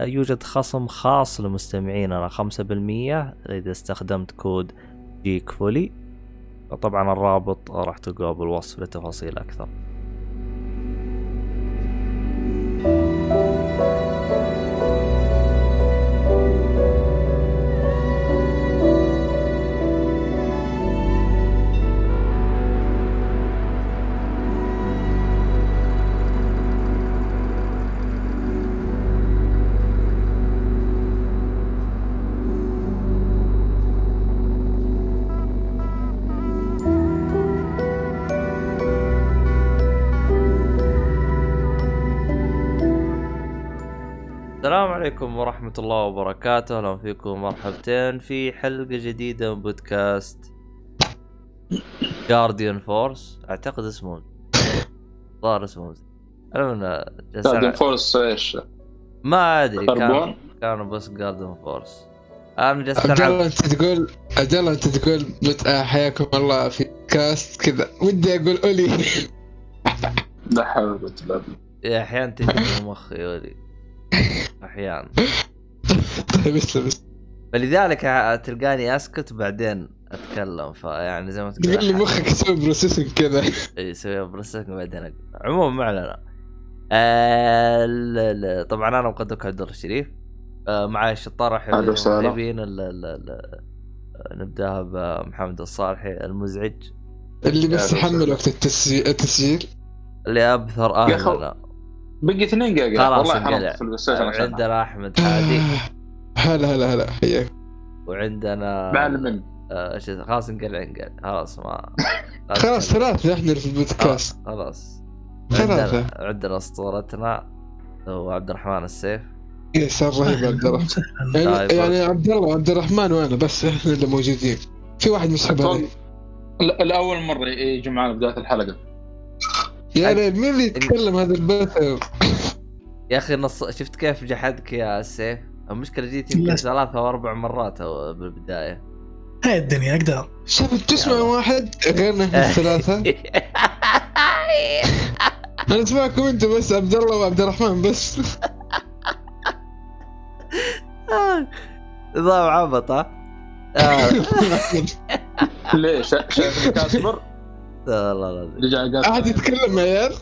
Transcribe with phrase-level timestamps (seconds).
[0.00, 1.40] يوجد خصم خاص
[2.28, 4.72] خمسة بالمية إذا استخدمت كود
[5.22, 5.92] جيك فولي.
[6.82, 9.68] طبعا الرابط راح تلقاه بالوصف لتفاصيل أكثر.
[45.78, 50.52] الله وبركاته، أهلا فيكم مرحبتين في حلقة جديدة من بودكاست
[52.28, 54.22] Guardian Force، أعتقد اسمه
[55.42, 55.94] ظاهر اسمه
[56.56, 58.58] المهم Guardian Force إيش؟
[59.24, 62.06] ما أدري كان كانوا بس Guardian Force
[62.58, 65.26] أنا جالس عبد الله أنت تقول عبد الله أنت تقول
[65.84, 67.88] حياكم الله في cast كذا.
[68.02, 68.88] ودي أقول أولي.
[70.50, 71.42] لا حول ولا قوة
[72.02, 73.56] أحيانا تجي مخي أولي.
[74.64, 75.08] أحيانا.
[76.44, 76.78] طيب بس
[77.52, 78.00] فلذلك
[78.44, 80.72] تلقاني اسكت بعدين اتكلم.
[80.72, 83.42] فيعني زي ما تقول لي مخك يسوي processing كذا.
[83.78, 85.14] اي يسوي بروسيسنج بعدين أقول.
[85.44, 86.22] عموما ما علينا.
[86.92, 90.06] آه طبعا أنا مقدمك عبد الله الشريف.
[90.68, 92.56] آه معي الشطار الحبيبين
[94.32, 96.82] نبداها بمحمد الصالحي المزعج.
[97.46, 99.64] اللي بس يحمل وقت التسجيل.
[100.26, 101.65] اللي أبثر أهلنا.
[102.22, 103.74] بقي اثنين جيجا خلاص والله
[104.40, 105.60] عندنا احمد حادي
[106.38, 107.10] هلا هلا هلا.
[107.10, 107.52] حياك.
[108.06, 111.88] وعندنا معلم إيش آه خلاص انقلع انقلع خلاص ما
[112.62, 114.36] خلاص ثلاثة إحنا في البودكاست.
[114.46, 115.02] آه، خلاص.
[115.52, 117.46] ثلاثة عندنا اسطورتنا.
[118.08, 119.20] هو عبد الرحمن السيف.
[119.74, 120.86] يا صار رهيب عبد الرحمن.
[121.34, 121.78] يعني, طيب.
[121.78, 124.56] يعني عبد الله وعبد الرحمن وأنا بس إحنا اللي موجودين.
[124.98, 125.86] في واحد مسحب علي
[126.60, 128.76] الأول مرة يجي معنا بداية الحلقة.
[129.96, 132.00] يا ليل مين اللي يتكلم هذا البثر؟
[133.10, 135.38] يا أخي نص شفت كيف جحدك يا سيف
[135.70, 137.82] المشكلة جيت يمكن ثلاثة أو أربع مرات
[138.18, 138.82] بالبداية.
[139.44, 140.30] هاي الدنيا أقدر.
[140.46, 142.94] شوف تسمع واحد؟ غيرنا إحنا الثلاثة.
[145.70, 148.18] أنا أسمعكم أنتم بس عبد الله وعبد الرحمن بس.
[152.16, 153.12] نظام عبط ها؟
[155.74, 157.22] ليش؟ شايف كاسبر
[157.88, 158.64] والله العظيم.
[158.64, 160.12] رجع قاعد يتكلم يا عيال.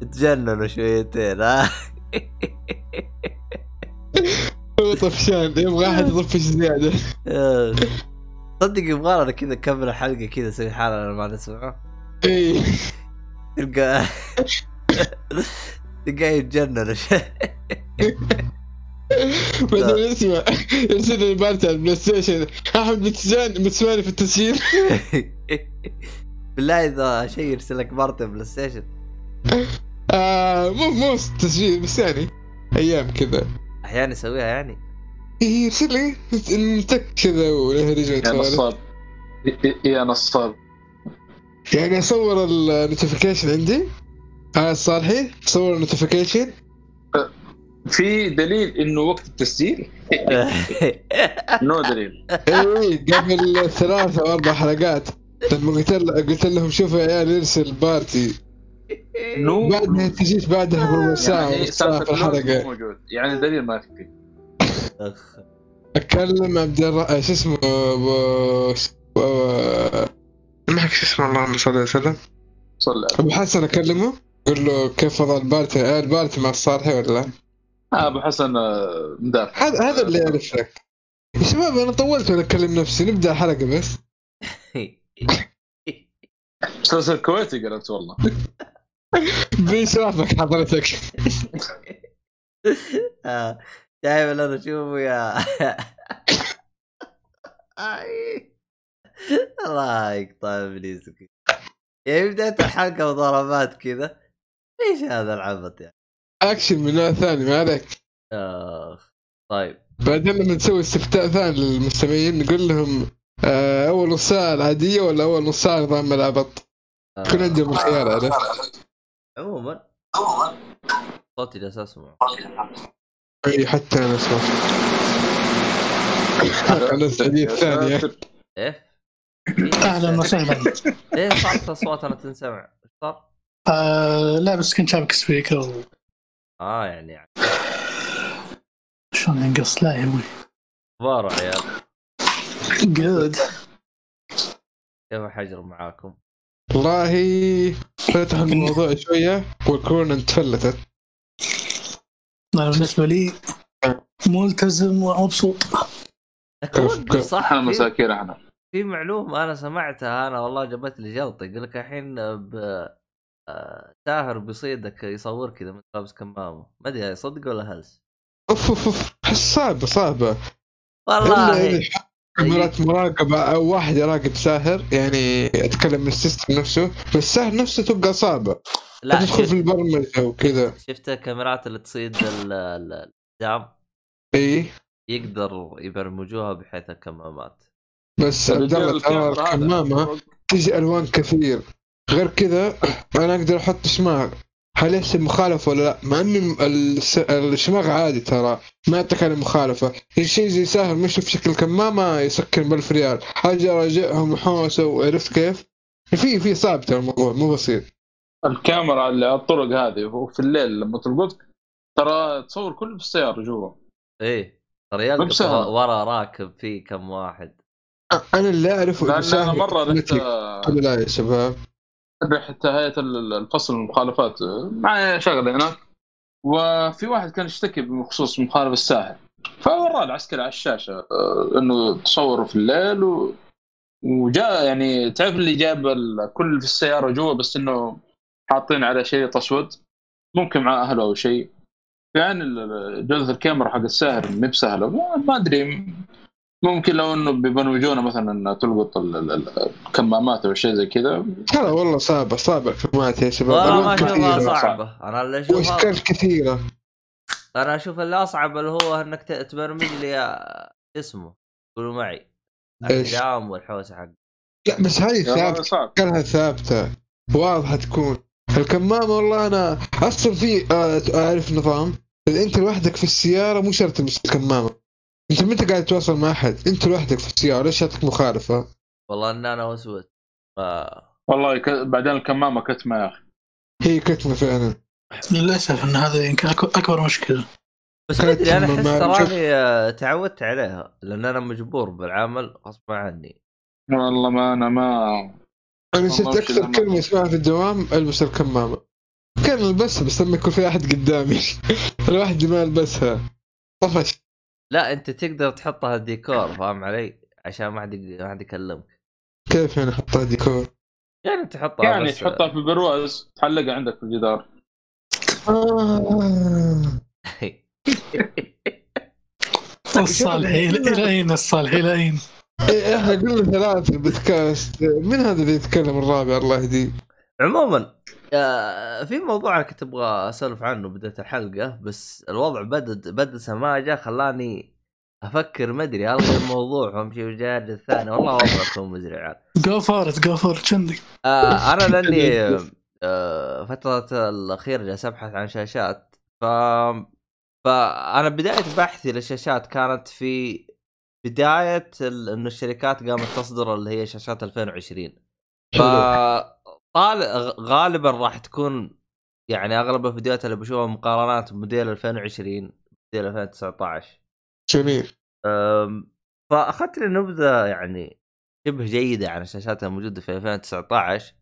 [0.12, 1.70] تجننوا شويتين ها؟
[4.80, 6.92] هو طفشان يبغى أحد يطفش زيادة.
[8.62, 11.82] صدق يبغى لنا كذا نكمل الحلقة كذا نسوي حالنا ما نسمعه
[12.24, 12.62] اي
[13.56, 14.04] تلقى
[16.06, 16.94] تلقاه يتجنن
[19.62, 22.46] بعدين اسمع يرسل لي party على ال PlayStation.
[22.76, 24.60] أحمد بتسمعني في التسجيل.
[26.56, 28.82] بالله إذا شيء يرسل لك party PlayStation.
[30.10, 32.28] آه مو مو تسجيل بس يعني
[32.76, 33.46] أيام كذا.
[33.84, 34.78] أحيانا يسويها يعني.
[35.42, 36.16] إيه يرسل لي.
[36.78, 38.74] نتك كذا وله رجع يا نصاب.
[39.84, 40.54] يا نصاب.
[41.72, 43.82] يعني أصور ال notification عندي.
[44.56, 46.50] آه الصالحي تصور النوتيفيكيشن
[47.86, 49.88] في دليل إنه وقت التسجيل؟
[51.62, 52.24] مو دليل.
[52.48, 55.08] اي قبل ثلاث أو أربع حلقات.
[55.52, 58.34] لما قلت قلت لهم شوفوا يا عيال يرسل party
[59.36, 59.68] نو.
[59.68, 61.66] بعدها تجيش بعدها بربع ساعة يعني
[62.04, 62.62] في الحلقة.
[62.62, 62.96] موجود.
[63.10, 64.08] يعني دليل ما في.
[65.96, 67.20] أكلم عبد الر...
[67.20, 67.56] شو اسمه
[69.16, 69.20] ب...
[70.70, 72.16] معك شو اسمه اللهم صل وسلم.
[72.78, 73.06] صلى.
[73.18, 74.12] أبو حسن أكلمه
[74.46, 77.24] أقول له كيف وضع ال party؟ ال party مع الصالحي ولا آه،
[77.92, 79.66] أبو حسن آه، مدافع.
[79.66, 80.82] هذا هذا اللي يعرف لك
[81.36, 83.10] يا شباب أنا طولت وأنا أكلم نفسي.
[83.10, 83.98] نبدأ الحلقة بس.
[86.80, 88.16] مسلسل كويتي قلت والله.
[89.70, 90.84] بيشرفك حضرتك.
[93.26, 93.58] آه،
[94.04, 95.38] شايف أنا اشوفه يا
[99.66, 101.30] الله يقطع إبليسك.
[102.08, 104.20] يعني بداية الحلقة وضربات كذا.
[104.80, 105.99] إيش هذا العبط يعني؟
[106.42, 107.86] أكشن من نوع ثاني ما عليك.
[108.32, 109.12] آخ
[109.50, 109.78] طيب.
[110.06, 113.10] بعدين لما نسوي استفتاء ثاني للمستمعين نقول لهم
[113.44, 116.68] آه، أول نص ساعة العادية ولا أول نص ساعة نظام ملعبط
[117.18, 118.86] آه، يكون عندهم الخيار عرفت؟
[119.38, 119.86] عموما.
[121.36, 122.16] صوتي جالس أسمع.
[123.46, 124.40] أي حتى أنا صوت
[126.92, 128.00] أنا السعوديه الثانية
[128.58, 128.86] إيه؟
[129.82, 130.72] أهلا وسهلا.
[131.16, 132.68] إيه صارت اصواتنا تنسمع.
[132.84, 133.30] إيش صار؟
[133.68, 135.84] آه لا بس كنت شابك سبيكر.
[136.60, 137.30] آه يعني يعني.
[139.14, 140.22] شلون ينقص لا يا أبوي
[141.00, 141.82] كبار عيال؟
[142.82, 143.36] جود
[145.12, 146.14] كيف حجر معاكم؟
[146.74, 147.12] والله
[147.98, 150.78] فتح الموضوع شوية والكورونا تفلتت
[152.54, 153.32] أنا بالنسبة لي
[154.26, 155.56] ملتزم ومبسوط.
[157.20, 158.38] صح مساكين إحنا
[158.74, 162.54] في معلومة أنا سمعتها أنا والله جابت لي جلطة يقول لك الحين ب
[164.08, 166.66] ساهر بيصيدك يصور كذا من لابس كمامة.
[166.80, 168.02] ما أدري صدق ولا هلس.
[168.50, 169.14] أوف أوف أوف.
[169.24, 169.86] احس صعبة.
[169.86, 170.36] صعبه
[171.08, 171.88] والله اذا
[172.38, 178.12] كاميرات مراقبة أو واحد يراقب ساهر يعني اتكلم من السيستم نفسه بس ساهر نفسه تبقى
[178.12, 178.60] صعبة.
[179.02, 180.78] لا تدخل في البرمجة وكذا.
[180.78, 183.12] شفت الكاميرات اللي تصيد ال- ال-
[183.42, 183.68] الدعم
[184.34, 184.66] إي.
[185.10, 187.64] يقدر يبرمجوها بحيث الكمامات.
[188.20, 191.62] بس عبد الله ترى الكمامة تجي ألوان كثير.
[192.10, 192.74] غير كذا
[193.16, 194.28] أنا أقدر أحط شماغ
[194.76, 199.92] هل يحسب مخالفة ولا لا؟ مع ان الس- الشماغ عادي ترى ما يعطيك على مخالفة،
[200.18, 205.32] الشيء زي ساهر مش في شكل كمامه يسكن ب 1000 ريال، أجي أراجعهم وحوسة وعرفت
[205.34, 205.64] كيف؟
[206.10, 207.82] في في صعب ترى الموضوع مو بسيط.
[208.46, 211.36] الكاميرا اللي على الطرق هذه وفي الليل لما تلقط
[211.98, 213.72] ترى تصور كله في السياره جوا
[214.22, 214.60] إيه
[214.92, 215.40] ترى يلقط.
[215.68, 217.52] ورا راكب في كم واحد
[218.34, 220.12] أنا اللي أعرفه لأن أنا مرة رحت.
[220.66, 221.54] قبل لا يا شباب
[222.24, 224.38] رحت هيئة ال- الفصل المخالفات
[224.72, 225.76] معي شغله هناك
[226.44, 229.16] وفي واحد كان يشتكي بخصوص مخالف الساحل
[229.60, 233.34] فوراه العسكري على الشاشة آه، إنه تصور في الليل و...
[234.04, 237.98] وجاء يعني تعرف اللي جاب الكل في السيارة جوا بس إنه
[238.50, 239.72] حاطين على شيء أسود؟
[240.36, 241.50] ممكن مع أهله أو شيء.
[242.16, 242.44] يعني
[243.02, 245.16] جودة الكاميرا حق الساهر ما بسهلة.
[245.26, 245.86] ما أدري
[246.62, 251.24] ممكن لو إنه بيبرمجونا مثلا إنها تلقط ال- ال- ال- الكمامات أو شيء زي كذا.
[251.52, 253.50] ترى والله صعبة صعبة الكمامات يا شباب.
[253.50, 254.54] والله ما أشوفها كثيرة.
[254.60, 254.96] صعبة.
[255.02, 256.60] أنا اللي اشوفها وإشكال كثيرة.
[257.56, 261.34] أنا أشوف اللي أصعب اللي هو إنك تبرمج لي آه، اسمه.
[261.76, 262.26] قولوا معي؟
[262.90, 264.08] الدعم والحوسة حق
[264.68, 265.60] لا بس هذه ثابتة.
[265.60, 266.90] اشكالها ثابتة.
[267.34, 268.18] واضحة تكون.
[268.56, 271.94] الكمامة والله أنا أصلا في آه، اعرف نظام؟
[272.28, 274.70] إذا أنت لوحدك في السيارة مو شرط تلبس الكمامه
[275.30, 276.56] انت متى قاعد تتواصل مع أحد.
[276.68, 278.68] انت لوحدك في السيارة ليش جاتك مخالفة؟
[279.10, 280.04] والله ان أنا وسوس
[280.56, 280.60] ف...
[281.28, 281.68] والله ك...
[281.70, 283.22] بعدين الكمامة كتمة يا أخي.
[283.82, 284.74] هي كتمة فعلا.
[285.32, 287.44] للأسف إن هذا يمكن أك- أكبر مشكلة.
[288.10, 288.84] بس ما أدري أنا أحس.
[288.84, 290.98] تراني آه، تعودت عليها.
[291.02, 293.40] لأن أنا مجبور بالعمل غصب عني.
[293.90, 295.20] والله ما أنا ما
[295.94, 298.80] أنا صرت أكثر كلمة اسمعها في الدوام ألبس الكمامة.
[299.46, 301.40] كان البسها بس لما يكون في أحد قدامي.
[302.08, 303.20] الواحد ما يلبسها.
[303.82, 304.19] طفش
[304.72, 309.00] لا أنت تقدر تحطها ديكور فاهم علي؟ عشان ما حد ما حد يكلمك.
[309.50, 310.66] كيف يعني احطها ديكور
[311.26, 314.48] يعني تحطها يعني بس تحطها في برواز تعلقها عندك في الجدار.
[315.48, 317.00] آه.
[320.02, 322.20] الصالحين إلى أين الصالحين إلى أين؟
[322.68, 324.82] إيه، إحنا قلنا ثلاث في البودكاست.
[324.82, 326.90] من هذا اللي يتكلم الرابع؟ الله يهديه.
[327.40, 327.94] عموما آه،
[329.06, 334.76] في موضوع أنا كنت أبغى أسولف عنه بداية الحلقة بس الوضع بدا بدا سماجه خلاني
[335.22, 338.10] أفكر ما أدري الغي الموضوع وامشي وجاد الثاني.
[338.10, 339.36] والله وضعكم مزري عاد.
[339.56, 340.58] go for it go for
[341.24, 342.56] آه أنا لأني
[343.02, 346.16] آه فترة الأخيرة جالس أبحث عن شاشات.
[346.40, 346.44] ف
[347.64, 350.66] فأنا بداية بحثي للشاشات كانت في
[351.24, 352.28] بداية ال...
[352.28, 355.12] إنه الشركات قامت تصدر اللي هي شاشات 2020
[355.78, 355.82] ف
[356.96, 357.22] طال...
[357.60, 359.00] غالبا راح تكون
[359.50, 364.20] يعني أغلب الفيديوهات اللي بشوفها مقارنات بموديل 2020 موديل 2019
[364.70, 365.12] جميل.
[366.50, 368.20] فأخذت لي نبذة يعني
[368.68, 371.34] شبه جيدة عن الشاشات الموجودة في 2019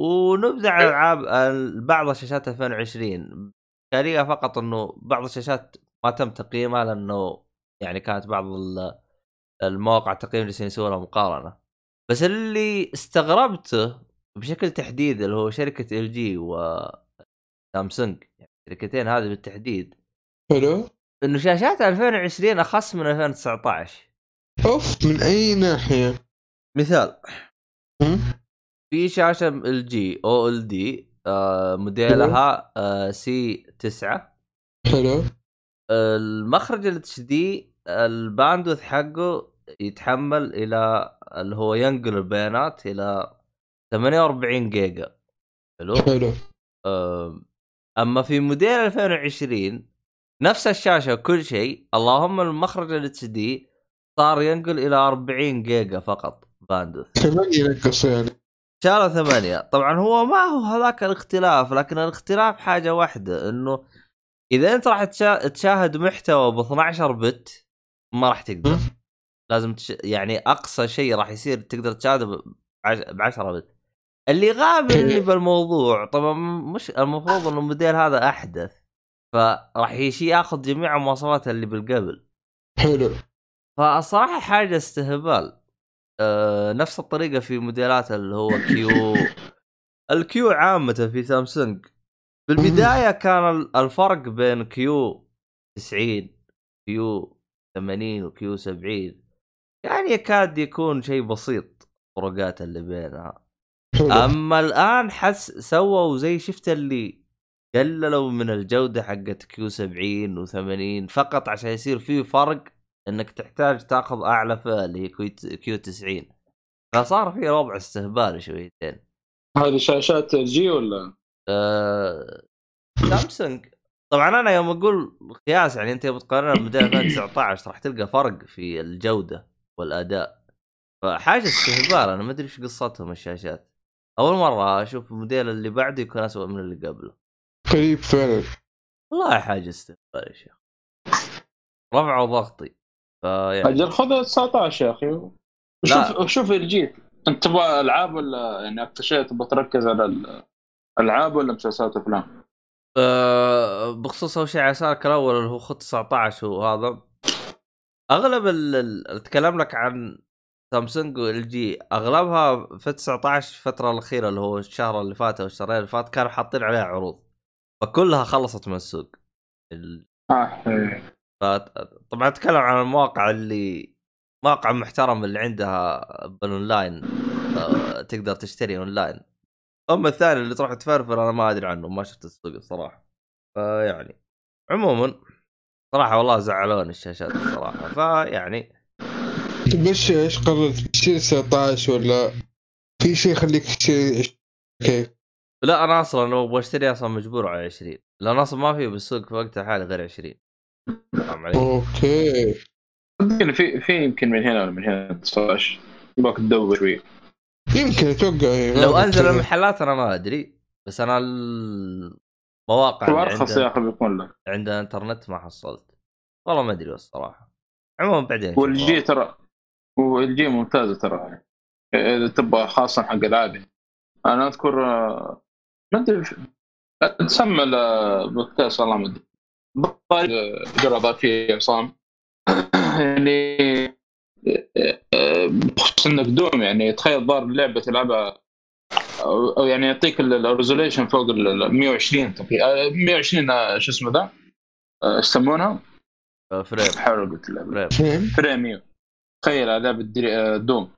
[0.00, 3.52] ونبذة عن ألعاب ال- بعض الشاشات 2020
[3.94, 7.44] اشكاليه فقط إنه بعض الشاشات ما تم تقييمها لأنه
[7.82, 8.98] يعني كانت بعض ال-
[9.62, 11.56] المواقع التقييم اللي يسوونها مقارنة.
[12.10, 14.05] بس اللي استغربته
[14.36, 19.94] بشكل تحديد اللي هو شركة ال جي وسامسونج يعني الشركتين هذه بالتحديد.
[20.52, 20.88] حلو.
[21.24, 24.10] إنه شاشات 2020 أخص من 2019
[24.66, 26.14] أوف من أي ناحية؟
[26.78, 27.16] مثال؟
[28.94, 31.10] في شاشة LG OLED
[31.76, 34.36] موديلها آه، C 9
[34.92, 35.22] حلو.
[35.90, 43.35] المخرج ال HD ال bandwidth حقه يتحمل إلى اللي هو ينقل البيانات إلى
[43.94, 45.16] 48 جيجا.
[45.80, 46.32] حلو؟ حلو.
[47.98, 49.88] أما في موديل 2020
[50.42, 53.70] نفس الشاشة وكل شيء اللهم المخرج ال HD
[54.18, 57.06] صار ينقل إلى 40 جيجا فقط bandwidth.
[57.18, 58.30] ثمانية ينقص يعني.
[58.84, 59.60] شالوا ثمانية.
[59.72, 63.84] طبعا هو ما هو هذاك الاختلاف لكن الاختلاف حاجة واحدة إنه
[64.52, 65.04] إذا أنت راح
[65.48, 67.66] تشاهد محتوى ب 12 bit
[68.14, 68.78] ما راح تقدر.
[69.50, 69.92] لازم تش...
[70.04, 73.75] يعني أقصى شيء راح يصير تقدر تشاهده ب 10 bit.
[74.28, 76.32] اللي غابني بالموضوع طبعا
[76.74, 78.80] مش المفروض إنه الموديل هذا أحدث
[79.32, 82.26] فراح يشي ياخذ جميع المواصفات اللي بالقبل.
[82.78, 83.10] حلو.
[83.78, 85.60] فصراحة حاجة استهبال.
[86.20, 89.14] أه نفس الطريقة في موديلات اللي هو Q
[90.12, 91.86] ال Q عامة في سامسونج.
[92.48, 95.28] بالبدايه كان الفرق بين Q
[95.78, 96.28] 90
[96.88, 97.38] Q
[97.76, 99.22] 80 و Q 70
[99.84, 103.45] يعني يكاد يكون شيء بسيط الفروقات اللي بينها.
[104.24, 107.26] اما الآن حس سووا زي شفت اللي
[107.74, 112.64] قللوا من الجودة حقت Q 70 و80 فقط عشان يصير في فرق
[113.08, 115.08] إنك تحتاج تاخذ أعلى فئه اللي هي
[115.56, 116.22] Q 90
[116.94, 119.06] فصار في وضع استهبال شويتين.
[119.58, 121.14] هذه شاشات LG ولا؟
[121.48, 122.42] آه...
[123.10, 123.66] سامسونج.
[124.12, 129.46] طبعا أنا يوم أقول قياس يعني أنت بتقارنها بموديل 2019 راح تلقى فرق في الجودة
[129.78, 130.42] والأداء.
[131.02, 133.75] فحاجة استهبال أنا ما أدري إيش قصتهم الشاشات.
[134.18, 137.12] أول مرة أشوف الموديل اللي بعده يكون اسوء من اللي قبله.
[137.72, 138.42] قريب فعلا.
[139.12, 140.56] والله حاجة استهبال يا شيخ
[141.94, 142.74] رفعوا ضغطي.
[143.22, 145.30] فيعني أجل خذ 19 يا أخي.
[145.84, 146.96] شوف شوف الجيت
[147.28, 150.04] أنت تبغى ألعاب ولا يعني أكثر شيء تبغى تركز على
[150.98, 152.44] الالعاب ولا مسلسلات افلام؟
[152.98, 157.02] أه بخصوص أول شيء على سؤالك الأول اللي هو خط 19 وهذا.
[158.10, 160.18] أغلب اللي أتكلم لك عن
[160.74, 165.76] سامسونج وال جي أغلبها في 19 الفترة الأخيرة اللي هو الشهر اللي فات أو الشهرين
[165.76, 167.22] اللي فات كانوا حاطين عليها عروض.
[167.82, 169.16] فكلها خلصت من السوق.
[169.72, 170.06] ال...
[171.42, 171.64] آه
[172.10, 173.94] طبعا أتكلم عن المواقع اللي
[174.44, 177.04] مواقع محترمه اللي عندها بالاونلاين
[177.58, 179.20] آه، تقدر تشتري أونلاين.
[179.90, 183.06] أما الثاني اللي تروح تفرفر أنا ما أدري عنه ما شفت السوق الصراحة.
[183.54, 184.20] فيعني
[184.70, 185.20] عموما
[185.94, 187.88] صراحة والله زعلوني الشاشات الصراحة.
[187.88, 188.75] فيعني
[189.74, 192.30] بس إيش قررت تشتري 19 ولا
[193.02, 194.22] في شيء يخليك تشتري
[194.82, 195.16] كيف؟
[195.64, 199.28] لا أنا أصلا لو أبغى اشتري أصلا مجبور على 20 لأن أصلا ما في بالسوق
[199.28, 200.34] في وقتها حالي غير 20
[201.54, 202.54] okay.
[203.22, 205.80] يمكن في في يمكن من هنا ولا من هنا 19
[206.18, 207.00] يبغاك تدور شوي.
[207.76, 210.56] يمكن أتوقع يعني لو أنزل المحلات أنا ما أدري.
[210.86, 215.84] بس أنا المواقع اللي ارخص يا أخي بيكون لك عند انترنت ما حصلت.
[216.48, 217.52] والله ما أدري الصراحة.
[218.00, 219.36] عموما بعدين و LG ترى
[219.96, 221.40] و LG ممتازة ترى.
[221.94, 223.62] إذا تبغى خاصه حق العادي.
[224.26, 225.42] أنا أذكر آه،
[225.92, 226.22] ما أدري
[227.18, 229.14] تسمى البودكاست والله ما
[230.12, 230.64] أدري.
[230.82, 231.92] جرى اضافيه عصام.
[233.00, 233.96] يعني
[235.48, 238.38] بخصوص إنك Doom يعني تخيل ضار لعبة تلعبها
[239.22, 242.34] أو يعني يعطيك ال resolution فوق ال 120
[242.92, 244.30] 120 شو اسمه ذا؟
[245.04, 245.82] إيش يسمونها؟
[246.64, 246.92] frame.
[246.96, 248.20] حاول قلت frame.
[248.20, 248.80] frame
[249.46, 250.92] تخيل لعبه Doom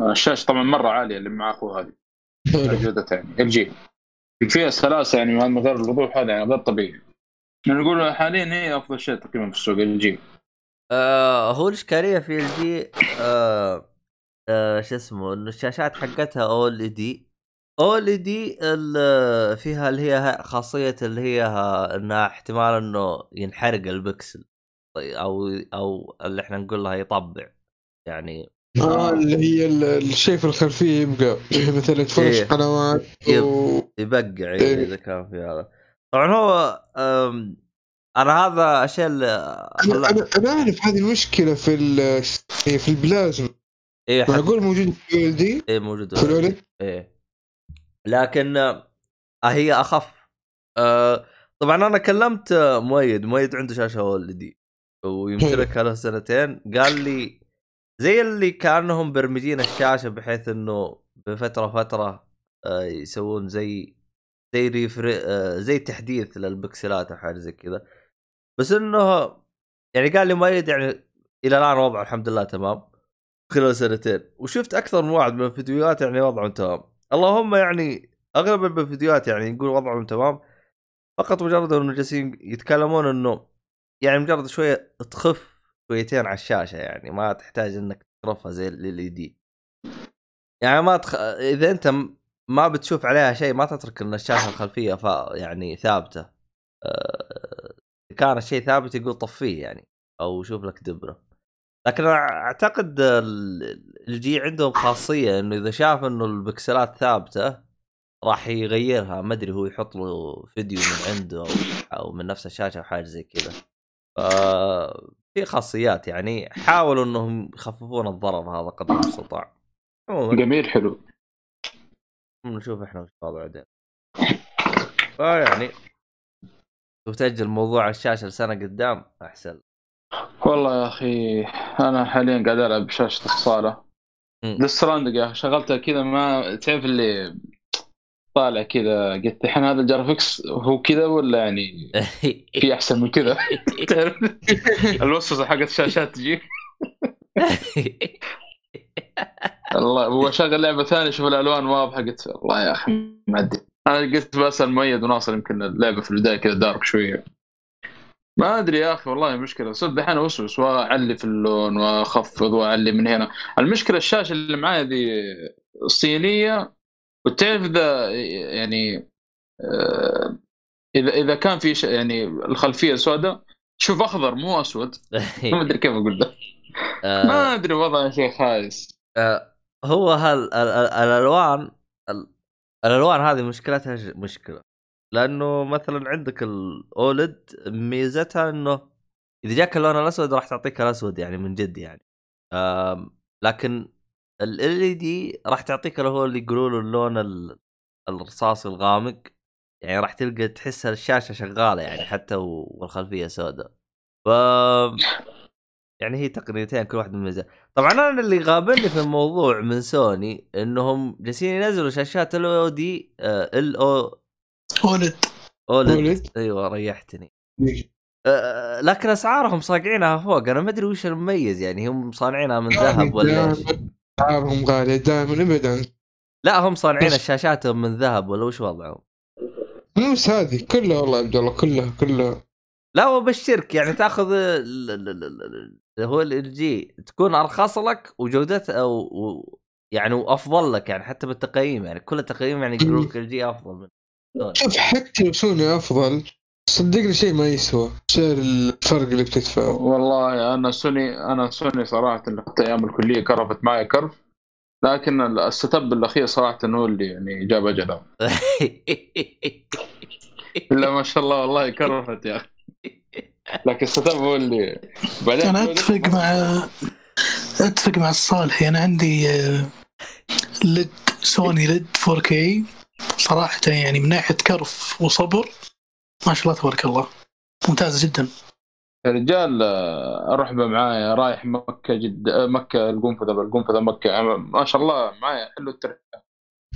[0.00, 1.92] الشاشة طبعا مرة عالية اللي مع أخوه هذه.
[2.82, 3.72] جودتها يعني LG
[4.48, 7.00] فيها سلاسه يعني من غير الوضوح هذا يعني غير طبيعي.
[7.68, 10.18] نقول حاليا هي أفضل شيء تقريبا في السوق LG
[10.92, 13.94] آه هو الإشكالية في LG آه
[14.48, 17.28] آه شو اسمه إنه الشاشات حقتها OLED
[17.80, 18.58] OLED
[19.56, 21.44] فيها اللي هي خاصية اللي هي
[21.96, 24.44] انها احتمال إنه ينحرق البكسل.
[24.96, 27.57] طيب، أو أو اللي إحنا نقول لها يطبع.
[28.08, 28.50] يعني
[28.80, 29.66] آه اللي هي
[29.98, 31.36] الشيء في الخلفية يبقى
[31.78, 32.44] مثلا تفرش إيه.
[32.44, 33.80] قنوات و...
[33.98, 34.84] يبقع إيه.
[34.84, 35.68] إذا كان في هذا.
[36.14, 36.82] طبعا هو
[38.16, 39.26] أنا هذا الشيء اللي
[39.84, 41.76] أنا أنا, أنا أعرف هذه المشكلة في
[42.78, 43.48] في البلازما.
[44.08, 46.16] إيه معقول موجود في ال دي؟ إيه موجود.
[46.18, 47.18] في الولد؟ إيه.
[48.06, 48.90] لكن آه
[49.44, 50.12] هي أخف.
[50.78, 51.26] آه
[51.62, 53.24] طبعا أنا كلمت مؤيد.
[53.24, 54.58] مؤيد عنده شاشة اول دي.
[55.06, 56.60] ويمتلك له سنتين.
[56.74, 57.37] قال لي
[58.00, 62.28] زي اللي كأنهم برمجين الشاشة بحيث إنه بفترة فترة
[62.66, 63.96] آه يسوون زي
[64.54, 67.84] زي refresh آه زي تحديث للبكسلات أو حاجة زي كذا.
[68.58, 68.98] بس إنه
[69.94, 70.84] يعني قال لي مؤيد يعني
[71.44, 72.82] إلى الآن وضعه الحمد لله تمام
[73.52, 74.20] خلال سنتين.
[74.38, 76.82] وشفت أكثر من واحد من الفيديوهات يعني وضعهم تمام.
[77.12, 80.40] اللهم يعني أغلب الفيديوهات يعني يقول وضعهم تمام.
[81.18, 83.46] فقط مجرد إنه جالسين يتكلمون إنه
[84.02, 85.57] يعني مجرد شوية تخف
[85.90, 89.36] شويتين على الشاشة يعني ما تحتاج إنك ترفها زي ال دي.
[90.62, 91.14] يعني ما تخ...
[91.14, 91.92] إذا أنت
[92.50, 95.04] ما بتشوف عليها شيء ما تترك إن الشاشة الخلفية ف...
[95.34, 96.30] يعني ثابتة.
[96.84, 97.74] أه...
[98.16, 99.88] كان الشيء ثابت يقول طفيه يعني
[100.20, 101.22] أو شوف لك دبرة.
[101.86, 103.00] لكن أعتقد
[104.08, 107.62] الجي عندهم خاصية إنه إذا شاف إنه البكسلات ثابتة
[108.24, 109.20] راح يغيرها.
[109.22, 111.44] ما أدري هو يحط له فيديو من عنده
[111.92, 113.52] أو من نفس الشاشة أو حاجة زي كذا.
[115.38, 119.52] في خاصيات يعني حاولوا انهم يخففون الضرر هذا قدر المستطاع.
[120.10, 121.00] جميل حلو.
[122.46, 123.62] نشوف إحنا وش الوضع بعدين.
[125.16, 125.70] فيعني
[127.08, 129.60] وتأجل موضوع الشاشة لسنة قدام أحسن.
[130.46, 131.44] والله يا أخي
[131.80, 133.84] أنا حاليا قاعد ألعب بشاشة الصاله
[134.60, 137.36] Death Stranding يا أخي شغلتها كذا ما تعرف اللي
[138.34, 141.92] طالع كذا قلت الحين هذا ال graphics هو كذا ولا يعني
[142.60, 143.38] في أحسن من كذا؟
[145.02, 146.40] الوسوسة حقت الشاشات تجي
[149.76, 152.92] الله هو شغل لعبة ثانية شوف الألوان واضحة قلت والله يا أخي
[153.26, 153.60] ما أدري.
[153.86, 157.24] أنا قلت بسال مؤيد وناصر يمكن اللعبة في البداية كذا dark شوية.
[158.38, 159.72] ما أدري يا أخي والله مشكلة.
[159.72, 163.30] صدق دحين أوسوس وأعلي في اللون وأخفض وأعلي من هنا.
[163.58, 165.10] المشكلة الشاشة اللي معايا ذي
[165.82, 166.77] الصينية
[167.26, 168.10] وتعرف إذا
[168.56, 169.08] يعني
[169.60, 170.38] آه،
[170.96, 173.42] إذا إذا كان في يعني الخلفية سوداء
[173.80, 174.96] تشوف أخضر مو أسود.
[175.52, 176.34] ما أدري كيف أقول له.
[177.04, 177.26] آه.
[177.26, 181.70] ما أدري وضع شيء خايس آه، هو هال الألوان
[182.84, 184.60] الألوان هذه مشكلتها مشكلة.
[185.14, 188.80] لأنه مثلا عندك الأولد ميزتها إنه
[189.44, 192.02] إذا جاك اللون الأسود راح تعطيك الأسود يعني من جد يعني.
[193.44, 193.88] لكن
[194.42, 197.56] ال اي دي راح تعطيك اللي هو اللي يقولوا له اللون
[198.08, 199.18] الرصاصي الغامق
[199.84, 203.72] يعني راح تلقى تحس الشاشة شغالة يعني حتى والخلفية سوداء.
[204.26, 204.28] ف
[206.00, 207.42] يعني هي تقنيتين كل واحد من
[207.74, 213.14] طبعا أنا اللي غابني في الموضوع من سوني إنهم جالسين ينزلوا شاشات ال أو دي
[213.20, 214.18] ال أو
[214.84, 215.14] أولد.
[215.70, 216.26] أولد.
[216.36, 217.32] أيوه ريحتني.
[218.26, 223.14] أه لكن أسعارهم صاقعينها فوق أنا ما أدري وش المميز يعني هم صانعينها من ذهب
[223.14, 223.58] ولا إيش؟
[224.18, 225.84] اسعارهم غاليه دائما ابدا.
[226.44, 229.00] لا هم صانعين الشاشات من ذهب ولا وش وضعهم؟
[229.96, 232.42] بس هذه كلها والله عبد الله كلها كلها.
[232.96, 234.32] لا وبشرك يعني تأخذ
[236.00, 239.58] هو ال جي تكون أرخص لك وجودتها و...
[239.92, 243.88] يعني وأفضل لك يعني حتى بالتقييم يعني كل التقييم يعني يقولون لك LG أفضل من
[244.54, 246.24] شوف حتى لو سوني أفضل
[246.68, 247.90] صدقني شيء ما يسوى.
[248.10, 253.84] سعر الفرق اللي بتدفعه والله أنا سوني أنا سوني صراحة حتى أيام الكلية كرفت معي
[253.84, 254.12] كرف.
[254.84, 258.02] لكن ال setup الأخير صراحة هو اللي يعني جاب أجله.
[260.72, 262.48] إلا ما شاء الله والله كرفت يا أخي.
[263.66, 264.80] لكن ال setup هو اللي
[265.26, 266.32] بعدين أنا أتفق مع
[267.60, 268.62] أتفق مع الصالح.
[268.62, 269.28] أنا عندي
[270.64, 270.90] ليد
[271.22, 272.34] سوني ليد 4K
[273.18, 275.48] صراحة يعني من ناحية كرف وصبر
[276.26, 277.06] ما شاء الله تبارك الله.
[277.68, 278.28] ممتازة جدا.
[279.06, 279.62] يا رجال
[280.32, 284.08] الرحبة معايا رايح مكة جدة مكة القنفذة القنفذة مكة.
[284.08, 285.98] يعني ما شاء الله معايا حلو الترحة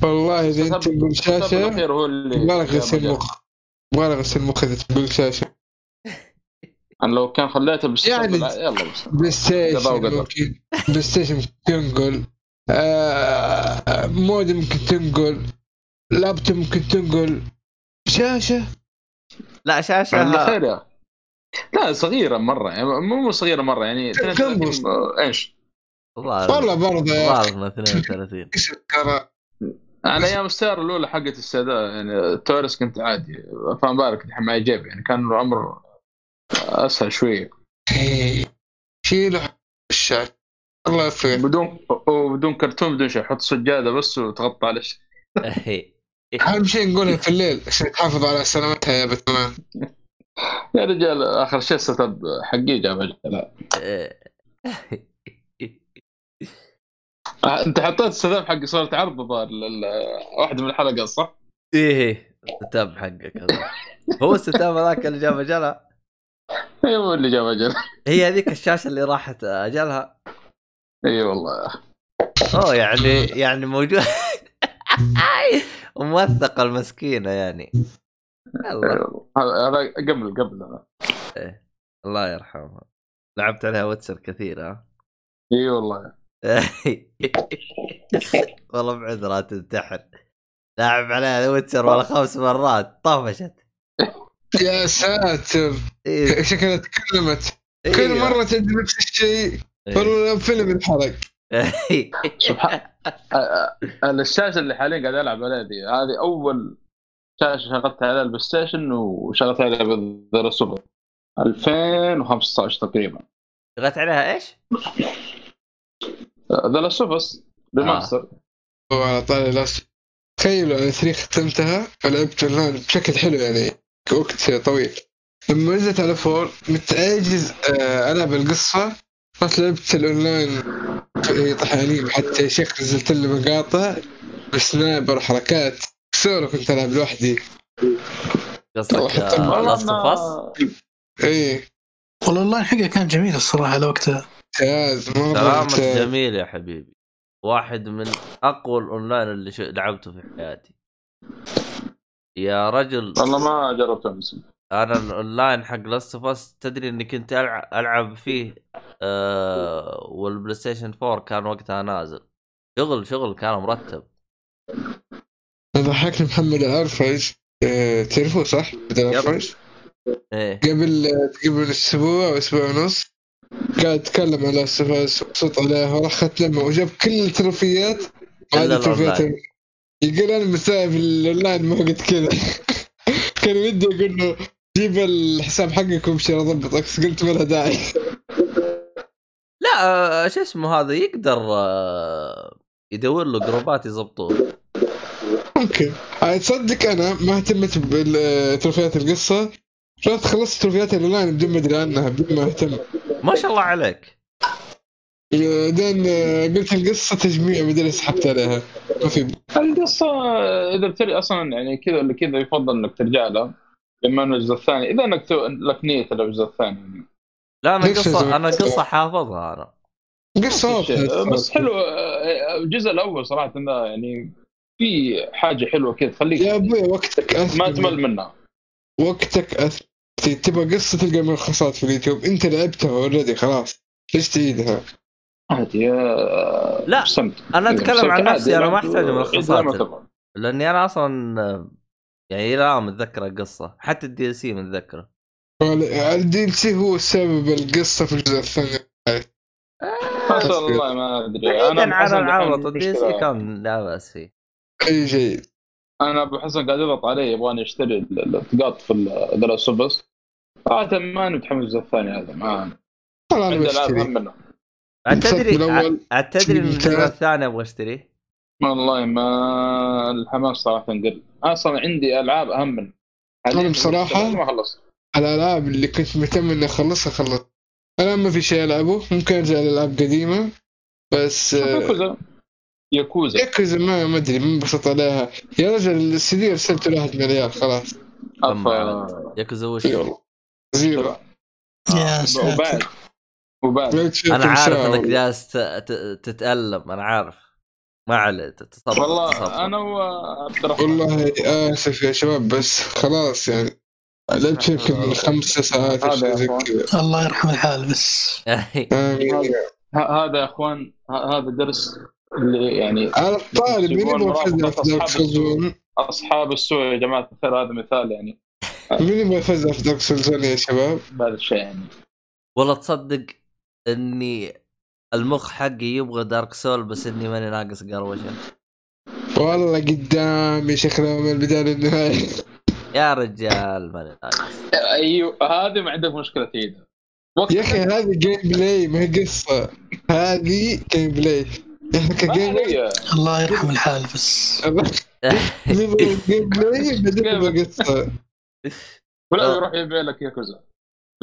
[0.02, 1.70] والله إذا أنت تقول شاشة
[2.46, 3.40] ما غسل مخ.
[3.96, 5.54] ما غسل مخ إذا تقول شاشة.
[7.02, 9.08] أنا لو كان خليته بس يعني يلا بس.
[9.08, 10.24] PlayStation
[10.88, 12.24] PlayStation تنقل.
[12.70, 15.42] آه مود ممكن تنقل.
[16.12, 17.42] لابتوب ممكن تنقل.
[18.08, 18.66] شاشة.
[19.64, 20.16] لا شاشة.
[20.46, 20.86] خير يا.
[21.72, 24.12] لا صغيرة مرة يعني مو صغيرة مرة يعني
[25.18, 25.56] إيش؟
[26.16, 27.14] والله برضه.
[27.14, 28.50] يا 32
[30.04, 33.44] على أيام السيارة الأولى حقت السادة يعني ال Taurus كنت عادي.
[33.82, 35.82] فما بالك الحين معي جيب يعني كان الأمر
[36.52, 37.50] أسهل شوية
[39.06, 39.54] شيله
[39.90, 40.32] الشاشه
[40.86, 41.38] الله يوفقك.
[41.38, 43.22] بدون وبدون كرتون بدون شيء.
[43.22, 45.00] حط سجادة بس وتغطى على الشيء
[46.40, 49.52] أهم شيء نقولها في الليل عشان تحافظ على سلامتها يا بتمان
[50.74, 53.52] يا رجال آخر شيء ال setup حقي جاب لا.
[57.66, 59.48] أنت حطيت ال setup حق صورة عرض الظاهر
[60.38, 61.34] واحدة من الحلقات صح؟
[61.74, 63.70] إيه ال setup حقك هذا.
[64.22, 65.88] هو ال setup هذاك اللي جاب أجلها؟
[66.84, 67.84] أيوه اللي جاب أجلها.
[68.06, 70.16] هي هذيك الشاشة اللي راحت أجلها؟
[71.06, 71.72] اي والله.
[72.54, 74.02] أوه يعني يعني موجود.
[75.96, 77.72] موثقه المسكينة يعني.
[79.36, 80.78] هذا قبل قبل.
[81.36, 81.62] إيه.
[82.06, 82.82] الله يرحمها
[83.38, 84.86] لعبت عليها Witcher كثير ها؟
[85.52, 86.12] إي والله.
[88.74, 90.04] والله بعذرها تنتحر
[90.78, 93.00] لاعب عليها Witcher ولا خمس مرات.
[93.04, 93.54] طفشت.
[94.62, 95.72] يا ساتر.
[96.06, 96.42] إيه.
[96.42, 97.58] شكلها تكلمت.
[97.86, 97.92] إيه.
[97.92, 99.60] كل مرة تجي نفس الشيء.
[99.88, 99.96] إيه.
[99.96, 101.14] والله فيلم انحرق
[102.38, 102.80] سبحان
[104.20, 106.76] الشاشه اللي حاليا قاعد العب عليها دي هذه أول
[107.40, 110.82] شاشة شغلت عليها ال PlayStation وشغلت عليها بالذرة سوبر
[111.38, 113.20] 2015 تقريبا.
[113.78, 114.56] شغلت عليها إيش؟
[116.52, 117.42] The Last of Us
[117.78, 118.28] Remaster.
[118.92, 119.86] وعلى طاري Last.
[120.40, 123.70] تخيلوا أنا 3 ختمتها ولعبت اونلاين بشكل حلو يعني
[124.12, 124.90] وقت طويل.
[125.50, 128.96] لما نزلت على four متعجز آه، ألعب القصة
[129.42, 130.62] رحت لعبت الأونلاين
[131.22, 133.96] في طحانين حتى يا شيخ نزلت لي مقاطع
[134.54, 135.78] ب sniper حركات.
[136.14, 137.40] سولو كنت ألعب لوحدي.
[138.76, 140.20] قصدك Last of Us؟
[141.24, 141.64] إيه.
[142.26, 144.26] والله الأونلاين حقه كان جميل الصراحة على وقتها.
[144.58, 145.98] كلامك ممتاز.
[145.98, 146.92] جميل يا حبيبي.
[147.44, 148.06] واحد من
[148.42, 150.74] أقوى الأونلاين اللي لعبته في حياتي.
[152.38, 153.14] يا رجل.
[153.18, 154.36] والله ما جربت امس
[154.72, 157.32] أنا الاونلاين حق Last of Us تدري إني كنت
[157.72, 158.54] ألعب فيه
[159.02, 162.20] آه وال PlayStation 4 كان وقتها نازل.
[162.78, 164.02] شغل شغل كان مرتب.
[165.76, 167.30] ضحكني محمد العرفج
[167.64, 169.40] آه، تعرفوه صح؟ بدل
[170.32, 170.60] إيه.
[170.60, 171.08] قبل
[171.46, 173.04] قبل أسبوع أو أسبوع ونص
[173.82, 178.02] قاعد يتكلم على Last of Us وصوت عليها وراح ختمها وجاب كل التروفيات.
[178.54, 179.42] ما إلا عدا تروفيات الأونلاين.
[180.04, 182.28] ال- يقول أنا مساعد في الأونلاين ما قلت كذا.
[183.42, 184.36] كان ودي أقول له
[184.76, 187.78] جيب الحساب حقك وامشي أضبطك بس قلت ما لها داعي.
[189.60, 192.56] لا آه شو اسمه هذا؟ يقدر آه
[192.92, 194.52] يدور له جروبات يضبطوه.
[195.56, 195.90] ممكن
[196.22, 199.50] آه، تصدق أنا ما اهتمت بتروفيات القصة.
[200.08, 202.78] رحت خلصت تروفيات الاونلاين بدون ما أدري عنها بدون ما أهتم.
[203.24, 204.18] ما شاء الله عليك.
[205.32, 206.06] بعدين
[206.56, 208.62] قلت القصة تجميع بعدين سحبت عليها.
[209.02, 210.06] ما في القصة
[210.74, 213.54] إذا بتري أصلا يعني كذا ولا كذا يفضل إنك ترجع لها.
[214.04, 214.90] لما انه الجزء الثاني.
[214.90, 215.32] إذا انك.
[215.60, 217.06] لك نية الجزء الثاني.
[217.64, 219.72] لا أنا قصه أنا قصة حافظها أنا.
[220.46, 221.30] قصه.
[221.32, 221.72] بس حلو
[222.56, 224.32] الجزء الأول صراحة إنه يعني
[224.78, 228.34] في حاجة حلوة كذا يا تخليك أبوي وقتك ما تمل منها.
[229.00, 229.72] وقتك
[230.42, 232.24] تبغى قصة تلقى ملخصات في اليوتيوب.
[232.24, 233.82] أنت لعبتها already خلاص.
[234.14, 234.80] ليش تعيدها؟
[235.50, 235.88] عادي
[236.86, 237.04] لا،
[237.70, 240.02] أتكلم استمتع عن نفسي، أنا ما عيد ملخصات.
[240.36, 241.68] لأني أنا أصلا
[242.32, 245.10] يعني الآن متذكر القصة حتى ال DLC متذكرة.
[246.14, 248.78] ال DLC هو سبب القصة في الجزء الثاني.
[250.30, 251.68] بس والله ما أدري.
[251.68, 253.20] أنا بعيدا عن العرض ال DLC مشكلة.
[253.20, 254.34] كان لا بأس فيه.
[254.88, 255.46] أي جيد
[256.02, 258.92] أنا أبو حسن قاعد يضغط علي يبغاني أشتري ال- التقاط في
[259.34, 260.02] The Last of Us
[260.68, 262.62] صراحة ما أنا متحمس الجزء الثاني هذا ما
[263.32, 264.34] أنا عندي العاب منه
[265.20, 265.56] تدري
[266.32, 267.04] تدري الجزء.
[267.04, 268.11] الثاني أبغى أشتريه؟
[268.62, 271.22] والله ما الحماس صراحة قل.
[271.44, 272.92] أصلا عندي ألعاب أهم منه
[273.46, 274.80] أنا بصراحة- ما خلصت
[275.16, 277.46] الألعاب اللي كنت مهتم اني أخلصها خلصت.
[278.00, 279.02] الآن ما في شيء ألعبه.
[279.12, 280.50] ممكن أرجع لألعاب قديمة.
[281.14, 282.16] بس آه، ياكوزا.
[282.92, 283.38] ياكوزا.
[283.38, 285.30] ياكوزا ما ما أدري ما انبسط عليها.
[285.58, 287.94] يا رجل السي دي ارسلته لواحد من العيال خلاص.
[289.36, 289.86] ياكوزا وش؟
[290.74, 291.14] Zero.
[291.94, 292.54] يا ساتر.
[292.54, 292.82] وبعد.
[293.64, 293.94] وبعد.
[294.26, 295.06] أنا عارف إنك.
[295.06, 297.51] جالس ت- ت- تتألم أنا عارف.
[298.08, 299.00] ما عليه تصبر.
[299.00, 301.00] والله أنا وعبد الرحمن.
[301.00, 301.32] والله
[301.72, 303.70] اسف يا شباب بس خلاص يعني
[304.30, 306.48] لعبت يمكن خمس ساعات هذا
[306.94, 308.42] الله يرحم الحال بس.
[309.94, 311.98] هذا يا أخوان هذا درس
[312.38, 318.38] اللي يعني على الطالب مين أصحاب السوء يا جماعة الخير هذا مثال يعني.
[319.00, 321.80] مين يبغى يفزع في دارك سولز يا شباب؟ بهذا الشيء يعني.
[322.58, 323.26] والله تصدق
[323.88, 324.61] إني
[325.14, 328.32] المخ حقي يبغى Dark Souls بس إني ماني ناقص قروشة.
[329.36, 332.28] والله قدام يا شيخ من البداية للنهاية.
[332.94, 334.74] يا رجال ماني ناقص.
[334.74, 336.50] أيوه هذه ما عندك مشكلة
[337.38, 339.70] وقت يا أخي هذه gameplay ما هي قصة.
[340.10, 341.46] هذه gameplay ك
[341.92, 342.56] game
[343.12, 344.62] الله يرحم الحال بس.
[345.68, 348.10] gameplay بعدين نبغى قصة.
[349.32, 349.56] ولا.
[349.56, 350.60] يروح يبيع لك ياكوزا.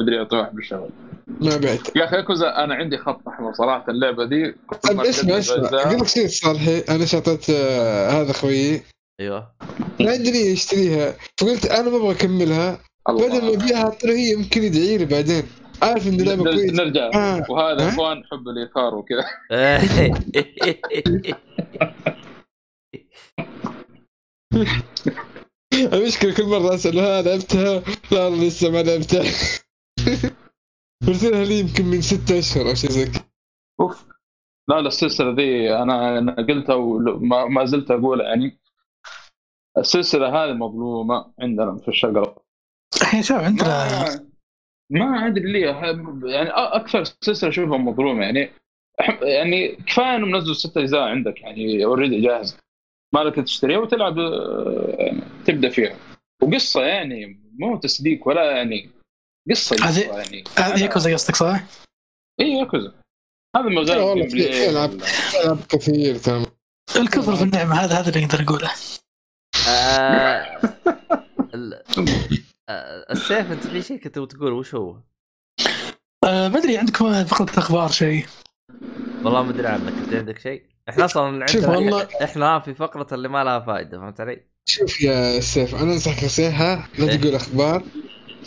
[0.00, 0.90] مدري اطيح بالشغل.
[1.26, 5.68] ما بعت يا أخي ياكوزا أنا عندي خط أحمر صراحة اللعبة دي طيب اسمع اسمع
[5.72, 6.78] أقول لك شيء صالحي.
[6.78, 8.82] أنا شطيت آه، هذا خويي
[9.20, 9.52] أيوه.
[10.00, 12.78] ما أدري يشتريها فقلت أنا ما أبغى أكملها.
[13.08, 15.42] بدل ما ترى هي يمكن يدعي لي بعدين.
[15.82, 16.84] عارف إن اللعبة كويسة.
[16.84, 17.10] نرجع.
[17.14, 17.46] آه.
[17.50, 19.24] وهذا؟ إخوان حب الإيثار وكذا.
[25.92, 27.82] المشكلة كل مرة اساله ها لعبتها؟
[28.12, 29.24] لا لسه ما لعبتها.
[31.06, 33.24] قلت لها لي يمكن من ستة أشهر أو شيء زي كذا.
[33.80, 34.06] أوف.
[34.68, 38.60] لا لا السلسلة ذي أنا أنا قلتها وما ما زلت أقولها يعني.
[39.78, 42.42] السلسلة هذه مظلومة عندنا في الشرق
[43.02, 43.68] الحين شوف عندنا
[44.90, 45.66] ما, ما أدري ليه.
[46.24, 48.24] يعني أكثر سلسلة أشوفها مظلومة.
[48.24, 48.50] يعني
[49.22, 51.40] يعني كفاية انهم نزلوا ست أجزاء عندك.
[51.40, 52.58] يعني اوريدي جاهزه
[53.14, 54.18] ما لك تشتريها وتلعب
[54.98, 55.96] يعني تبدأ فيها.
[56.42, 58.90] وقصة يعني مو تصديق ولا يعني
[59.50, 60.44] قصة هذه يعني.
[60.58, 61.62] هذه ياكوزا قصدك صح؟
[62.40, 62.92] إي ياكوزا
[63.56, 65.00] هذا مجال والله في العاب
[65.68, 66.46] كثير تمام
[66.96, 68.70] الكفر في النعمة هذا هذا اللي نقدر نقوله
[69.68, 70.60] آه،
[72.68, 74.96] آه، السيف أنت في شيء كنت تقول؟ وش هو؟
[76.24, 78.26] آه، ما أدري عندكم فقره أخبار شيء؟
[79.24, 79.92] والله ما أدري عنك.
[79.92, 84.20] أنت عندك شيء؟ إحنا أصلا عندنا والله إحنا في فقرة اللي ما لها فائدة فهمت
[84.20, 87.82] علي؟ شوف يا سيف أنا أنصحك نصيحه لا تقول أخبار.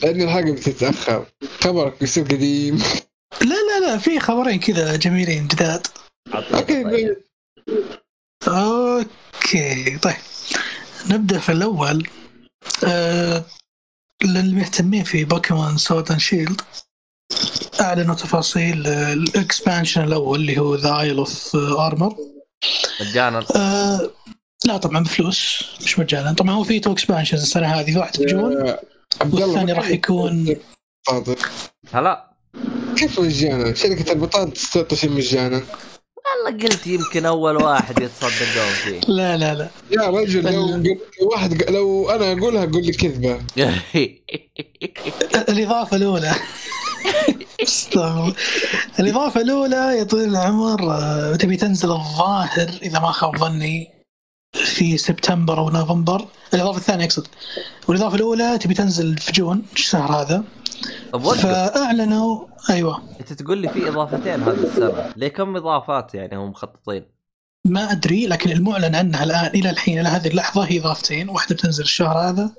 [0.03, 1.25] لأن الحلقة بتتأخر.
[1.62, 2.84] خبرك بيصير قديم.
[3.41, 5.88] لا لا لا في خبرين كذا جميلين جداد.
[6.34, 7.17] أوكي طيب.
[8.47, 10.15] أوكي طيب.
[11.10, 12.08] نبدأ في الأول.
[12.88, 13.45] آه
[14.23, 16.62] للمهتمين في بوكيمون Sword and Shield
[17.82, 22.15] أعلنوا تفاصيل ال expansion الأول اللي هو The Isle of Armor
[23.01, 23.45] مجانا.
[23.56, 24.10] آه
[24.65, 26.34] لا طبعا بفلوس مش مجانا.
[26.34, 28.75] طبعا هو في two expansions السنة هذه واحد في June.
[29.21, 30.56] والثاني راح يكون
[31.91, 32.34] هلا.
[32.95, 35.62] كيف مجانا؟ شركة البطاطس تعطي شيء مجانا؟
[36.45, 39.69] والله قلت يمكن أول واحد يتصدقون فيه لا لا لا.
[39.91, 40.97] يا رجل لو
[41.32, 43.39] واحد لو أنا أقولها قول لي كذبة.
[45.49, 46.34] الإضافة الأولى.
[48.99, 54.02] الإضافة الأولى يا طويل العمر آه، تبي تنزل الظاهر إذا ما خاب ظني.
[54.53, 56.27] في سبتمبر أو نوفمبر.
[56.53, 57.27] الإضافة الثانية أقصد.
[57.87, 60.43] والإضافة الأولى تبي تنزل في جون الشهر هذا؟
[61.13, 63.03] طب فأعلنوا أيوه.
[63.19, 65.13] أنت تقول لي في إضافتين هذه السنة.
[65.15, 67.05] ليه كم إضافات يعني هم مخططين؟
[67.65, 71.29] ما أدري لكن المعلن عنها الآن إلى الحين إلى هذه اللحظة هي إضافتين.
[71.29, 72.51] واحدة بتنزل الشهر هذا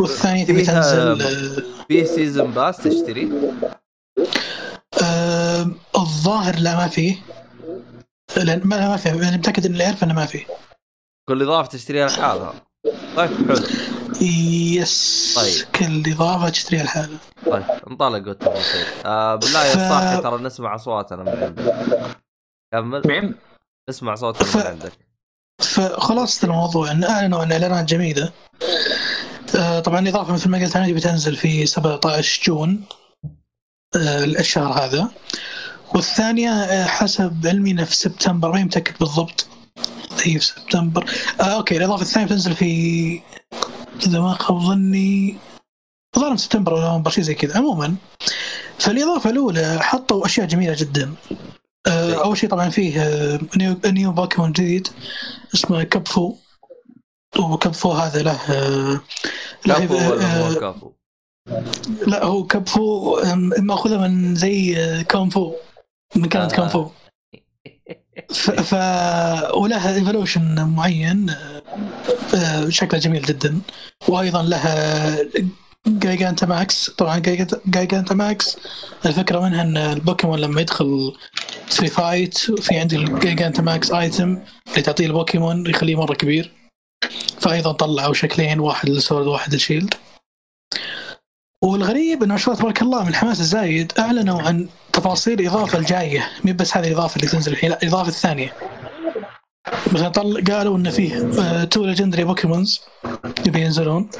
[0.00, 1.22] والثانية تبي تنزل
[1.88, 3.32] في season pass تشتري؟
[5.02, 7.16] آه الظاهر لا ما فيه
[8.36, 9.10] لأن ما ما في.
[9.10, 10.46] أنا متأكد إن اللي يعرف انه ما فيه
[11.28, 12.54] كل إضافة تشتريها لحالها.
[13.16, 13.66] طيب حلو.
[14.20, 15.74] yes طيب.
[15.74, 17.18] كل إضافة تشتريها لحالها.
[17.46, 19.76] طيب انطلق والتفاصيل آه بالله ف...
[19.76, 22.16] يا صاحي ترى نسمع أصواتنا من عندك.
[22.72, 23.02] كمل.
[23.06, 23.34] مين؟
[23.90, 24.56] نسمع صوتنا ف...
[24.56, 24.92] من عندك
[25.60, 28.32] فخلاصة الموضوع إن اعلنوا عن إعلانات جميلة.
[29.56, 32.84] آه طبعا الإضافة مثل ما قلت أنا بتنزل في 17 June
[33.96, 35.08] آه الشهر هذا.
[35.94, 39.46] والثانية آه حسب علمي في سبتمبر ما متاكد بالضبط.
[40.22, 41.10] هي في سبتمبر.
[41.40, 43.20] آه أوكي الإضافة الثانية بتنزل في
[44.06, 45.36] إذا ما خاب ظني
[46.16, 47.56] ظهر في سبتمبر ولا نوفمبر شيء زي كذا.
[47.56, 47.94] عموما
[48.78, 51.14] فالإضافة الأولى حطوا أشياء جميلة جدا.
[51.86, 54.88] آه أول شيء طبعا فيه آه new, new بوكيمون جديد
[55.54, 56.34] اسمه Kubfu.
[57.38, 59.00] و Kubfu هذا له آه
[59.66, 60.92] له آه Kubfu.
[62.06, 63.20] لا هو Kubfu
[63.58, 64.76] مأخوذة من زي
[65.10, 65.54] كونغ فو
[66.16, 66.56] من كانت آه.
[66.56, 66.90] كونغ فو.
[69.54, 71.34] ولها evolution معين
[72.34, 73.60] آه، شكله جميل جدا.
[74.08, 75.16] وأيضا لها
[75.86, 77.18] Gigantamax طبعا
[77.66, 78.56] Gigantamax
[79.06, 81.16] الفكرة منها إن البوكيمون لما يدخل
[81.66, 84.38] في fight في عندي ال Gigantamax item
[84.70, 86.52] اللي تعطيه البوكيمون يخليه مرة كبير.
[87.40, 89.94] فايضا طلعوا شكلين واحد لل Sword وواحد لل Shield
[91.62, 96.28] والغريب إنه ما شاء الله تبارك الله من الحماس الزايد أعلنوا عن تفاصيل الاضافه الجاية
[96.44, 98.52] مي بس هذه الإضافة اللي تنزل الحين؟ لا الإضافة الثانية.
[99.92, 102.80] مثلا طل قالوا انه فيه two legendary Pokemons
[103.46, 104.10] يبي ينزلون.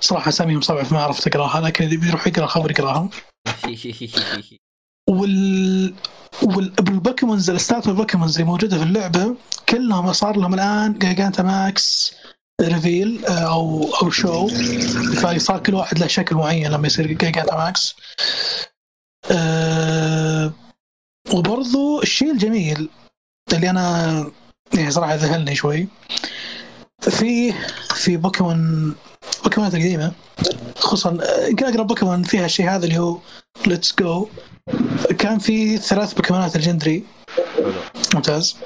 [0.00, 3.10] صراحة أساميهم صعبة فما عرفت اقراها لكن اللي بيروح يقرأ خبر يقراهم.
[5.10, 5.94] وال
[6.42, 9.36] وال Pokemons ال starter ال Pokemons اللي موجودة في اللعبة
[9.68, 12.14] كلهم صار لهم الآن Gigantamax
[12.62, 14.48] reveal أو أو show
[15.14, 17.96] فصار كل واحد له شكل معين لما يصير Gigantamax
[19.30, 20.52] أه
[21.32, 22.88] وبرضو الشيء الجميل
[23.52, 24.30] اللي أنا
[24.74, 25.88] يعني صراحة ذهلني شوي
[27.00, 27.52] في
[27.94, 28.94] في بوكيمون
[29.44, 30.12] بوكيمونات القديمة
[30.76, 31.18] خصوصا
[31.62, 33.18] أقرب بوكيمون فيها الشيء هذا اللي هو
[33.66, 34.28] Let's Go
[35.18, 37.04] كان في ثلاث بوكيمونات legendary.
[38.14, 38.56] ممتاز.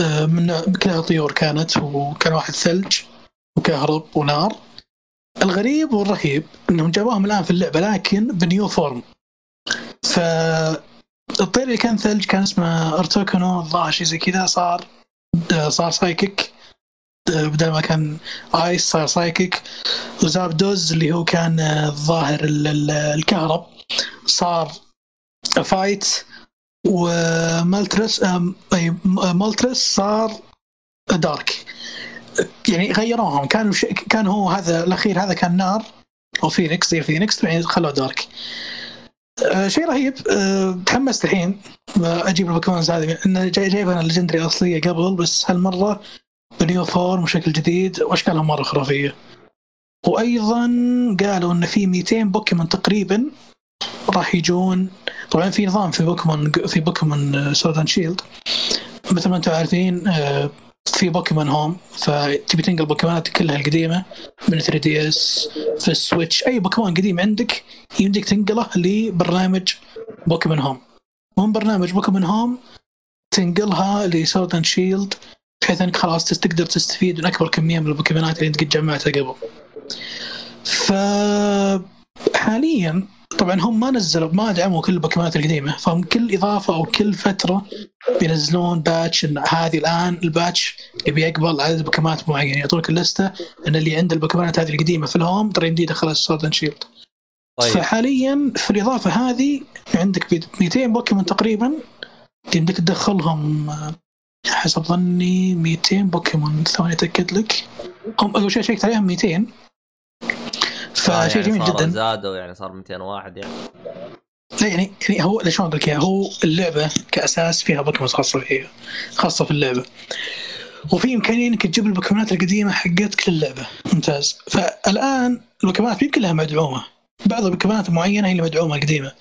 [0.00, 2.96] آه، من كلها طيور كانت وكان واحد ثلج
[3.58, 4.56] وكهرب ونار.
[5.42, 9.02] الغريب والرهيب إنهم جابوهم الآن في اللعبة لكن ب new form.
[10.06, 10.18] ف
[11.40, 14.86] الطير اللي كان ثلج كان اسمه Articuno الظاهر شيء زي كذا صار
[15.68, 16.52] صار psychic
[17.28, 18.18] بدل ما كان
[18.54, 19.62] ice صار psychic
[20.22, 23.66] و Zapdos اللي هو كان الظاهر الكهرب.
[24.26, 24.72] صار
[25.64, 26.24] fight
[26.86, 28.22] و Moltres
[29.04, 30.32] Moltres صار
[31.10, 31.66] dark
[32.68, 33.46] يعني غيروهم.
[33.46, 33.72] كانوا.
[34.10, 35.84] كان هو هذا الأخير هذا كان نار
[36.44, 38.28] أو فينيكس زي فينيكس بعدين خلوه dark
[39.44, 40.14] آه شيء رهيب.
[40.30, 41.60] آه تحمست الحين
[42.02, 46.00] أجيب ال Pokemons هذه إنه جاي جايب أنا ال legendary الاصليه قبل بس هالمرة
[46.60, 49.14] ب new form وشكل جديد وأشكالهم مرة خرافية.
[50.06, 50.66] وأيضا
[51.20, 53.24] قالوا إن في 200 بوكيمون تقريبا
[54.14, 54.90] راح يجون.
[55.30, 58.20] طبعا في نظام في بوكيمون في بوكيمون Sword and Shield
[59.12, 60.50] مثل ما أنتم عارفين آه،
[60.88, 64.04] في Pokemon Home فتبي تنقل بوكيمونات كلها القديمة
[64.48, 67.64] من 3 DS في ال Switch أي بوكيمون قديم عندك
[68.00, 69.74] يمديك تنقله لبرنامج
[70.26, 70.80] Pokemon Home
[71.38, 72.58] من برنامج Pokemon Home
[73.30, 75.14] تنقلها ل Sword and Shield
[75.62, 79.34] بحيث إنك خلاص تقدر تستفيد من أكبر كمية من البوكيمونات اللي انت قد جمعتها قبل.
[80.64, 80.92] ف
[82.36, 83.06] حاليا
[83.38, 85.76] طبعا هم ما نزلوا ما دعموا كل البوكيمونات القديمة.
[85.76, 87.66] فهم كل إضافة أو كل فترة
[88.20, 92.58] بينزلون patch إن هذه الآن ال patch يبي يقبل عدد بوكيمونات معين.
[92.58, 93.32] يعطونك اللستة
[93.68, 96.84] إن اللي عنده البوكيمونات هذه القديمة في ال Home ترى يمديه يدخلها Sword Shield
[97.60, 97.72] طيب.
[97.72, 99.60] فحاليا في الإضافة هذه
[99.94, 101.72] عندك 200 بوكيمون تقريبا
[102.54, 103.70] يمديك تدخلهم
[104.46, 107.64] حسب ظني 200 بوكيمون ثواني أتأكد لك.
[108.20, 109.46] هم أول شيء شيكت عليهم 200
[110.96, 111.88] فشيء يعني جميل جدا.
[111.90, 113.52] زادوا يعني صار 201 يعني.
[114.62, 118.68] يعني يعني هو شلون أقول لك هو اللعبة كأساس فيها بوكيمون خاصة فيها
[119.14, 119.84] خاصة في اللعبة.
[120.92, 124.38] وفي إمكانية إنك تجيب البوكيمونات القديمة حقتك للعبه ممتاز.
[124.50, 126.84] فالآن البوكيمونات مو كلها مدعومة.
[127.26, 129.12] بعض البوكيمونات معينة هي اللي مدعومة القديمة.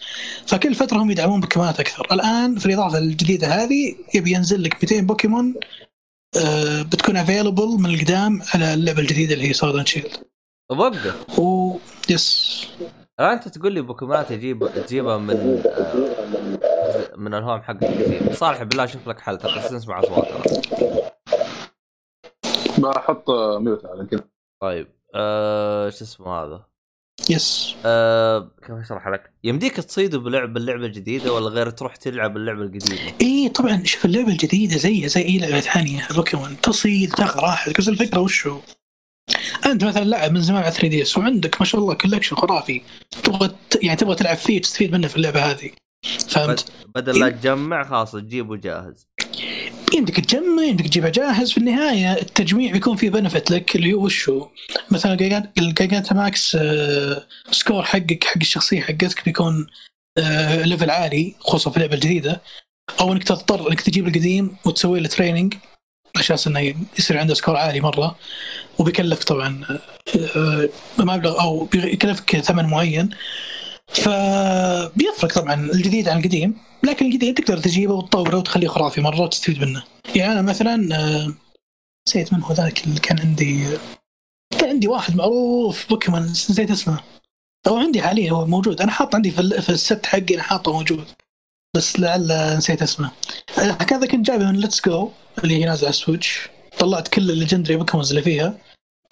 [0.47, 2.07] فكل فترة هم يدعمون بوكيمونات أكثر.
[2.11, 5.55] الآن في الإضافة الجديدة هذه يبي ينزل لك 200 بوكيمون
[6.37, 10.17] آه بتكون available من القدام على اللعبة الجديدة اللي هي Sword and Shield
[10.71, 11.77] وقف و
[12.09, 12.67] yes.
[13.19, 18.63] الان أنت تقول لي بوكيمونات تجيب تجيبها من آه من ال Home حق القديم صالح
[18.63, 20.27] بالله شوف لك حل ترى بس نسمع اصوات
[22.79, 24.23] بحط mute على كذا
[24.61, 26.65] طيب آه شو اسمه هذا؟
[27.29, 27.75] yes.
[27.85, 33.13] آه كيف أشرح لك؟ يمديك تصيد بلعب باللعبة الجديدة ولا غير تروح تلعب اللعبة القديمة؟
[33.21, 36.07] اي طبعا شوف اللعبة الجديدة زي زي أي لعبة ثانية.
[36.15, 38.59] بوكيمون تصيد تاخذ راحتك بس الفكرة وش هو؟
[39.65, 42.81] أنت مثلا لاعب من زمان على 3 DS وعندك ما شاء الله collection خرافي.
[43.23, 45.71] تبغى يعني تبغى تلعب فيه تستفيد منه في اللعبة هذه.
[46.29, 49.07] فهمت؟ بدل لا تجمع خلاص تجيبه جاهز.
[49.95, 51.51] يمديك تجمع يمديك تجيبها جاهز.
[51.51, 54.47] في النهاية التجميع بيكون فيه benefit لك اللي هو وشو؟
[54.91, 55.13] مثلا
[55.57, 56.57] ال Gigantamax
[57.51, 59.67] score حقك حق الشخصية حقتك بيكون
[60.63, 62.41] level آه، عالي خصوصا في اللعبة الجديدة.
[62.99, 65.53] أو إنك تضطر إنك تجيب القديم وتسوي له training
[66.17, 68.15] عشان إنه يصير عنده score عالي مرة
[68.79, 69.65] وبيكلف طبعا
[70.35, 73.09] آه، مبلغ أو بيكلفك ثمن معين.
[73.87, 79.83] فبيفرق طبعا الجديد عن القديم لكن الجديد تقدر تجيبه وتطوره وتخليه خرافي مرة وتستفيد منه.
[80.15, 81.33] يعني أنا مثلا آه،
[82.07, 83.77] نسيت من هو ذاك اللي كان عندي
[84.59, 86.99] كان عندي واحد معروف بوكيمون نسيت اسمه.
[87.67, 88.81] أو عندي حاليا هو موجود.
[88.81, 91.05] أنا حاط عندي في ال set حقي أنا حاطه موجود.
[91.75, 93.11] بس لعل نسيت اسمه.
[93.57, 95.11] هكذا كنت جايبه من Let's Go
[95.43, 98.57] اللي هي نازلة على ال Switch طلعت كل ال legendary Pokemons اللي فيها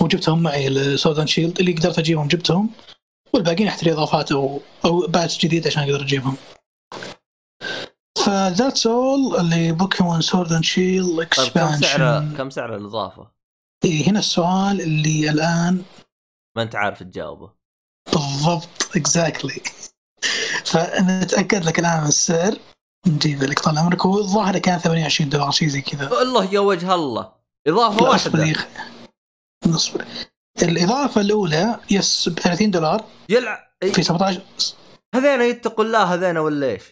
[0.01, 2.69] وجبتهم معي ل Sword and Shield اللي قدرت أجيبهم جبتهم
[3.33, 6.37] والباقيين احتري إضافات أو أو patch جديد عشان أقدر أجيبهم.
[8.25, 13.31] ف that's all اللي Pokemon Sword and Shield expansion كم سعر كم سعر الإضافة؟
[13.85, 15.83] إيه هنا السؤال اللي الآن
[16.57, 17.51] ما أنت عارف تجاوبه.
[18.13, 19.61] بالضبط exactly
[20.65, 22.57] فنتاكد لك الآن السعر.
[23.07, 24.05] نجيب لك طال عمرك.
[24.05, 26.21] هو الظاهر كان 28 دولار شيء زي كذا.
[26.21, 27.31] الله يا وجه الله.
[27.67, 28.55] إضافة واحدة.
[29.65, 30.05] اصبر
[30.61, 34.41] الإضافة الأولى yes ب 30 دولار يلعب في 17
[35.15, 36.83] هذين يتقوا الله هذين ولا إيش؟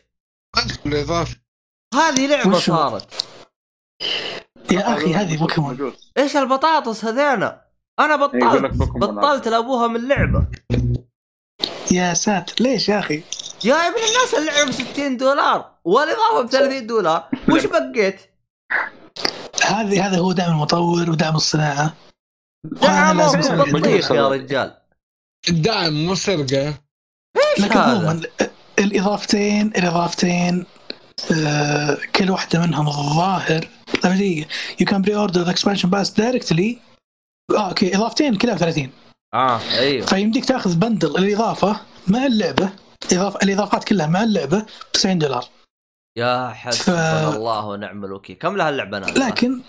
[0.85, 1.35] الإضافة.
[1.95, 3.25] هذه لعبة صارت.
[4.71, 5.93] يا أخي هذه بوكيمون.
[6.17, 7.61] إيش البطاطس هذينا؟
[7.99, 8.75] أنا بطلت.
[8.95, 10.47] بطلت لأبوها من لعبة.
[11.91, 13.23] يا ساتر ليش يا أخي؟
[13.63, 18.19] يا ابن الناس اللعبه ب 60 دولار والاضافة ب 30 دولار وش بقيت؟
[19.65, 21.93] هذه هذا هو دعم المطور ودعم الصناعة.
[22.63, 23.17] دعم
[23.71, 24.77] بطيخ يا رجال.
[25.49, 26.73] الدعم مو سرقة.
[27.57, 28.21] إيش هذا؟
[28.79, 30.65] الاضافتين الإضافتين
[31.37, 33.67] آه كل واحدة منهم الظاهر
[34.03, 34.47] طيب دقيقة.
[34.79, 36.79] you can pre-order the expansion pass directly
[37.51, 38.89] آه okay إضافتين كلها ب 30
[39.33, 40.05] آه أيوه.
[40.05, 42.69] فيمديك تاخذ bundle الإضافة مع اللعبة.
[43.11, 45.45] اضافه الإضافات كلها مع اللعبة 90 دولار.
[46.17, 47.35] يا حسبنا ف...
[47.35, 48.35] الله ونعم الوكيل.
[48.35, 49.61] كم لها اللعبة نازلة؟ لكن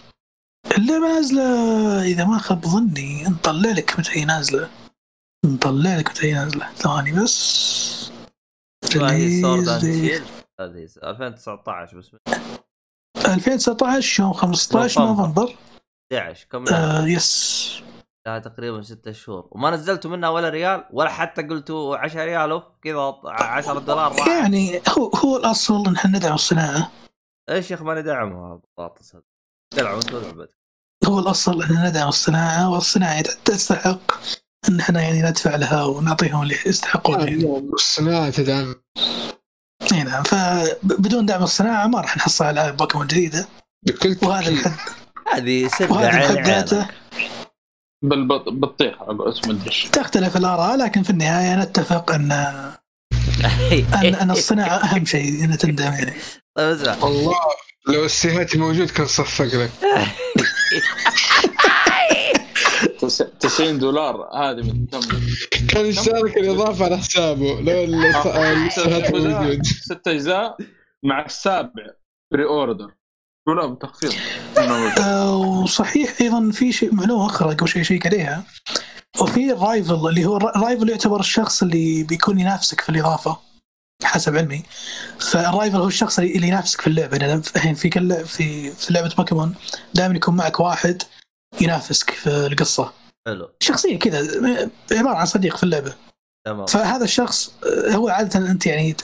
[0.79, 3.25] اللعبة نازلة إذا ما خاب ظني.
[3.25, 4.71] نطلع لك متى هي نازلة.
[5.47, 6.73] نطلع لك متى هي نازلة.
[6.75, 8.13] ثواني بس.
[8.95, 9.47] هذه
[10.61, 12.11] هذه 2019 بس.
[13.17, 15.57] 2019 يوم 15 نوفمبر.
[16.13, 17.83] 11 كم آه يس
[18.27, 19.49] لا تقريبا ستة شهور.
[19.51, 24.29] وما نزلتوا منها ولا ريال ولا حتى قلتوا 10 ريال أوف كذا 10 دولار راح.
[24.29, 26.91] يعني هو هو الأصل إن إحنا ندعم الصناعة.
[27.51, 29.25] إيش يا أخي ما ندعمها البطاطس هذا
[29.77, 30.57] دلعوا لعبتك
[31.05, 34.13] هو الأصل إن ندعم الصناعة والصناعة تستحق
[34.69, 37.21] إن إحنا يعني ندفع لها ونعطيهم اللي يستحقون.
[37.21, 37.69] يعني.
[37.75, 38.75] الصناعة تدعم.
[39.93, 43.49] إي نعم فبدون دعم الصناعة ما راح نحصل العاب بوكيمون جديدة.
[43.87, 44.73] بكل وهذا الحد
[45.33, 46.89] هذه وهذا الحد ذاته
[48.03, 52.33] بالبطيخ اسم الدش تختلف الآراء لكن في النهاية نتفق ان
[53.95, 56.13] ان, أن الصناعة أهم شيء إن تندعم يعني.
[56.57, 57.35] طيب والله
[57.89, 59.71] لو السيهاتي موجود كان صفق لك.
[63.41, 65.01] 90 دولار هذه من كم؟
[65.69, 69.63] كان يشترك الإضافة على حسابه لو السيهاتي موجود.
[69.67, 70.57] ست إجزاء
[71.05, 71.87] مع السابع
[72.33, 72.91] pre-order
[73.49, 74.13] ولا بتخفيض
[75.01, 78.45] آه، وصحيح أيضا في شيء معلومه أخرى قبل شيء شيء عليها
[79.21, 83.39] وفي ال rival اللي هو ال rival يعتبر الشخص اللي بيكون ينافسك في الإضافة
[84.05, 84.63] حسب علمي.
[85.21, 87.17] فال rival هو الشخص اللي ينافسك في اللعبة.
[87.17, 89.55] يعني الحين في كل في في لعبة بوكيمون
[89.95, 91.03] دائما يكون معك واحد
[91.61, 92.93] ينافسك في القصة.
[93.27, 93.51] حلو.
[93.61, 94.19] شخصية كذا
[94.93, 95.95] عبارة عن صديق في اللعبة.
[96.47, 96.67] تمام.
[96.67, 97.55] فهذا الشخص
[97.89, 98.97] هو عادة أنت يعني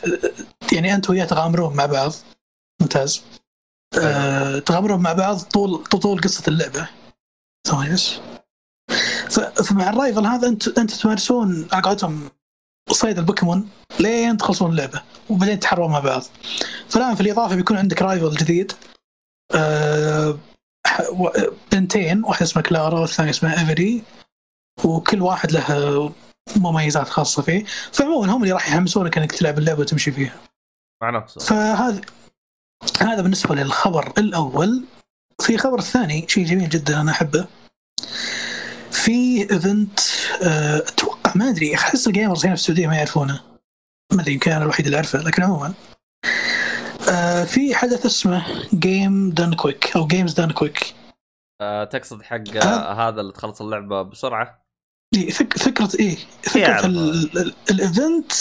[0.73, 2.13] يعني أنت وياه تغامرون مع بعض.
[2.81, 3.23] ممتاز.
[3.99, 6.89] أه تغامرون مع بعض طول طول قصة اللعبة.
[7.93, 8.21] بس.
[9.65, 12.31] فمع ال rival هذا انت انت تمارسون على قولتهم
[12.91, 13.69] صيد البوكيمون
[14.01, 16.23] لين تخلصون اللعبة وبعدين تحرروا مع بعض.
[16.89, 18.73] فالآن في الإضافة بيكون عندك rival جديد.
[19.55, 20.39] أه
[21.73, 24.03] بنتين واحدة اسمها كلارا والثانيه اسمها إيفري
[24.85, 26.13] وكل واحد له
[26.57, 27.65] مميزات خاصة فيه.
[27.93, 30.37] فعموما هم اللي راح يحمسونك إنك تلعب اللعبة وتمشي فيها.
[31.03, 32.01] مع نفسه فهذا
[33.01, 34.85] هذا بالنسبة للخبر الأول.
[35.41, 37.47] في خبر الثاني شيء جميل جدا أنا أحبه.
[38.91, 40.01] في event
[40.43, 43.41] أتوقع ما أدري أحس ال gamers هنا في السعودية ما يعرفونه.
[44.13, 45.75] ما أدري يمكن أنا الوحيد اللي أعرفه لكن عموما.
[47.11, 50.95] آه في حدث اسمه Game Done Quick أو Games Done Quick
[51.61, 54.65] آه تقصد حق آه هذا اللي تخلص اللعبة بسرعة؟
[55.31, 56.87] فك فكرة إيه فكرة
[57.71, 58.33] ال event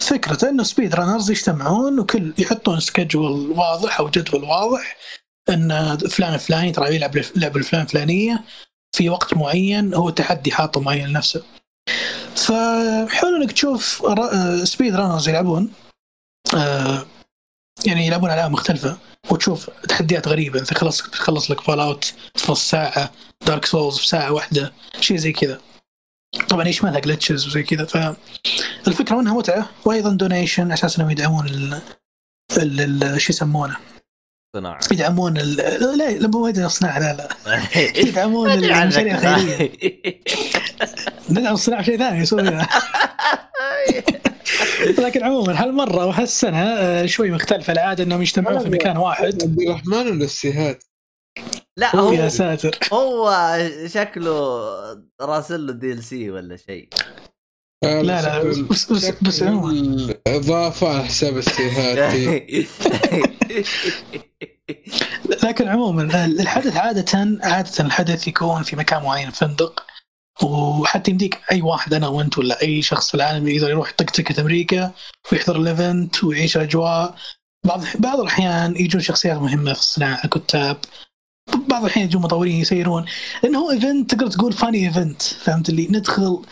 [0.00, 4.96] فكرته إنه speedrunners يجتمعون وكل يحطون schedule واضح أو جدول واضح
[5.48, 8.44] إن فلان الفلاني ترى يلعب اللعبه الفلان الفلانيه
[8.96, 11.42] في وقت معين هو تحدي حاطه معين لنفسه.
[12.36, 14.02] فحلو انك تشوف
[14.64, 15.72] speedrunners يلعبون
[16.56, 17.06] آه
[17.86, 18.98] يعني يلعبون ألعاب مختلفة
[19.30, 23.12] وتشوف تحديات غريبة انت خلص تخلص لك Fallout في نص ساعة
[23.46, 25.60] Dark Souls في ساعة واحدة شيء زي كذا.
[26.48, 28.16] طبعا يشملها glitches وزي كذا
[28.84, 31.80] فالفكرة منها متعة وأيضا donation على أساس انهم يدعمون ال
[33.20, 33.76] شو يسمونه؟
[34.56, 34.80] صناعة.
[34.92, 35.56] يدعمون ال...
[35.56, 37.62] لا لا مو الصناعة لا لا.
[38.00, 39.72] يدعمون المشاريع الخيرية.
[41.30, 42.68] ندعم الصناعة شيء ثاني يسوونها
[44.98, 49.42] لكن عموما هالمرة وهالسنة شوي مختلفة العادة إنهم يجتمعون في مكان واحد.
[49.42, 50.84] عبد الرحمن ولا السيهات؟
[51.80, 52.78] لا هو يا ساتر.
[52.92, 54.60] هو شكله
[55.20, 56.88] راسل له DLC ولا شيء.
[57.82, 62.14] لا لا بس بس بس عموما اضافه على حساب السيهات
[65.44, 69.84] لكن عموما الحدث عادة عادة الحدث يكون في مكان معين فندق
[70.42, 74.38] وحتى يمديك أي واحد أنا وأنت ولا أي شخص في العالم يقدر يروح يطق ticket
[74.38, 74.92] أمريكا
[75.32, 77.14] ويحضر ال event ويعيش الاجواء
[77.66, 80.76] بعض بعض الأحيان يجون شخصيات مهمة في الصناعة كتاب
[81.56, 83.04] بعض الاحيان يجون مطورين يسيرون.
[83.42, 86.42] لأنه هو event تقدر تقول funny event فهمت اللي؟ ندخل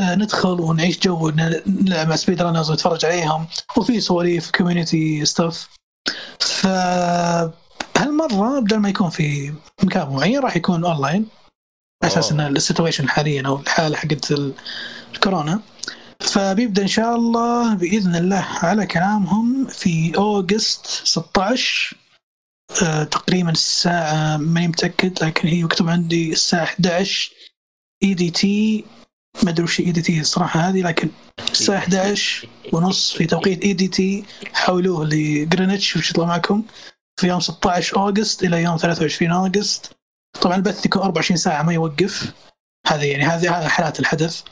[0.00, 1.30] ندخل ونعيش جو
[1.66, 3.46] نلعب مع speedrunners ونتفرج عليهم
[3.76, 5.68] وفي سواليف community stuff
[6.40, 6.66] ف
[7.96, 9.52] هالمرة بدل ما يكون في
[9.82, 11.26] مكان معين راح يكون اونلاين
[12.02, 14.34] على أساس إن ال situation حاليا أو الحالة حقت
[15.14, 15.60] الكورونا.
[16.20, 22.07] فبيبدأ إن شاء الله بإذن الله على كلامهم في August 16 أه
[23.10, 27.32] تقريبا الساعة ماني متأكد لكن هي مكتوب عندي الساعة 11
[28.02, 28.84] EDT
[29.42, 31.08] ما أدري وش EDT الصراحة هذه لكن
[31.50, 36.64] الساعة 11 ونص في توقيت EDT حولوه لجرينتش وش يطلع معكم؟
[37.20, 39.96] في يوم 16 August إلى يوم 23 August.
[40.40, 42.32] طبعا البث يكون 24 ساعة ما يوقف.
[42.86, 44.42] هذه يعني هذه هذه حالات الحدث.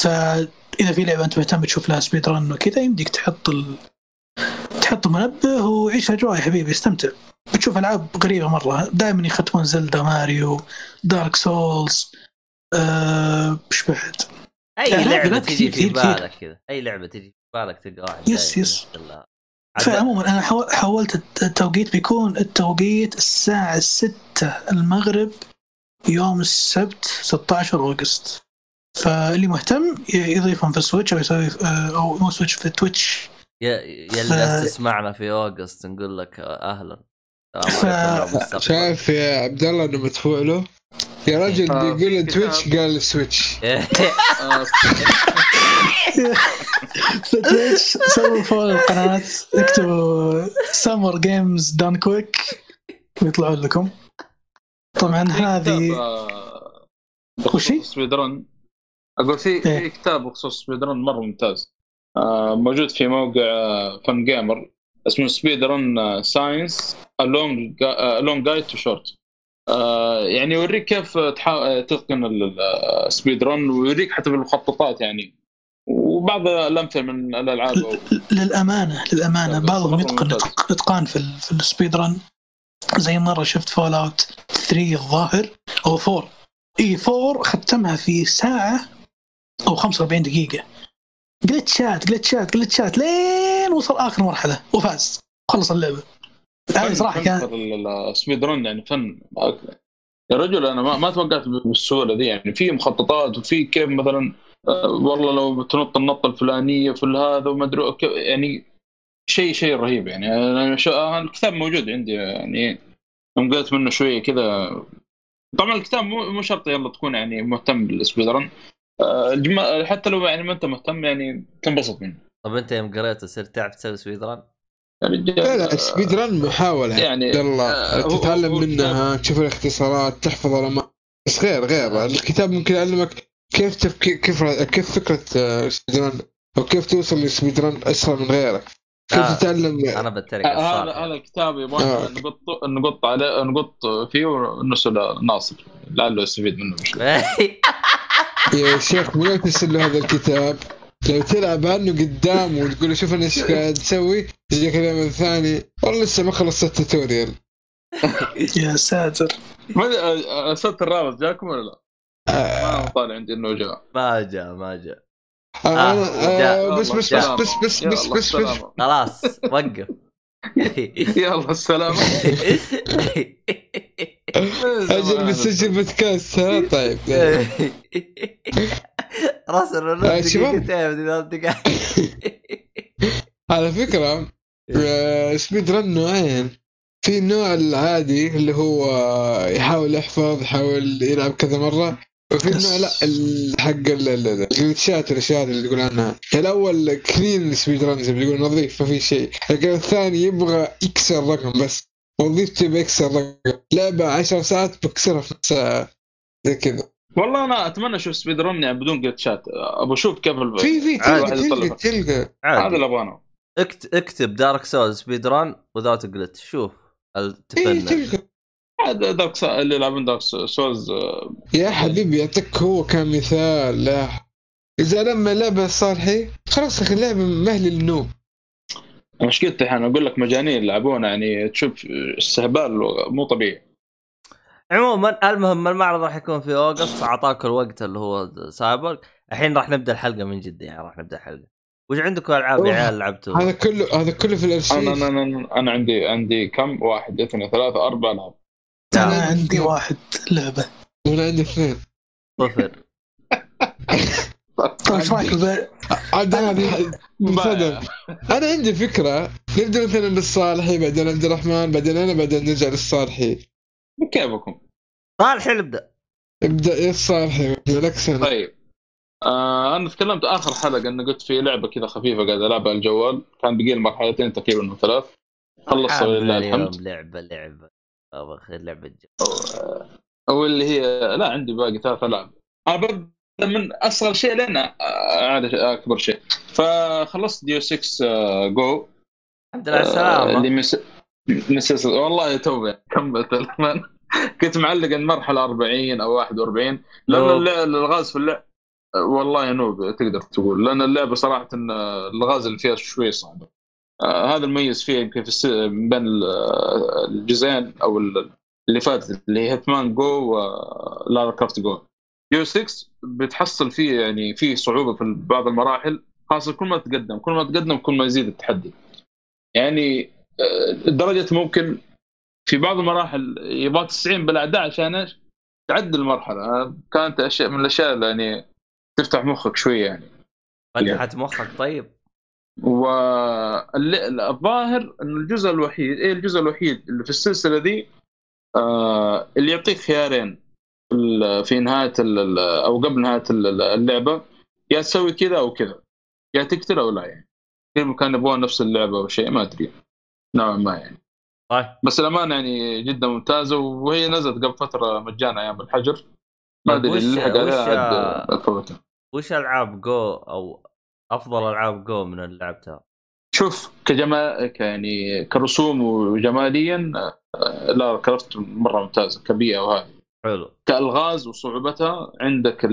[0.00, 3.74] فإذا في لعبة أنت مهتم تشوف لها speedrun وكذا يمديك تحط ال...
[4.80, 7.08] تحط منبه وعيش اجواء يا حبيبي استمتع.
[7.54, 8.88] بتشوف ألعاب غريبه مرة.
[8.92, 10.60] دائما يختمون زلدا ماريو
[11.04, 12.12] Dark Souls
[12.74, 13.58] أه...
[13.72, 14.16] إيش بعد؟
[14.78, 18.86] أي لعبة تجي في بالك كذا؟ أي لعبة تجي في بالك تلقى واحد yes yes.
[19.80, 20.40] فعموما أنا
[20.70, 24.12] حولت التوقيت بيكون التوقيت الساعة 6
[24.72, 25.30] المغرب
[26.08, 28.42] يوم السبت 16 August
[28.96, 31.48] فاللي مهتم يضيفهم في ال Switch أو يسوي
[31.94, 33.30] أو مو Switch في Twitch.
[33.62, 36.96] يا يا اللي تسمعنا في August نقول لك أهلا.
[36.96, 37.17] ف...
[38.58, 40.64] شايف يا عبد الله إنه مدفوع له؟
[41.28, 42.68] يا رجل آه، بيقول في Twitch.
[42.76, 43.80] قال Switch آه،
[47.24, 49.22] في Twitch سووا follow القناة
[49.54, 52.36] اكتبوا Summer Games Done Quick
[53.22, 53.88] ويطلعون لكم.
[55.00, 56.86] طبعا هذه آه،
[57.54, 58.44] وشي؟ بخصوص speedrun
[59.18, 59.60] أقول في إيه.
[59.60, 61.72] في كتاب بخصوص speedrun مرة ممتاز.
[62.16, 64.70] آه، موجود في موقع آه، فن gamer
[65.08, 69.14] اسمه Speedrun Science: A Long Guide to Short
[70.28, 72.24] يعني يوريك كيف تحا- تتقن
[73.06, 75.34] ال speedrun ويوريك حتى بالمخططات يعني.
[75.90, 79.52] وبعض الأمثلة من الألعاب أو- للأمانة للأمانة.
[79.58, 80.32] لا، بعضهم يتقن
[80.70, 82.16] اتقان في ال- في ال speedrun
[82.96, 85.46] زي مرة شفت Fallout 3 الظاهر
[85.86, 86.28] أو 4
[86.80, 88.80] إي 4 ختمها في ساعة
[89.68, 90.64] أو 45 دقيقة.
[91.48, 95.20] glitch ات glitch ات glitch ات لين وصل آخر مرحلة وفاز.
[95.50, 96.02] خلص اللعبة.
[96.76, 99.20] هذه صراحة ال- ال speedrun يعني فن.
[100.30, 102.54] يا رجل أنا ما, ما توقعت بالسهولة دي يعني.
[102.54, 104.32] في مخططات وفي كيف مثلا
[104.68, 108.64] آه، والله لو بتنط النطة الفلانية في هذا وما أدري يعني
[109.30, 110.34] شيء شيء رهيب يعني.
[110.34, 112.78] أنا آه، الكتاب موجود عندي يعني.
[113.38, 114.70] يوم قريت منه شوية كذا.
[115.58, 118.50] طبعا الكتاب مو مو شرط يلا تكون يعني مهتم بال speed run
[119.00, 122.14] آه، الجما- حتى لو يعني ما انت مهتم يعني تنبسط منه.
[122.46, 124.42] طب انت يوم قريته صرت تعرف تسوي speed run؟
[125.04, 126.98] يا رجال لا لا آه، speed run محاولة.
[126.98, 130.78] يعني عبد الله آه، تتعلم هو- منها تشوف الاختصارات تحفظ
[131.28, 136.12] بس غير غير الكتاب ممكن يعلمك كيف تفكير كيف كيف فكرة آه، speed run
[136.58, 138.64] أو كيف توصل ل speed run أسرع من غيرك.
[139.10, 139.34] كيف آه.
[139.34, 142.08] تتعلم أنا بترك هذا الصراحه هذا الكتاب يبغى آه.
[142.08, 142.38] نقط
[142.68, 143.74] نقط عليه نقط
[144.12, 144.94] فيه ونرسل
[145.26, 145.56] ناصر.
[145.90, 146.94] لعله يستفيد منه مش
[148.54, 150.56] يا شيخ مو ترسل له هذا الكتاب؟
[151.08, 155.62] لو تلعب عنه قدام وتقول له شوف أنا إيش قاعد أسوي يجيك اليوم الثاني.
[155.82, 157.34] والله لسه ما خلصت ال tutorial.
[158.56, 159.28] يا ساتر.
[159.76, 159.84] ما
[160.50, 161.80] ارسلت الرابط جاكم ولا لا؟
[162.28, 163.84] آه، ما طالع عندي إنه جاء.
[163.94, 165.04] ما جاء ما جاء.
[165.64, 168.58] آه، آه، بس بس بس بس بس بس بس.
[168.78, 169.88] خلاص وقف.
[171.16, 172.00] يلا السلامة.
[174.36, 176.98] أجل بسجل بودكاست ها؟ طيب
[179.50, 180.20] راسل ونص آه،.
[180.20, 180.68] دقيقتين
[183.50, 184.32] على فكرة
[184.76, 186.50] آه، speed run نوعين.
[187.04, 188.86] في النوع العادي اللي هو
[189.50, 191.98] يحاول يحفظ يحاول يلعب كذا مرة
[192.32, 192.88] وفي النوع لا
[193.64, 196.16] حق ال- ال- ال- الجلتشات الاشياء اللي يقول عنها.
[196.34, 199.30] الأول clean speed run زي ما يقول نظيف ما في شيء.
[199.50, 201.88] لكن الثاني يبغى يكسر رقم بس.
[202.20, 205.88] وظيفته بيكسر رقم لعبة عشر ساعات بكسرها في ساعة.
[206.46, 206.88] زي كذا.
[207.16, 210.98] والله أنا أتمنى أشوف speed run يعني بدون جلتشات أبغى أشوف كيف ال- في في.
[210.98, 213.22] تلقى تلقى هذا اللي ابغاه
[213.58, 216.72] اكت- اكتب دارك سولز سبيد ران وذات جلتش شوف.
[217.16, 218.08] التفنن
[218.92, 223.84] دارك سا- اللي يلعبون دارك سولز آه، يا حبيبي يعطيك هو كمثال.
[223.84, 224.08] لا.
[224.80, 228.10] إذا لما لعبة صالحي خلاص أخي اللعبة مهل للنوم.
[229.22, 231.86] مشكلتي الحين أقول لك مجانين يلعبونها يعني تشوف
[232.18, 232.72] استهبال
[233.10, 233.62] مو طبيعي
[234.70, 238.98] عموما المهم المعرض راح يكون في أوغست اعطاك الوقت اللي هو سايبر
[239.32, 241.46] الحين راح نبدأ الحلقة من جد يعني راح نبدأ الحلقة
[241.90, 242.74] وش عندكم ألعاب يا.
[242.74, 246.82] عيال لعبتوا؟ هذا كله هذا كله في أنا الارشيف أنا أنا, أنا عندي عندي كم؟
[246.82, 248.34] واحد اثنين ثلاثة أربعة ألعاب
[248.96, 249.28] أنا نعم.
[249.28, 249.96] عندي واحد
[250.30, 250.64] لعبة
[251.06, 251.76] وأنا عندي اثنين
[252.40, 252.72] صفر
[254.90, 255.68] إيش رايك بال-
[256.12, 257.80] عاد أنا.
[258.30, 259.30] أنا عندي فكرة.
[259.58, 263.48] نبدأ مثلا للصالحي بعدين عبد الرحمن بعدين أنا بعدين نرجع للصالحي.
[264.12, 264.60] كيفكم؟
[265.20, 265.90] صالح نبدا
[266.42, 268.26] ابدأ يا الصالحي لك سنة.
[268.26, 268.54] طيب.
[269.24, 273.22] آه أنا تكلمت آخر حلقة انه قلت في لعبة كذا خفيفة قاعد ألعبها على الجوال.
[273.42, 275.04] كان بقي لي مرحلتين تقريبا من ثلاث.
[275.66, 276.80] خلصت ولله اليوم الحمد.
[276.80, 277.68] لعبة لعبة.
[278.14, 279.26] أبغى اخذ لعبة جو.
[280.28, 280.80] أو اللي هي
[281.16, 282.30] لا عندي باقي ثلاث ألعاب.
[282.68, 283.10] أنا ببدا
[283.40, 286.20] من أصغر شيء لين اعلى أكبر شيء.
[286.52, 288.86] فخلصت ديو 6 آه، جو
[289.54, 290.76] الحمد لله على آه، اللي السلامه مس...
[291.50, 293.28] مسلسل والله توبة كملت.
[294.40, 298.44] كنت معلق المرحلة 40 أو 41 لأن الغاز في اللعب
[298.96, 300.64] والله نوب تقدر تقول.
[300.64, 301.70] لأن اللعبة صراحة إن
[302.14, 303.46] الغاز اللي فيها شوي صعبة.
[304.02, 305.46] آه هذا المميز فيها يمكن في الس...
[305.66, 306.24] بين ال-
[307.08, 308.30] الجزئين أو ال-
[308.68, 311.80] اللي فاتت اللي هي هيتمان جو ولارا كرافت جو
[312.32, 317.32] جو 6 بتحصل فيه يعني فيه صعوبة في بعض المراحل خاصة كل ما تقدم كل
[317.32, 318.72] ما تقدم كل ما يزيد التحدي.
[319.56, 320.10] يعني
[320.40, 321.78] آه، لدرجه ممكن
[322.48, 325.18] في بعض المراحل يبغى 90 بالاعداء عشان إيش؟
[325.70, 326.74] تعدي المرحلة.
[326.92, 328.44] كانت أشياء من الأشياء اللي يعني
[328.98, 330.04] تفتح مخك شوية يعني.
[330.76, 331.90] فتحت مخك طيب.
[332.62, 333.74] والظاهر
[335.02, 337.86] إن الجزء الوحيد إيه الجزء الوحيد اللي في السلسلة دي؟
[338.56, 340.47] آه اللي يعطيك خيارين.
[341.44, 341.92] في نهاية
[342.64, 343.22] أو قبل نهاية
[343.74, 344.22] اللعبة
[344.70, 345.82] يا تسوي كذا أو كذا
[346.34, 347.28] يا تقتل أو لا يعني.
[347.98, 349.72] كان يبغون نفس اللعبة أو شيء ما أدري.
[350.36, 350.98] نوعا ما يعني.
[351.50, 351.66] طيب.
[351.84, 356.04] بس الأمانة يعني جدا ممتازة وهي نزلت قبل فترة مجانا أيام الحجر.
[356.66, 358.26] ما طيب أدري اللي لحق عليها
[359.14, 360.66] وش ألعاب جو أو
[361.12, 362.80] أفضل ألعاب جو من اللي لعبتها؟
[363.34, 366.92] شوف كجمال يعني كرسوم وجماليا
[367.34, 369.97] آه، لا كرفت مرة ممتازة كبيئه وهذه.
[370.24, 370.50] حلو.
[370.66, 372.68] كألغاز وصعوبتها عندك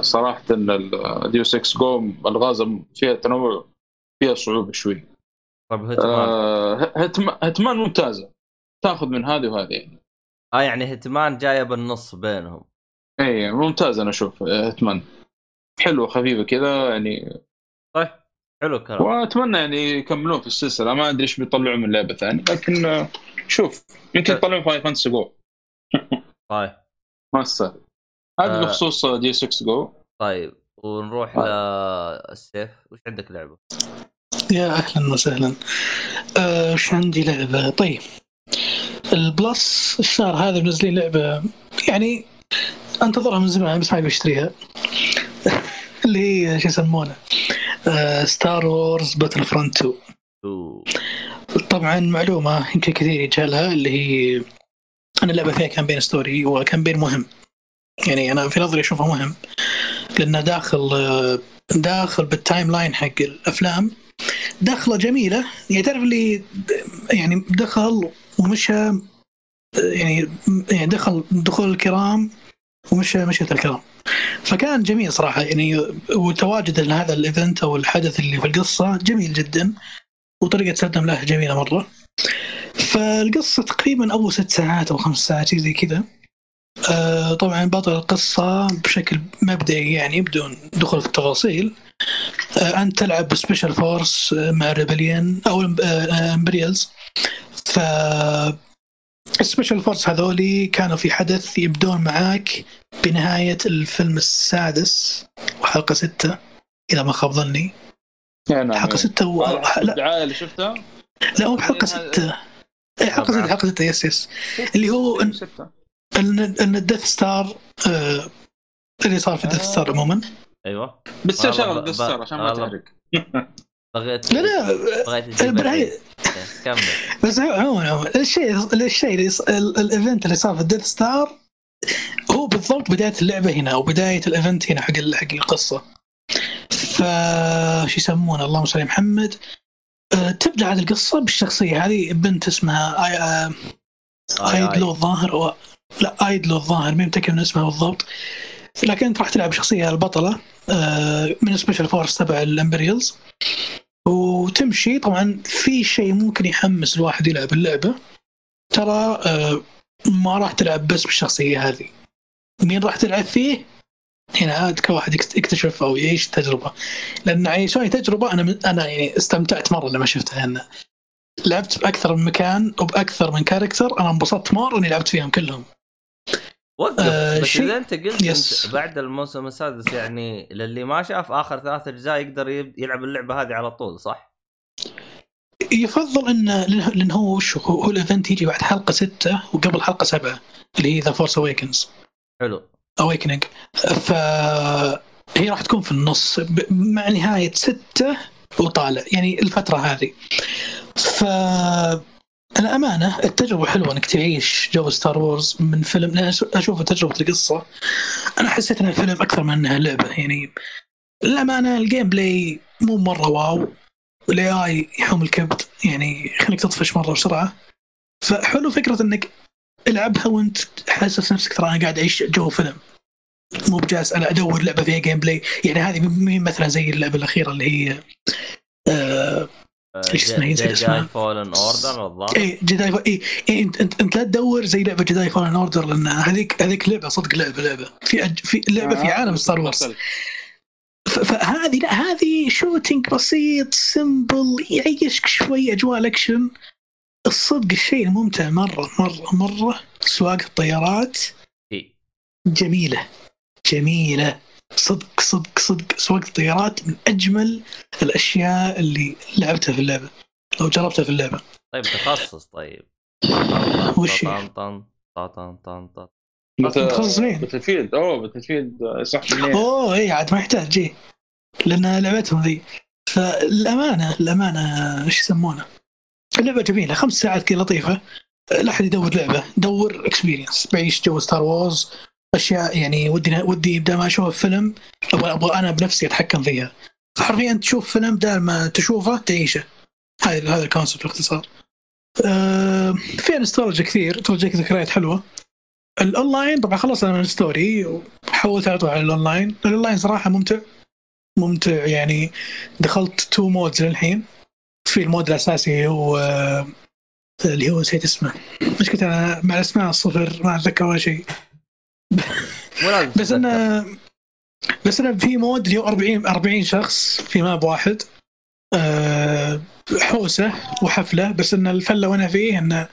[0.00, 2.62] صراحة الديو 6 جو ألغاز
[2.94, 3.68] فيها تنوع
[4.22, 5.04] فيها صعوبة شوي.
[5.70, 6.92] طيب هتمان آه
[7.42, 8.30] هتمان ممتازة.
[8.84, 9.72] تاخذ من هذه وهذه.
[9.72, 9.98] يعني
[10.54, 12.64] آه يعني هتمان جاية بالنص بينهم.
[13.20, 15.02] اي ممتاز أنا أشوف هتمان
[15.80, 17.40] حلوة خفيفة كذا يعني
[17.96, 18.08] طيب
[18.62, 19.02] حلو الكلام.
[19.02, 20.94] وأتمنى يعني يكملون في السلسلة.
[20.94, 23.06] ما أدري إيش بيطلعوا من لعبة ثانية لكن
[23.48, 23.84] شوف
[24.14, 24.32] يمكن.
[24.32, 25.32] يطلعون فاي فانتسي جو
[26.50, 26.72] طيب.
[27.34, 27.80] ما استاهل
[28.40, 28.60] هذا آه.
[28.60, 29.92] بخصوص دي 6 جو.
[30.20, 31.44] طيب ونروح طيب.
[32.30, 33.56] للسيف وش عندك لعبة؟
[34.52, 35.54] يا أهلا وسهلا.
[36.38, 38.00] آه، وش أه عندي لعبة؟ طيب.
[39.12, 41.42] البلس الشهر هذا منزلين لعبة
[41.88, 42.24] يعني
[43.02, 44.50] أنتظرها من زمان بس ما أبي أشتريها.
[46.04, 46.18] اللي
[46.48, 47.16] هي شو يسمونه؟
[48.24, 49.94] Star Wars Battlefront 2
[51.70, 54.42] طبعا معلومة يمكن كثير يجهلها اللي هي
[55.24, 57.26] ان اللعبة فيها campaign story و campaign مهم.
[58.06, 59.34] يعني أنا في نظري اشوفه مهم.
[60.18, 61.40] لأنه داخل
[61.74, 63.90] داخل بال timeline حق الأفلام
[64.60, 65.44] دخله جميلة.
[65.70, 66.42] يعني تعرف اللي
[67.12, 68.92] يعني دخل ومشى
[69.76, 70.28] يعني
[70.70, 72.30] يعني دخل دخول الكرام
[72.92, 73.80] ومشى مشيت الكرام.
[74.44, 75.42] فكان جميل صراحة.
[75.42, 75.78] يعني
[76.16, 79.74] وتواجد هذا ال event أو الحدث اللي في القصة جميل جدا.
[80.42, 81.86] وطريقة سردهم له جميلة مرة.
[82.74, 86.04] فالقصة تقريبا أول ست ساعات أو خمس ساعات زي كذا.
[86.90, 91.74] آه طبعا بطل القصة بشكل مبدئي يعني بدون دخول في التفاصيل.
[92.58, 95.60] آه أنت تلعب ب special force مع Rebellion أو
[96.34, 96.90] Imperials
[97.66, 97.78] ف
[99.40, 102.64] ال special force هذولي كانوا في حدث يبدون معاك
[103.04, 105.26] بنهاية الفيلم السادس
[105.60, 106.38] وحلقة ستة
[106.92, 107.72] إذا ما خاب ظني.
[108.50, 108.72] نعم.
[108.72, 109.62] حلقة ستة و...
[109.78, 110.74] الدعاية اللي شفتها؟
[111.38, 112.36] لا هو بحلقة ستة.
[113.00, 114.28] اي حلقة ستة حلقة ستة yes yes.
[114.74, 117.56] اللي هو إن إن ال Death Star
[117.88, 118.30] آه
[119.04, 120.20] اللي صار في ال Death Star عموما.
[120.66, 121.02] أيوه.
[121.24, 122.84] بس شغل ال Death Star عشان ما تحرق.
[123.94, 126.02] بغيت لا لا بغيت
[126.64, 126.78] كمل.
[127.24, 131.38] بس عموما الشيء الشيء ال event اللي صار في ال Death Star
[132.30, 135.82] هو بالضبط بداية اللعبة هنا أو بداية ال event هنا حق حق القصة.
[136.70, 136.98] ف
[137.86, 139.34] شو يسمونه؟ اللهم صل على محمد.
[140.40, 141.86] تبدأ هذه القصة بالشخصية.
[141.86, 143.18] هذه بنت اسمها آي...
[143.18, 143.52] آه...
[144.40, 145.54] آيدلو الظاهر أو...
[146.00, 148.06] لا آيدلو الظاهر مني متأكد من اسمها بالضبط.
[148.82, 150.40] لكن انت راح تلعب شخصية البطلة
[150.70, 153.16] آه، من special force تبع ال Imperials
[154.08, 157.94] وتمشي طبعا في شيء ممكن يحمس الواحد يلعب اللعبة.
[158.72, 159.62] ترى آه،
[160.06, 161.88] ما راح تلعب بس بالشخصية هذه.
[162.62, 163.64] مين راح تلعب فيه؟
[164.40, 166.72] هنا عاد كواحد يكتشف أو يعيش تجربة.
[167.26, 170.44] لأن عيشوني تجربة أنا أنا يعني استمتعت مرة لما شفتها.
[170.44, 170.68] أنا
[171.46, 175.64] لعبت بأكثر من مكان وبأكثر من character أنا انبسطت مرة إني لعبت فيهم كلهم.
[176.80, 177.00] وقف.
[177.00, 181.88] آه بس إذا أنت قلت أنت بعد الموسم السادس يعني للي ما شاف آخر ثلاث
[181.88, 182.48] أجزاء يقدر
[182.78, 184.34] يلعب اللعبة هذه على طول صح؟
[185.72, 186.62] يفضل ان
[186.94, 190.40] لأن هو وش؟ هو, ال event يجي بعد حلقة ستة وقبل حلقة سبعة
[190.78, 191.88] اللي هي The Force Awakens
[192.40, 192.62] حلو.
[193.00, 194.12] Awakening ف
[195.36, 196.40] هي راح تكون في النص
[196.70, 198.16] مع نهاية ستة
[198.58, 200.12] وطالع يعني الفترة هذه.
[200.96, 201.24] ف
[202.58, 207.62] الأمانة التجربة حلوة إنك تعيش جو Star Wars من فيلم لأن أشوف تجربة القصة.
[208.40, 210.52] أنا حسيت إنها فيلم أكثر من إنها لعبة يعني
[211.24, 213.68] الأمانة ال gameplay مو مرة واو
[214.28, 217.52] وال AI يحوم الكبد يعني يخليك تطفش مرة بسرعة.
[218.24, 219.30] فحلو فكرة إنك
[219.88, 220.58] العبها وانت
[220.88, 222.76] حاسس نفسك ترى أنا قاعد اعيش جو فيلم.
[223.68, 227.70] مو بجالس أنا ادور لعبة فيها gameplay يعني هذه مين مثلا زي اللعبة الأخيرة اللي
[227.70, 228.00] هي
[228.88, 229.48] آه
[229.96, 232.36] إيش اسمها؟ هي Jedi Fallen Order الظاهر.
[232.36, 236.06] اي Jedi اي إيه انت انت إنت لا تدور زي لعبة Jedi Fallen Order لأن
[236.06, 237.90] هذيك هذيك لعبة صدق لعبه لعبة.
[238.02, 238.38] في أج...
[238.38, 239.94] في لعبة في آه، عالم Star Wars
[241.08, 246.50] فهذه لا هذه shooting بسيط simple يعيشك شوي أجواء الأكشن.
[247.26, 249.80] الصدق الشيء الممتع مرة مرة مرة.
[250.00, 251.18] سواق الطيارات.
[252.46, 253.08] جميلة
[253.72, 254.40] جميلة.
[254.76, 255.98] صدق صدق صدق.
[255.98, 257.62] سواقة الطيارات من أجمل
[258.02, 260.10] الأشياء اللي لعبتها في اللعبة
[260.60, 261.40] أو جربتها في اللعبة.
[261.72, 262.82] طيب تخصص طيب.
[263.98, 264.84] وش طن طن
[265.16, 266.06] طن طن طن
[266.60, 269.22] متخصص مين؟ بتلفيد أوه بتلفيد صح
[269.54, 270.94] أوه إي عاد ما يحتاج جي
[271.66, 272.62] لأن لعبتهم ذي.
[273.08, 275.64] فالأمانة الأمانة إيش يسمونه؟
[276.38, 278.00] اللعبة جميلة خمس ساعات كذا لطيفة.
[278.50, 281.90] لا أحد يدور لعبة دور اكسبيرينس بعيش جو ستار وورز
[282.34, 284.74] أشياء يعني ودي ودي بدل ما أشوف فيلم
[285.14, 286.72] أبغى أبغى أنا بنفسي أتحكم فيها.
[287.18, 289.64] فحرفيا تشوف فيلم بدل ما تشوفه تعيشه.
[290.22, 291.46] هذا هذا ال concept باختصار.
[292.24, 295.22] أه فيها نستولجيا كثير ترجيك ذكريات حلوة.
[296.00, 300.30] الاونلاين طبعا خلصنا من ال story وحولت على طول على ال online ال online صراحة
[300.30, 300.58] ممتع
[301.38, 302.32] ممتع يعني
[302.80, 304.24] دخلت two modes للحين.
[304.88, 306.18] في ال mode الأساسي هو
[307.44, 308.32] اللي هو نسيت اسمه.
[308.80, 311.24] مشكلة أنا؟ مع الأسماء الصفر ما أتذكر ولا شيء.
[313.16, 313.84] بس إنه
[314.86, 318.02] بس إنه في mode اللي هو 40 40 شخص في map واحد.
[318.74, 319.60] أه
[320.00, 322.88] حوسة وحفلة بس إن الفلة وأنا فيه؟ انه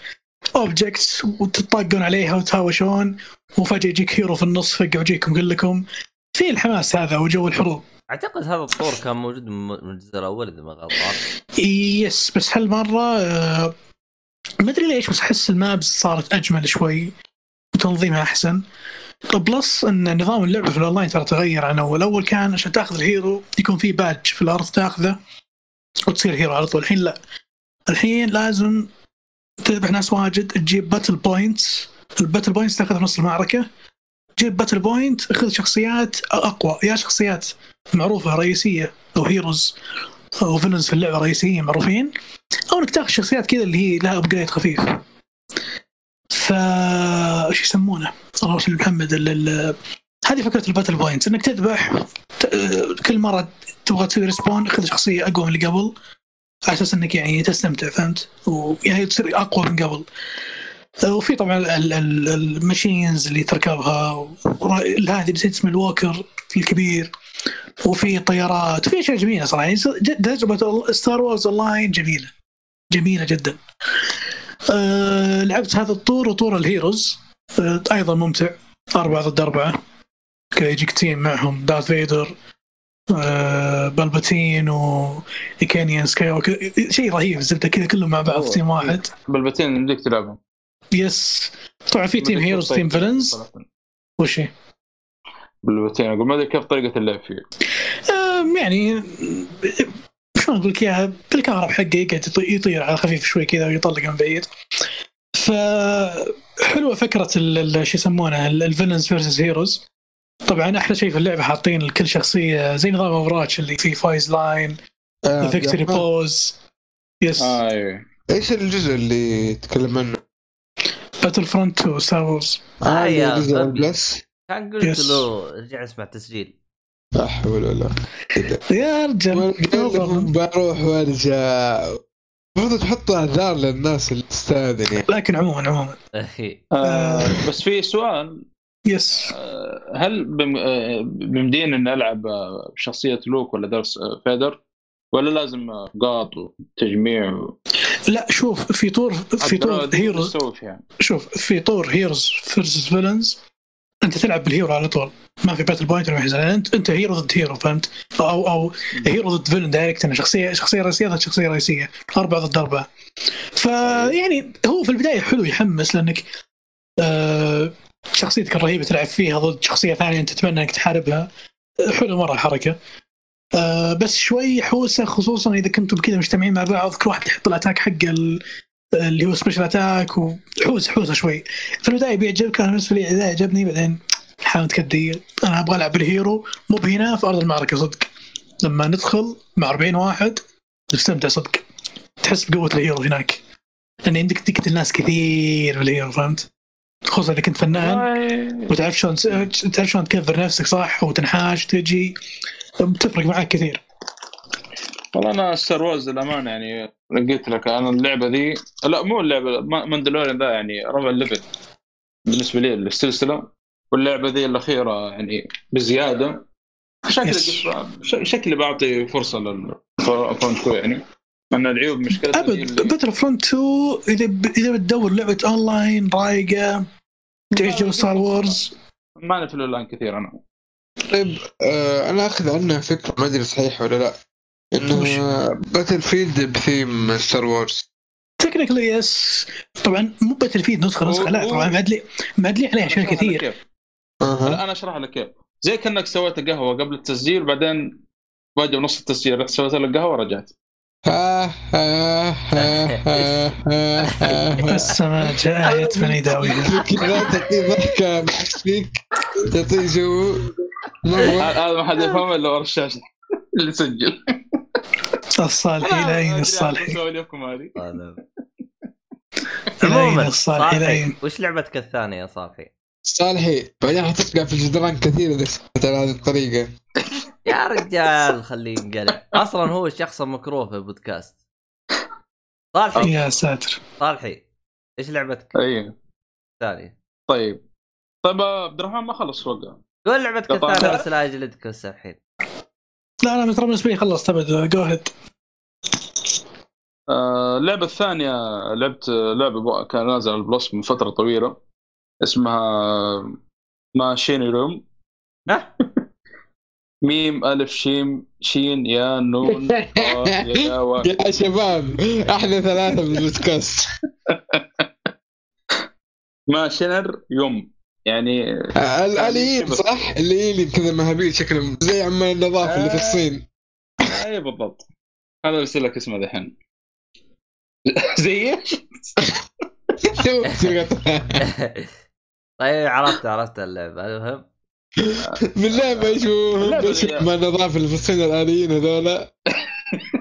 [0.55, 3.17] objectives وتطاقون عليها وتهاوشون
[3.57, 5.83] وفجأة يجيك hero في النص فجأة يجيكم كلكم
[6.37, 10.71] في الحماس هذا وجو الحروب؟ أعتقد هذا الطور كان موجود من الجزء الأول إذا ما
[10.71, 11.15] غلطان
[11.57, 13.73] yes بس هالمرة آه
[14.61, 17.11] ما أدري ليش بس أحس ال maps صارت أجمل شوي
[17.75, 18.61] وتنظيمها أحسن.
[19.33, 22.01] plus إن نظام اللعبة في الأونلاين ترى تغير عن أول.
[22.01, 25.19] أول كان عشان تأخذ ال hero يكون في باج في الأرض تأخذه
[26.07, 26.81] وتصير hero على طول.
[26.81, 27.21] الحين لا.
[27.89, 28.87] الحين لازم
[29.65, 31.89] تذبح ناس واجد تجيب battle points
[32.21, 33.65] ال battle points تاخذها في نص المعركة.
[34.39, 36.79] جيب battle point خذ شخصيات أقوى.
[36.83, 37.47] يا شخصيات
[37.93, 39.75] معروفة رئيسية أو heroes
[40.41, 42.11] أو villains في اللعبة رئيسيين معروفين
[42.71, 44.81] أو إنك تاخذ شخصيات كذا اللي هي لها upgrade خفيف
[46.29, 46.53] ف
[47.49, 48.11] إيش يسمونه؟
[48.43, 49.13] الله يسلم محمد.
[50.25, 51.93] هذه فكرة ال battle points إنك تذبح
[53.05, 53.49] كل مرة
[53.85, 55.93] تبغى تسوي respawn خذ شخصية أقوى من اللي قبل
[56.67, 60.03] على أساس إنك يعني تستمتع فهمت؟ ويعني تصير أقوى من قبل.
[61.03, 64.27] وفي طبعا ال machines اللي تركبها
[65.09, 66.23] هذه نسيت اسم ال walker
[66.57, 67.11] الكبير
[67.85, 69.75] وفي طيارات في أشياء جميلة صراحة يعني
[70.23, 72.31] تجربة Star Wars اون جميلة
[72.93, 73.57] جميلة جدا.
[74.71, 77.19] أه لعبت هذا الطور وطور ال heroes
[77.59, 78.49] أه أيضا ممتع
[78.95, 79.83] أربعة ضد أربعة.
[80.61, 82.35] يجيك team معهم Darth Vader
[83.15, 86.41] أه Palpatine وإيكانيان سكاي
[86.89, 89.07] شيء رهيب الزبده كذا كلهم مع بعض في team واحد.
[89.27, 90.37] Palpatine يمديك تلعبهم.
[90.93, 91.51] yes
[91.91, 93.43] طبعا في team heroes team villains
[94.21, 94.41] وش
[95.63, 97.35] Palpatine أقول ما أدري كيف طريقة اللعب فيه.
[98.61, 99.03] يعني
[100.37, 104.45] شلون أقول لك إياها؟ بالكهرب حقه يقعد يطير على خفيف شوي كذا ويطلق من بعيد.
[105.35, 105.51] ف
[106.63, 107.27] حلوة فكرة
[107.83, 109.87] شو يسمونها ال villains versus heroes
[110.47, 114.77] طبعا أحلى شيء في اللعبة حاطين لكل شخصية زي نظام Overwatch اللي فيه voice line
[115.51, 116.55] victory pose
[117.23, 120.17] yes آه إيش الجزء اللي تكلم عنه؟
[121.23, 123.39] Battlefront 2 Star Wars آه يا.
[123.63, 124.23] plus
[124.59, 125.09] كان قلت yes.
[125.09, 126.53] له رجع اسمع التسجيل.
[127.15, 127.89] لا حول ولا
[128.71, 129.53] يا رجال
[130.31, 131.83] بروح وأرجع.
[132.57, 135.05] المفروض تحطوا أعذار للناس اللي تستأذن يعني.
[135.09, 135.95] لكن عموما عموما.
[136.71, 138.41] آه بس في سؤال.
[138.87, 139.33] yes.
[139.35, 144.63] آه، هل بم- آه، بمديني اني ألعب آه، بشخصية لوك ولا Darth آه، Vader؟
[145.13, 147.59] ولا لازم آه، قاط وتجميع و...
[148.07, 153.39] لا شوف في طور في طور heroes فيها شوف في طور heroes versus villains
[154.03, 155.11] انت تلعب بال hero على طول.
[155.43, 157.89] ما في battle point ولا زي- انت انت hero ضد hero فهمت؟
[158.19, 158.73] أو أو
[159.07, 161.89] hero ضد villain direct أنا شخصيه شخصية رئيسية ضد شخصية رئيسية.
[162.17, 162.87] أربعة ضد أربعة.
[163.51, 166.23] فيعني هو في البداية حلو يحمس لأنك
[166.99, 167.71] آه
[168.13, 171.31] شخصيتك الرهيبة تلعب فيها ضد شخصية ثانية أنت تتمنى إنك تحاربها.
[171.99, 172.75] حلو مرة الحركه
[173.55, 177.52] آه بس شوي حوسة خصوصا إذا كنتم كذا مجتمعين مع بعض كل واحد يحط ال
[177.52, 178.39] attack حقه
[178.93, 181.43] اللي هو special attack وحوس حوسه شوي.
[181.81, 183.99] في البدايه بيعجبك أنا بالنسبة لي إذا عجبني بعدين
[184.43, 188.03] حاول تكدي أنا أبغى ألعب بال hero مو بهنا في أرض المعركة صدق.
[188.63, 190.39] لما ندخل مع 40 واحد
[190.93, 191.51] نستمتع صدق.
[192.23, 193.41] تحس بقوة ال hero هناك.
[194.05, 196.51] لأن عندك تقتل ناس كثير بال hero فهمت؟
[197.05, 198.67] خصوصا إذا كنت فنان.
[198.71, 199.15] وتعرف شلون
[199.71, 202.13] تعرف شلون تكفر نفسك صح؟ وتنحاش وتجي
[202.81, 203.81] بتفرق معك كثير.
[205.15, 208.53] والله أنا ستار وورز للأمانة يعني قلت لك أنا اللعبة ذي
[208.85, 211.39] لا مو اللعبة ما- ماندلوريان ذا يعني ربع الليفل
[212.27, 213.51] بالنسبة لي السلسله
[213.91, 216.45] واللعبة ذي الأخيرة يعني بزيادة.
[217.09, 217.33] شكلي
[218.25, 221.01] شكلي بعطي فرصة لل front 2 يعني.
[221.53, 223.63] ان العيوب مشكلتها هي ابد باتل فرونت 2
[224.07, 224.45] إذا ب...
[224.57, 226.85] إذا بتدور لعبة اونلاين رايقة
[227.57, 228.77] تعيش جو ستار وورز
[229.21, 230.39] ماني في الاونلاين كثير أنا.
[231.11, 234.13] طيب آه أنا أخذ عنها فكرة ما أدري صحيح ولا لا.
[234.73, 237.91] إنه باتل فيلد بثيم ستار وورز
[238.41, 239.47] technically yes
[239.83, 242.03] طبعا مو باتل فيلد نسخة نسخة لا طبعا معدلي
[242.37, 243.53] معدلي عليها اشياء كثير.
[244.21, 244.63] أه.
[244.63, 245.27] أنا أشرح لك كيف.
[245.61, 248.05] زي كأنك سويت قهوة قبل التسجيل وبعدين
[248.57, 250.51] باجي بنص التسجيل رحت سويت لك قهوة ورجعت.
[254.69, 258.25] السماء جاءت من يداويها كذا تعطيه ضحكه
[258.63, 258.91] فيك
[259.53, 260.35] تعطيه جو.
[261.05, 263.01] هذا ما حد يفهم إلا ورا الشاشة
[263.59, 264.23] اللي سجل
[265.45, 266.93] الصالحي لاين الصالحي
[269.83, 272.69] عموما صالحي وش لعبتك الثانية يا صالحي؟
[273.05, 276.69] صالحي بعدين حتفقع في الجدران كثير إذا على هذه الطريقة.
[277.51, 279.27] يا رجال خليه ينقلع.
[279.33, 281.47] أصلا هو الشخص المكروه في البودكاست.
[282.77, 283.13] صالحي.
[283.13, 283.81] يا ساتر.
[283.99, 284.43] صالحي
[284.99, 285.95] إيش لعبتك؟ أيوه
[286.63, 286.99] الثانية.
[287.29, 287.71] طيب.
[288.25, 289.77] طيب عبد الرحمن ما خلص وقع
[290.07, 292.15] قول لعبتك الثانية بس لا أجلدك هسه الحين
[293.23, 295.09] لا لا ترى بالنسبة لي خلصت ابد جو هيد
[297.09, 298.33] اللعبة الثانية
[298.73, 301.57] لعبت لعبة كان نازل على البلس من فترة طويلة
[302.23, 303.37] اسمها
[303.97, 304.87] ماشيني روم.
[307.03, 309.69] ميم ألف شيم شين يا نون
[310.57, 310.97] يا, و...
[311.25, 313.89] يا شباب إحنا ثلاثة بالبودكاست
[316.49, 317.71] ماشينر يوم.
[318.05, 318.51] يعني
[319.05, 323.47] الاليين صح؟ اللي كذا مهابيل شكلهم زي عمال النظافة اللي في الصين.
[324.25, 324.87] اي بالضبط.
[325.45, 326.57] هذا برسل لك اسمه دحين
[328.23, 328.75] زي إيش؟
[332.59, 334.05] طيب عرفت عرفت اللعبة.
[334.05, 334.51] المهم
[335.55, 339.35] باللعبه إيش إيش ما في الصين الآليين هذولا؟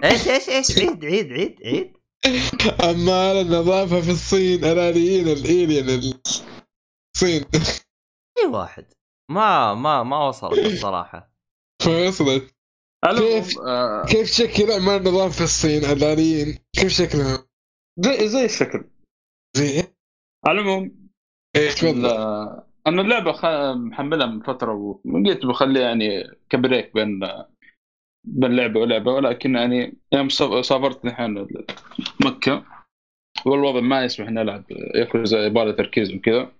[0.05, 1.93] إيش إيش إيش؟ عيد عيد عيد عيد.
[2.81, 6.21] عمال النظافه في الصين الآليين الالين
[7.17, 7.45] الصين
[8.39, 8.93] أي واحد.
[9.31, 11.35] ما ما ما وصلت الصراحة.
[11.83, 12.55] فوصلت.
[13.05, 14.05] كيف آه.
[14.07, 17.50] كيف شكل اعمال النظافه في الصين الآليين؟ كيف شكلهم؟
[18.01, 18.85] زي زي الشكل.
[19.57, 19.83] زي
[20.47, 21.09] على العموم
[21.57, 21.85] إيش
[22.87, 23.45] أنا اللعبة خ...
[23.75, 24.73] محملها من فترة
[25.05, 27.21] وقلت بخليها يعني كبريك بين
[28.25, 30.29] بين لعبة ولعبة ولكن يعني يوم
[30.63, 31.47] سافرت الحين
[32.25, 32.65] مكة
[33.47, 36.53] والوضع ما يسمح إني ألعب ياكوزا يبغى تركيز وكذا.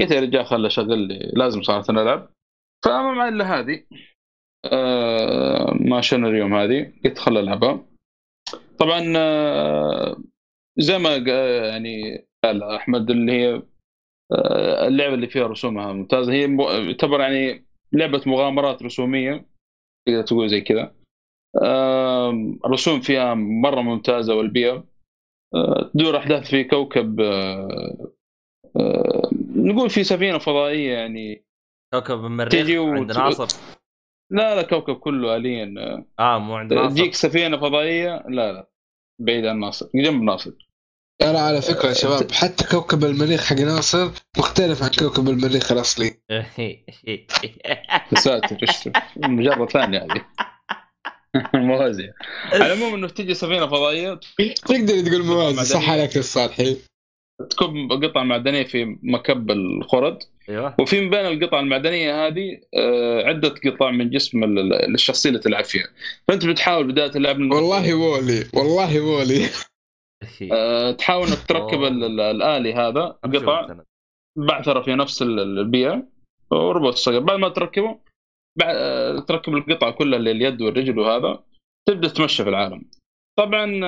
[0.00, 2.30] قلت يا رجال خله شغل لي لازم صارت ألعب.
[2.84, 3.84] فما معي إلا هذه
[4.72, 7.84] آه ما شنو اليوم هذه قلت خل ألعبها.
[8.78, 10.16] طبعا آه
[10.78, 11.16] زي ما
[11.70, 13.62] يعني قال أحمد اللي هي
[14.32, 16.32] آه اللعبة اللي فيها رسومها ممتازة.
[16.32, 16.56] هي
[16.92, 19.46] تعتبر يعني لعبة مغامرات رسومية
[20.08, 20.94] تقدر تقول زي كذا.
[22.64, 24.84] الرسوم فيها مرة ممتازة والبيئة
[25.54, 28.10] آه تدور أحداث في كوكب آه
[29.56, 31.46] نقول في سفينة فضائية يعني.
[31.94, 32.98] كوكب المريخ تجي وت...
[32.98, 33.60] عند ناصر؟
[34.32, 35.78] لا لا كوكب كله الين
[36.18, 36.90] آه مو عند ناصر.
[36.90, 38.70] تجيك سفينة فضائية لا لا
[39.20, 40.65] بعيد عن ناصر جنب ناصر.
[41.18, 46.14] ترى على فكرة يا شباب حتى كوكب المريخ حق ناصر مختلف عن كوكب المريخ الأصلي.
[48.24, 50.24] ساتر إيش مجرد ثانية هذه.
[51.54, 52.14] موازية.
[52.52, 54.20] على العموم إنه تجي سفينة فضائية
[54.66, 56.76] تقدر تقول موازي صح عليك الصالحي
[57.50, 60.18] تكب قطع معدنية في مكب الخرد.
[60.48, 60.74] أيوه.
[60.80, 62.60] وفي من بين القطع المعدنية هذه
[63.24, 64.44] عدة قطع من جسم
[64.94, 65.88] الشخصية اللي تلعب فيها.
[66.28, 69.48] فأنت بتحاول بداية اللعب والله وولي والله وولي
[70.98, 73.76] تحاول إنك تركب الآلي هذا قطع.
[74.38, 76.08] بعثره في نفس البيئه
[76.50, 77.98] وربط الصقر بعد ما تركبه
[78.58, 78.74] بعد
[79.24, 81.44] تركب القطع كلها اللي اليد والرجل وهذا
[81.88, 82.90] تبدأ تمشي في العالم.
[83.38, 83.80] طبعا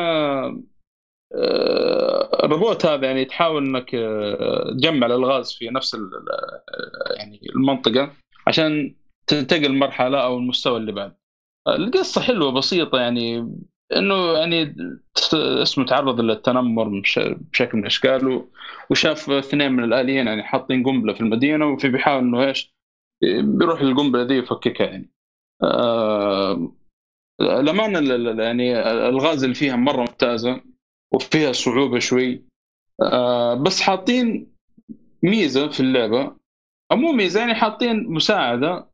[2.44, 3.90] الروبوت هذا يعني تحاول إنك
[4.78, 5.96] تجمع الألغاز في نفس
[7.16, 8.12] يعني المنطقة
[8.46, 11.16] عشان تنتقل مرحله أو المستوى اللي بعد.
[11.68, 13.54] القصة حلوة بسيطة يعني.
[13.96, 14.76] إنه يعني
[15.62, 17.02] اسمه تعرض للتنمر
[17.52, 18.44] بشكل من الاشكال
[18.90, 22.74] وشاف اثنين من الآليين يعني حاطين قنبلة في المدينة وفي بيحاول إنه إيش
[23.42, 25.10] بيروح القنبله دي يفككها يعني.
[25.62, 26.72] آه
[27.40, 27.98] الأمانة
[28.42, 30.60] يعني الغاز اللي فيها مرة ممتازة
[31.14, 32.44] وفيها صعوبة شوي.
[33.02, 34.52] آه بس حاطين
[35.22, 36.36] ميزة في اللعبة.
[36.92, 38.90] أو مو ميزة يعني حاطين مساعدة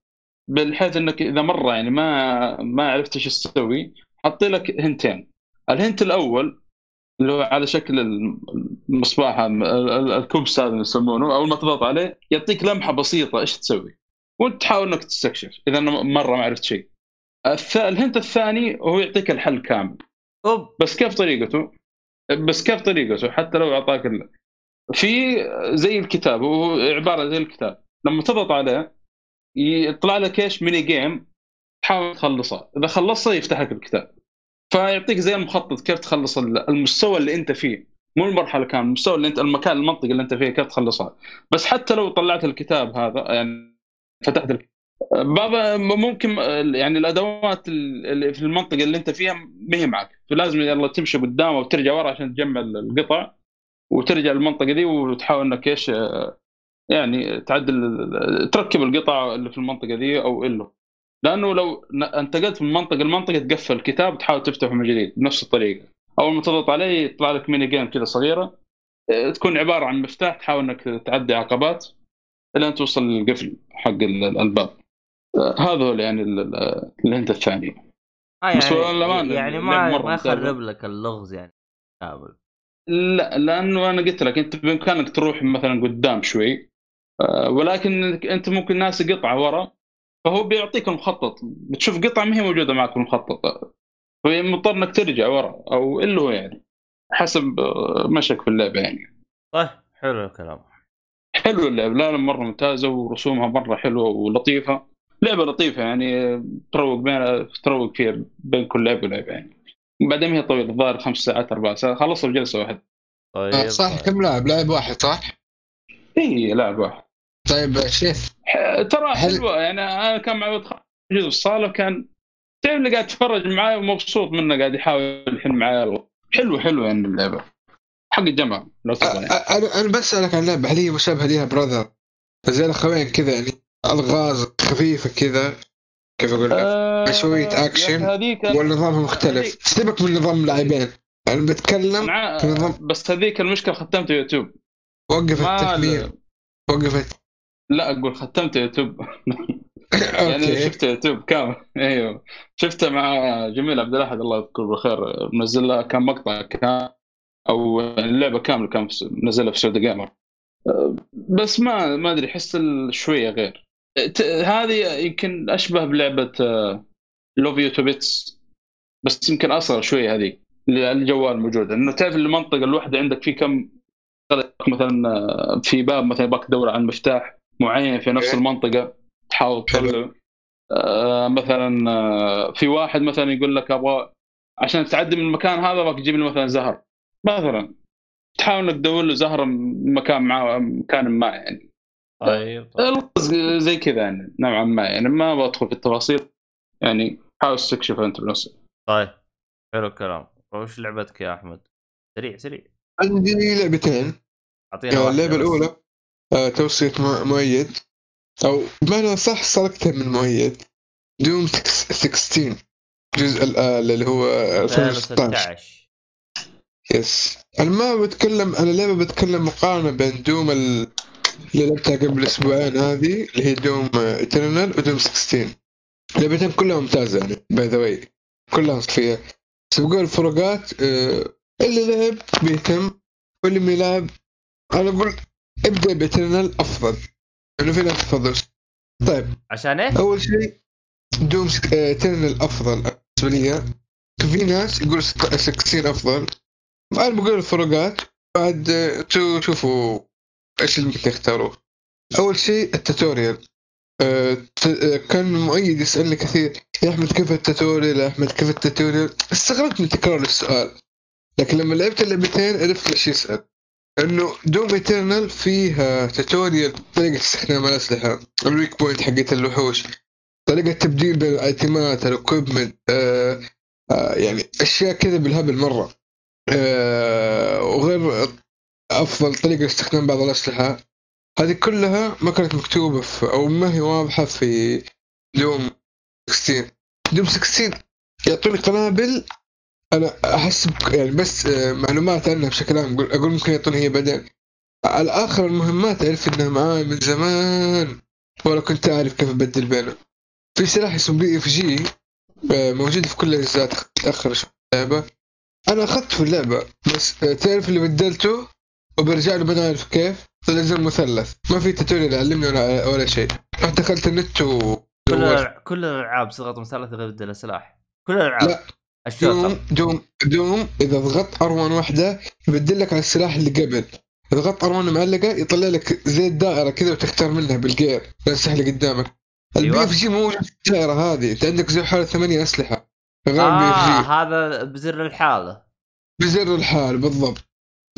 [0.50, 3.94] بحيث إنك إذا مرة يعني ما ما عرفت إيش تسوي
[4.24, 5.30] حاطين لك هنتين.
[5.70, 6.60] الهنت الأول
[7.20, 8.00] اللي هو على شكل
[8.88, 13.98] المصباح الكوبس هذا يسمونه أول ما تضغط عليه يعطيك لمحة بسيطة إيش تسوي؟
[14.40, 16.88] وأنت تحاول إنك تستكشف إذا مرة ما عرفت شيء.
[17.76, 19.96] الهنت الثاني هو يعطيك الحل كامل.
[20.46, 20.76] أوب.
[20.80, 21.72] بس كيف طريقته؟
[22.48, 24.28] بس كيف طريقته؟ حتى لو أعطاك ال...
[24.92, 25.36] في
[25.74, 27.84] زي الكتاب هو عبارة زي الكتاب.
[28.04, 28.94] لما تضغط عليه
[29.56, 31.26] يطلع لك إيش؟ ميني جيم
[31.82, 32.70] تحاول تخلصه.
[32.76, 34.13] إذا خلصه يفتح لك الكتاب.
[34.74, 37.86] فيعطيك زي المخطط كيف تخلص المستوى اللي انت فيه.
[38.16, 41.16] مو المرحلة كاملة المستوى اللي انت المكان المنطقة اللي انت فيها كيف تخلصها.
[41.50, 43.78] بس حتى لو طلعت الكتاب هذا يعني
[44.24, 44.58] فتحت
[45.12, 46.30] بعض ممكن
[46.74, 49.34] يعني الأدوات اللي في المنطقة اللي انت فيها
[49.68, 50.10] ما هي معك.
[50.30, 53.34] فلازم يلا تمشي قدام وترجع ورا عشان تجمع القطع
[53.92, 55.90] وترجع المنطقة دي وتحاول انك إيش
[56.90, 60.70] يعني تعدل تركب القطع اللي في المنطقة دي أو إلا.
[61.24, 65.86] لأنه لو انتقلت من منطقة لمنطقة تقفل الكتاب وتحاول تفتحه من جديد بنفس الطريقة.
[66.18, 68.58] أول ما تضغط عليه يطلع لك ميني جيم كذا صغيرة.
[69.10, 71.86] آه، تكون عبارة عن مفتاح تحاول إنك تعدي عقبات
[72.56, 74.02] الين توصل للقفل حق
[74.40, 74.70] الباب
[75.36, 76.22] آه، هذا هو يعني
[77.04, 77.90] الهنت الثاني.
[78.42, 81.52] آه يعني, بس يعني, يعني ما ما يخرب لك اللغز يعني.
[82.02, 82.34] كامل
[82.88, 86.68] لا لأنه أنا قلت لك أنت بإمكانك تروح مثلا قدام شوي.
[87.20, 89.72] آه، ولكن أنت ممكن ناس قطعة ورا.
[90.24, 91.38] فهو بيعطيك المخطط.
[91.42, 93.74] بتشوف قطعة ما هي موجودة معك في المخطط.
[94.24, 96.62] فمضطر إنك ترجع ورا أو اللي هو يعني
[97.12, 97.60] حسب
[98.06, 99.22] مشك في اللعبة يعني.
[99.54, 100.60] طيب حلو الكلام.
[101.36, 101.94] حلو اللعبة.
[101.94, 104.86] لا مرة ممتازة ورسومها مرة حلوة ولطيفة.
[105.22, 109.56] لعبة لطيفة يعني تروق بين تروق فيها بين كل لعبة ولعبة يعني.
[110.10, 111.96] بعدين هي طويلة الظاهر خمس ساعات أربع ساعات.
[111.96, 112.82] خلصها بجلسة واحدة.
[113.34, 113.68] طيب.
[113.68, 115.20] صح كم لاعب؟ لاعب واحد صح؟
[116.18, 117.04] اي لاعب واحد.
[117.48, 118.34] طيب شيف
[118.90, 120.58] ترى حلوة يعني أنا كان معي
[121.12, 122.08] جزء في الصاله كان
[122.64, 127.44] تعرف اللي قاعد يتفرج معي ومبسوط منه قاعد يحاول يحل معي حلو حلو يعني اللعبة.
[128.12, 129.26] حق الجماعة لو تبغى يعني.
[129.26, 131.90] أنا أنا بسالك عن لعبة هل هي مشابهة ليها براذر
[132.48, 133.52] زي الاخوين كذا يعني
[133.86, 135.54] ألغاز خفيفة كذا
[136.20, 138.04] كيف أقول لك؟ آه شوية اكشن
[138.56, 139.58] ولا نظامها مختلف.
[139.62, 140.88] سيبك من نظام اللاعبين.
[141.28, 142.36] أنا بتكلم مع...
[142.36, 142.86] نظام...
[142.86, 144.50] بس هذيك المشكلة ختمت يوتيوب.
[145.10, 146.12] وقفت التكميل.
[146.70, 147.23] وقفت
[147.70, 149.00] لا أقول ختمت يوتيوب.
[150.28, 151.56] يعني شفت يوتيوب كامل.
[151.76, 152.24] أيوه.
[152.56, 153.14] شفته مع
[153.48, 155.28] جميل عبد الأحد الله يذكره بالخير.
[155.32, 156.88] منزل كم مقطع كان
[157.48, 160.10] أو اللعبة كاملة كان منزلها في سودا جيمر
[161.12, 162.58] بس ما ما أدري أحس
[162.90, 163.64] شوية غير.
[164.44, 166.32] هذه يمكن أشبه بلعبة
[167.38, 168.40] لوف يو بيتس
[169.06, 170.36] بس يمكن أصغر شوية هذه
[170.68, 173.68] الجوال موجود انه تعرف المنطقة الواحدة عندك في كم
[174.68, 178.94] مثلا آه، في باب مثلا يبغاك تدور على مفتاح معين في نفس المنطقة
[179.30, 180.10] تحاول تطلع
[180.72, 184.12] آه مثلا آه في واحد مثلا يقول لك أبغى
[184.58, 186.82] عشان تعدي من المكان هذا أبغاك تجيب لي مثلا زهر.
[187.26, 187.74] مثلا
[188.38, 191.70] تحاول إنك تدور له زهره مكان مع مكان ما يعني.
[192.22, 193.10] طيب, طيب.
[193.58, 196.20] زي كذا يعني نوعا ما يعني ما بدخل في التفاصيل
[196.82, 198.52] يعني حاول تستكشف أنت بنفسك.
[198.88, 199.08] طيب
[199.74, 200.26] حلو الكلام.
[200.54, 201.60] وش لعبتك يا أحمد؟
[202.18, 202.64] سريع سريع.
[203.00, 204.14] عندي لعبتين.
[204.74, 205.76] أعطينا اللعبة الأولى.
[206.32, 206.92] آه توصية
[207.24, 207.70] مؤيد.
[208.44, 210.62] أو بمعنى صح سرقتها من مؤيد.
[211.20, 212.56] دوم 16
[213.16, 214.26] الجزء اللي هو
[214.64, 215.56] 2016
[216.94, 220.86] yes أنا ما بتكلم أنا لعبه بتكلم مقارنة بين دوم اللي
[221.54, 225.48] لعبتها قبل أسبوعين هذه اللي هي دوم ايترنال ودوم 16
[226.16, 228.12] اللعبتين كلها ممتازة يعني by the way
[228.52, 229.18] كلها فيها
[229.72, 231.24] بس بقول الفروقات آه،
[231.60, 232.90] اللي لعب بيهتم
[233.44, 234.10] واللي ما يلعب
[234.74, 235.16] أنا أقول
[235.66, 236.96] ابدأ بايترنال أفضل.
[237.60, 238.34] انه في ناس تفضل؟
[239.06, 240.60] طيب عشان إيه؟ أول شيء
[241.20, 242.82] دوم اترنال أفضل
[243.22, 243.62] بالنسبة لي.
[244.30, 246.26] في ناس يقول 16 أفضل.
[246.92, 248.00] أنا بقول الفروقات.
[248.36, 250.00] بعد أنتوا شوفوا
[250.60, 251.52] إيش اللي ممكن تختاروا.
[252.18, 253.38] أول شيء ال tutorial.
[254.00, 254.36] أه
[255.10, 256.52] كان مؤيد يسألني كثير
[256.82, 260.70] يا أحمد كيف ال tutorial؟ يا أحمد كيف ال tutorial؟ استغربت من تكرار السؤال.
[261.38, 263.44] لكن لما لعبت اللعبتين عرفت ليش يسأل.
[263.98, 269.82] إنه دوم ايترنال فيها tutorial طريقة استخدام الأسلحة ال weak point حقت الوحوش
[270.48, 273.40] طريقة تبديل بين الايتمات ال equipment آه
[273.90, 275.94] آه يعني أشياء كذا بالهبل مرة.
[276.48, 278.28] آه وغير
[278.92, 280.76] أفضل طريقة لاستخدام بعض الأسلحة
[281.38, 284.82] هذه كلها ما كانت مكتوبة في أو ما هي واضحة في
[285.36, 285.70] دوم
[286.30, 286.70] 16
[287.12, 287.82] دوم 16
[288.26, 289.24] يعطوني قنابل
[289.94, 294.24] أنا أحس يعني بس آه، معلومات عنها بشكل عام أقول ممكن يعطوني هي بعدين.
[294.84, 298.00] على آخر المهمات أعرف إنها معاي من زمان.
[298.44, 299.96] ولا كنت أعرف كيف أبدل بينه
[300.58, 301.84] في سلاح اسمه BFG
[302.50, 305.04] موجود في كل الأجزاء تأخر شوي اللعبه
[305.68, 308.48] أنا أخذته في اللعبة بس آه، تعرف اللي بدلته؟
[308.98, 310.26] وبرجع له ما أعرف كيف.
[310.46, 313.28] طلع زي المثلث ما في tutorial يعلمني ولا ولا شيء.
[313.62, 314.76] رحت دخلت النت و
[315.08, 317.78] كل كل الألعاب صيغة مثلث غير بدل سلاح.
[318.06, 318.48] كل الألعاب.
[318.48, 318.62] لا.
[319.22, 320.68] دوم دوم دوم.
[320.80, 323.84] إذا ضغطت R1 واحدة يبدل لك على السلاح اللي قبل.
[324.32, 329.16] اذا ضغطت R1 معلقة يطلع لك زي الدائره كذا وتختار منها بالجير السلاح اللي قدامك.
[329.56, 331.32] ال BFG مو الدائرة هذه.
[331.32, 332.90] أنت عندك زي حاله ثمانية أسلحة.
[333.28, 335.62] غير آه BFG هذا بزر الحالة.
[336.20, 337.44] بزر الحال بالضبط.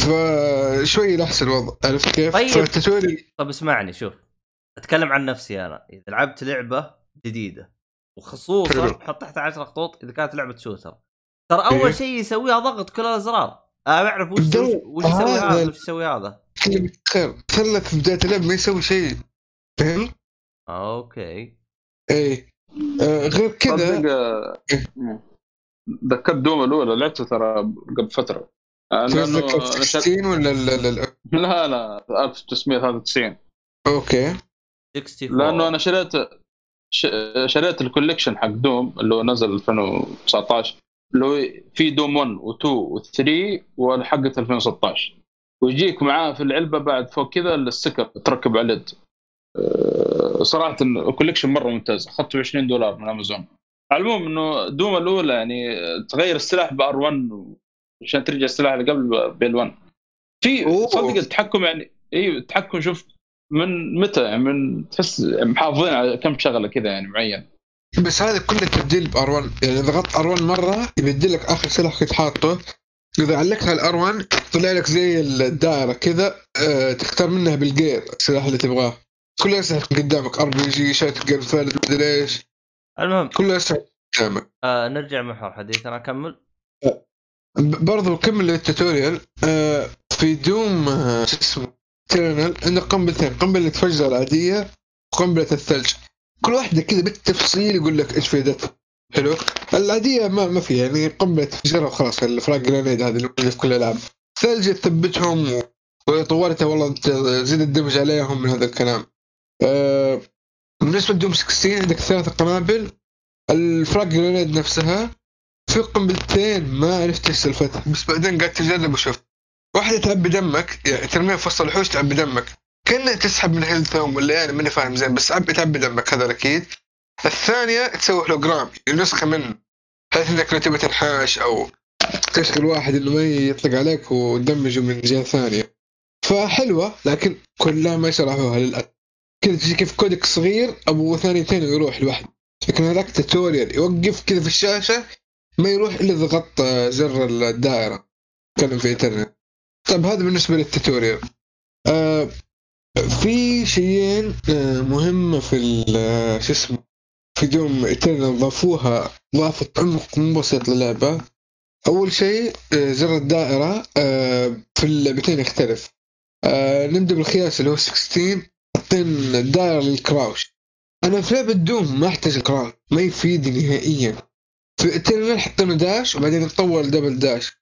[0.00, 3.18] فشوي احسن الوضع عرفت كيف؟ طيب.
[3.38, 4.12] طب اسمعني شوف.
[4.78, 5.86] أتكلم عن نفسي أنا.
[5.92, 6.90] إذا لعبت لعبة
[7.26, 7.75] جديدة
[8.18, 10.94] وخصوصا حط تحت 10 خطوط إذا كانت لعبة shooter
[11.50, 13.66] ترى أول إيه؟ شيء يسويها ضغط كل الأزرار.
[13.86, 14.40] أنا أعرف وش
[14.84, 16.40] وش يسوي هذا وش يسوي هذا.
[17.08, 19.16] خير خلك في بداية اللعبه ما يسوي شيء.
[19.80, 20.14] فهمت؟
[20.68, 21.56] okay.
[22.10, 22.48] إيه.
[23.00, 23.98] آه غير كذا
[26.04, 27.54] ذكرت Doom الأولى لعبته ترى
[27.98, 28.50] قبل فترة.
[28.92, 30.90] آه، لأنه 60 ولا لا لا
[31.32, 33.36] لا لا 1993
[33.86, 34.36] أوكي.
[34.96, 36.12] 64 لأنه أنا شريت
[37.46, 40.76] شريت ال collection حق Doom اللي هو نزل 2019
[41.14, 41.42] اللي هو
[41.74, 43.30] في Doom 1 و2 و3
[43.76, 45.14] وحقة 2016
[45.62, 48.90] ويجيك معاه في العلبة بعد فوق كذا ال sticker تركب على اليد.
[49.56, 52.08] أه، صراحة ال collection مرة ممتاز.
[52.08, 53.46] أخذته ب 20 دولار من أمازون.
[53.92, 57.30] على العموم إنه Doom الأولى يعني تغير السلاح ب R 1
[58.02, 59.74] عشان ترجع السلاح اللي قبل ب L 1
[60.44, 63.06] في صدق التحكم يعني أيوه التحكم شوف
[63.52, 67.48] من متى؟ يعني من تحس محافظين على كم شغلة كذا يعني معين.
[68.02, 71.68] بس هذا كله تبديل ب R 1 يعني ضغطت R 1 مرة يبدل لك آخر
[71.68, 72.58] سلاح كنت حاطه
[73.18, 78.44] إذا علقتها ال R 1 طلع لك زي الدائرة كذا آه تختار منها بالجير السلاح
[78.44, 78.92] اللي تبغاه.
[79.42, 82.46] كله أسلحة قدامك RPG shotgun ثالث مدري إيش
[83.00, 83.82] المهم كله أسلحة
[84.16, 84.50] قدامك.
[84.64, 86.40] آه نرجع محور حديثنا كمل
[86.84, 87.06] آه.
[87.58, 89.20] برضو كمل ال tutorial.
[89.44, 89.86] آه
[90.18, 91.75] في Doom آه شو اسمه؟
[92.08, 94.70] Eternal عندك قنبلتين قنبلة الفجر العادية
[95.12, 95.92] وقنبلة الثلج.
[96.42, 98.76] كل واحدة كذا بالتفصيل يقول لك إيش فائدتها
[99.14, 99.36] حلو؟
[99.74, 103.56] العادية ما ما في يعني قنبلة تفجرها وخلاص ال frag grenade هذه اللي موجودة في
[103.56, 103.96] كل الألعاب.
[104.40, 105.62] ثلج تثبتهم
[106.08, 106.94] وطورتها والله
[107.44, 109.06] زيد ال damage عليهم من هذا الكلام.
[109.62, 110.20] آه
[110.80, 112.90] بالنسبة ل Doom 16 عندك ثلاث قنابل.
[113.50, 115.10] ال frag grenade نفسها.
[115.70, 119.24] في قنبلتين ما عرفت إيش سالفتها بس بعدين قاعد تجرب وشفت.
[119.76, 122.44] واحدة تعبي دمك يعني ترميها في وسط الحوش تعبي دمك
[122.88, 126.30] كأنها تسحب من health هم ولا يعني ماني فاهم زين بس تعبي تعبي دمك هذا
[126.30, 126.64] أكيد
[127.24, 129.54] الثانية تسوي هولوجرام يعني نسخة منه
[130.12, 131.70] بحيث إنك لو تبي تنحاش أو
[132.34, 135.76] تشغل واحد إنه ما يطلق عليك وتدمجه من جهة ثانية.
[136.24, 138.88] فحلوة لكن كلها ما شرحوها للأسف
[139.44, 142.28] كذا تجي كيف كودك صغير أبو ثانيتين ويروح لوحده.
[142.68, 145.04] لكن هذاك tutorial يوقف كذا في الشاشة
[145.58, 148.08] ما يروح إلا إذا ضغط زر الدائرة.
[148.58, 149.35] تكلم في Eternal.
[149.88, 151.20] طيب هذا بالنسبة لل tutorial.
[151.86, 152.28] آه
[153.22, 156.78] في شيئين آه مهمة في آه، شو اسمه
[157.38, 161.20] في Doom Eternal ضافوها ضافة عمق منبسط للعبة.
[161.88, 165.90] أول شيء آه زر الدائرة آه في اللعبتين يختلف.
[166.92, 168.42] نبدأ بالخياس اللي هو 16
[168.76, 170.56] حاطين الدائرة لل crouch.
[171.04, 174.16] أنا في لعبة Doom ما أحتاج ال crouch ما يفيدني نهائيا.
[174.80, 177.52] في Eternal حطينا dash وبعدين نطور double dash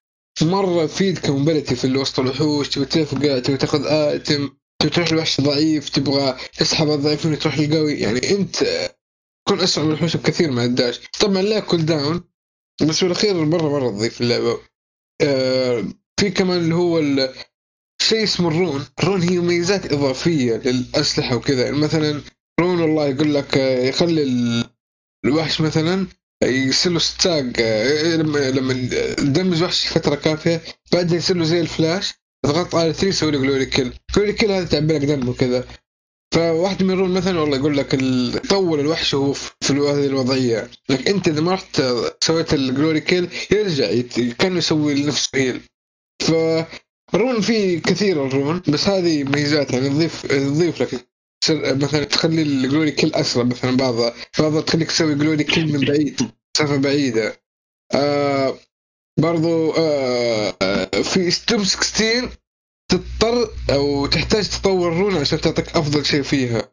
[0.43, 5.41] مرة يفيد ك mobility في وسط الوحوش تبي تفقع تبي تاخذ item تبي تروح لوحش
[5.41, 8.57] ضعيف تبغى تسحب الضعيفين وتروح القوي يعني أنت
[9.47, 12.25] تكون أسرع من الوحوش بكثير مع ال dash طبعا لا cooldown
[12.82, 14.61] بس في الأخير مرة مرة تضيف اللعبة.
[15.22, 15.85] آه
[16.20, 17.01] في كمان اللي هو
[18.03, 18.85] شيء اسمه ال rune.
[18.99, 21.65] ال rune هي مميزات إضافية للأسلحة وكذا.
[21.65, 22.23] يعني مثلا
[22.61, 24.23] rune والله يقول لك آه، يخلي
[25.24, 26.06] الوحش مثلا
[26.45, 28.73] يصير له stagger آه، لما لما
[29.15, 30.62] تدمج وحش فترة كافيه
[30.93, 32.15] بعدها يصير له زي الفلاش
[32.45, 35.65] تضغط على 3 يسوي له glory kill glory kill هذا تعبي لك دم وكذا.
[36.35, 37.91] فواحد من ال rune مثلا والله يقول لك
[38.51, 40.71] طول الوحش وهو في هذه الوضعية.
[40.89, 41.83] لكن أنت إذا ما رحت
[42.21, 44.01] سويت ال glory kill يرجع
[44.39, 45.61] كأنه يسوي لنفسه heal
[46.23, 46.33] ف
[47.15, 51.07] ال rune فيه كثير ال rune بس هذه ميزات يعني تضيف تضيف لك
[51.51, 56.31] مثلا تخلي ال glory kill أسرع مثلا بعضها بعضها تخليك تسوي glory kill من بعيد
[56.57, 57.41] مسافه بعيدة.
[57.95, 58.59] آه
[59.21, 62.37] برضو آه, آه، في Doom 16
[62.89, 66.73] تضطر أو تحتاج تطور rune عشان تعطيك أفضل شيء فيها.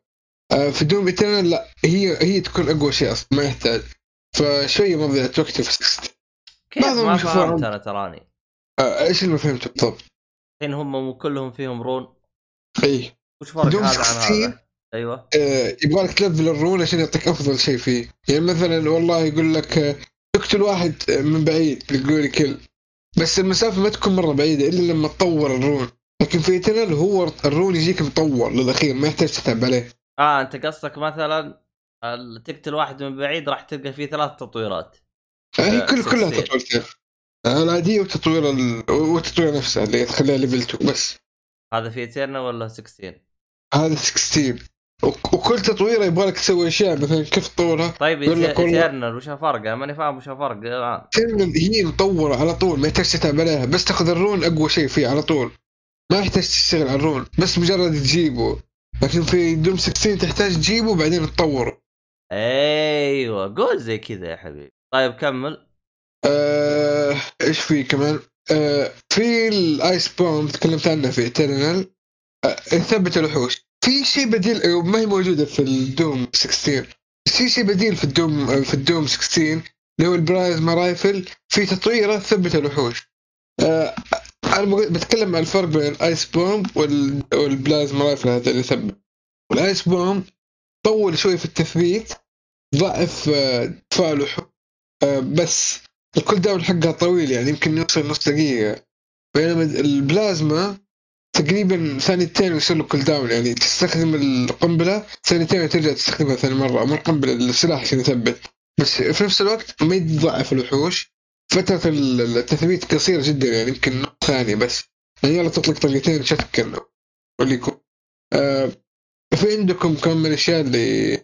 [0.51, 3.81] آه في Doom Eternal لا هي هي تكون أقوى شيء أصلا ما يحتاج.
[4.35, 6.11] فشوية مضيعة وقت في 16
[6.71, 8.27] كيف؟ ما فهمت أنا تراني.
[8.79, 10.03] آه إيش اللي ما فهمته بالضبط؟
[10.61, 12.13] الحين هم كلهم فيهم rune؟
[12.83, 13.11] اي
[13.41, 14.59] وش فرق هذا عن هذا؟
[14.93, 15.27] أيوه.
[15.35, 18.09] آه يبغى لك تلفل ال rune عشان يعطيك أفضل شيء فيه.
[18.27, 19.95] يعني مثلا والله يقول لك آه،
[20.35, 22.57] تقتل واحد من بعيد glory kill.
[23.17, 25.89] بس المسافة ما تكون مرة بعيدة إلا لما تطور ال rune.
[26.21, 29.89] لكن في Eternal هو ال rune يجيك مطور للأخير ما يحتاج تتعب عليه.
[30.19, 31.61] آه أنت قصدك مثلا
[32.45, 34.97] تقتل واحد من بعيد راح تلقى فيه ثلاث تطويرات.
[35.59, 36.81] هي آه كل كلها تطويرتين
[37.45, 38.91] العادية والتطوير ال...
[38.91, 41.17] والتطوير نفسها اللي تخليها level 2 بس.
[41.73, 43.30] هذا في Eternal ولا 16؟
[43.73, 44.71] هذا 16
[45.03, 49.95] وكل تطويرة يبغى لك تسوي أشياء مثلا كيف تطورها؟ طيب Eternal وش الفرق؟ أنا ماني
[49.95, 50.57] فاهم وش الفرق.
[50.57, 51.01] الآن.
[51.55, 53.65] هي مطورة على طول ما يحتاج تتعب عليها.
[53.65, 55.51] بس تاخذ ال rune أقوى شيء فيه على طول.
[56.11, 58.59] ما يحتاج تشتغل على ال rune بس مجرد تجيبه.
[59.03, 61.81] لكن في Doom 16 تحتاج تجيبه وبعدين تطوره.
[62.31, 64.73] أيوه قول زي كذا يا حبيبي.
[64.93, 65.67] طيب كمل.
[66.25, 68.19] آه، إيش في كمان؟
[68.51, 71.87] آه، في ال ice bomb تكلمت عنه في Eternal
[72.45, 73.65] آه، يثبت الوحوش.
[73.85, 76.97] في شيء بديل آه، ما هي موجودة في ال Doom 16
[77.29, 79.41] في شيء بديل في ال Doom آه، في ال Doom 16
[79.99, 81.25] اللي هو ال plasma rifle.
[81.49, 83.11] في تطويره تثبت الوحوش.
[83.61, 83.95] آه،
[84.45, 89.01] أنا بتكلم عن الفرق بين ال ice bomb وال plasma rifle هذا اللي يثبت
[89.51, 90.23] وال ice bomb
[90.85, 92.13] طول شوي في التثبيت
[92.75, 93.29] ضعف
[93.91, 94.45] دفاع الوحوش
[95.23, 95.79] بس
[96.17, 98.83] ال cooldown حقها طويل يعني يمكن يوصل نص دقيقة.
[99.35, 100.77] بينما البلازما
[101.33, 107.33] تقريبا ثانيتين يصير له cooldown يعني تستخدم القنبلة ثانيتين ترجع تستخدمها ثاني مرة مو القنبلة
[107.33, 108.41] السلاح عشان يثبت.
[108.79, 111.11] بس في نفس الوقت ما يضعف الوحوش.
[111.53, 114.83] فترة التثبيت قصيرة جدا يعني يمكن ثانية بس.
[115.23, 116.73] يعني يلا تطلق طلقتين شوتقن
[117.39, 117.77] واللي يكون.
[118.33, 118.71] آه
[119.35, 121.17] في عندكم كم من الأشياء اللي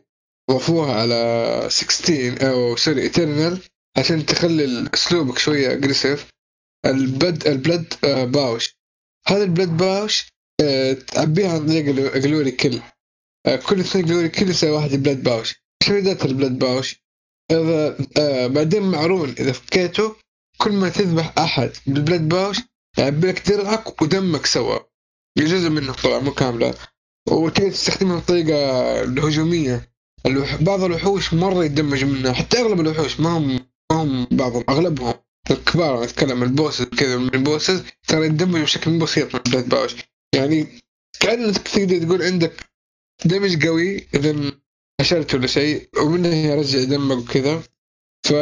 [0.51, 3.59] ضافوها على 16 أو sorry ايترنال
[3.97, 6.27] عشان تخلي أسلوبك شوية aggressive
[6.85, 8.76] ال blood ال blood آه، punch.
[9.27, 10.27] هذا ال blood punch
[10.61, 12.79] آه، تعبيها عن طريق glory kill
[13.47, 16.95] آه، كل اثنين glory kill يسوي واحد blood punch إيش فائدة ال blood punch؟
[17.51, 17.97] إذا
[18.47, 20.15] بعدين معرون إذا فكيته
[20.57, 22.57] كل ما تذبح أحد بال blood punch
[22.97, 24.79] يعبي لك درعك ودمك سوا.
[25.37, 26.73] جزء منه طبعا مو كامله
[27.29, 28.57] وتقدر تستخدمها بطريقة
[29.03, 29.91] الهجومية.
[30.61, 33.47] بعض الوحوش مرة يدمج منها حتى أغلب الوحوش ما هم
[33.91, 35.13] ما هم بعضهم أغلبهم.
[35.51, 39.95] الكبار اتكلم ال bosses كذا من ال bosses ترى يندمجوا بشكل بسيط من blood punch
[40.35, 40.67] يعني
[41.19, 42.53] كانك تقدر تقول عندك
[43.25, 44.51] دمج قوي إذا
[45.01, 47.63] حشرت ولا شيء ومنه يرجع دمك وكذا.
[48.27, 48.33] ف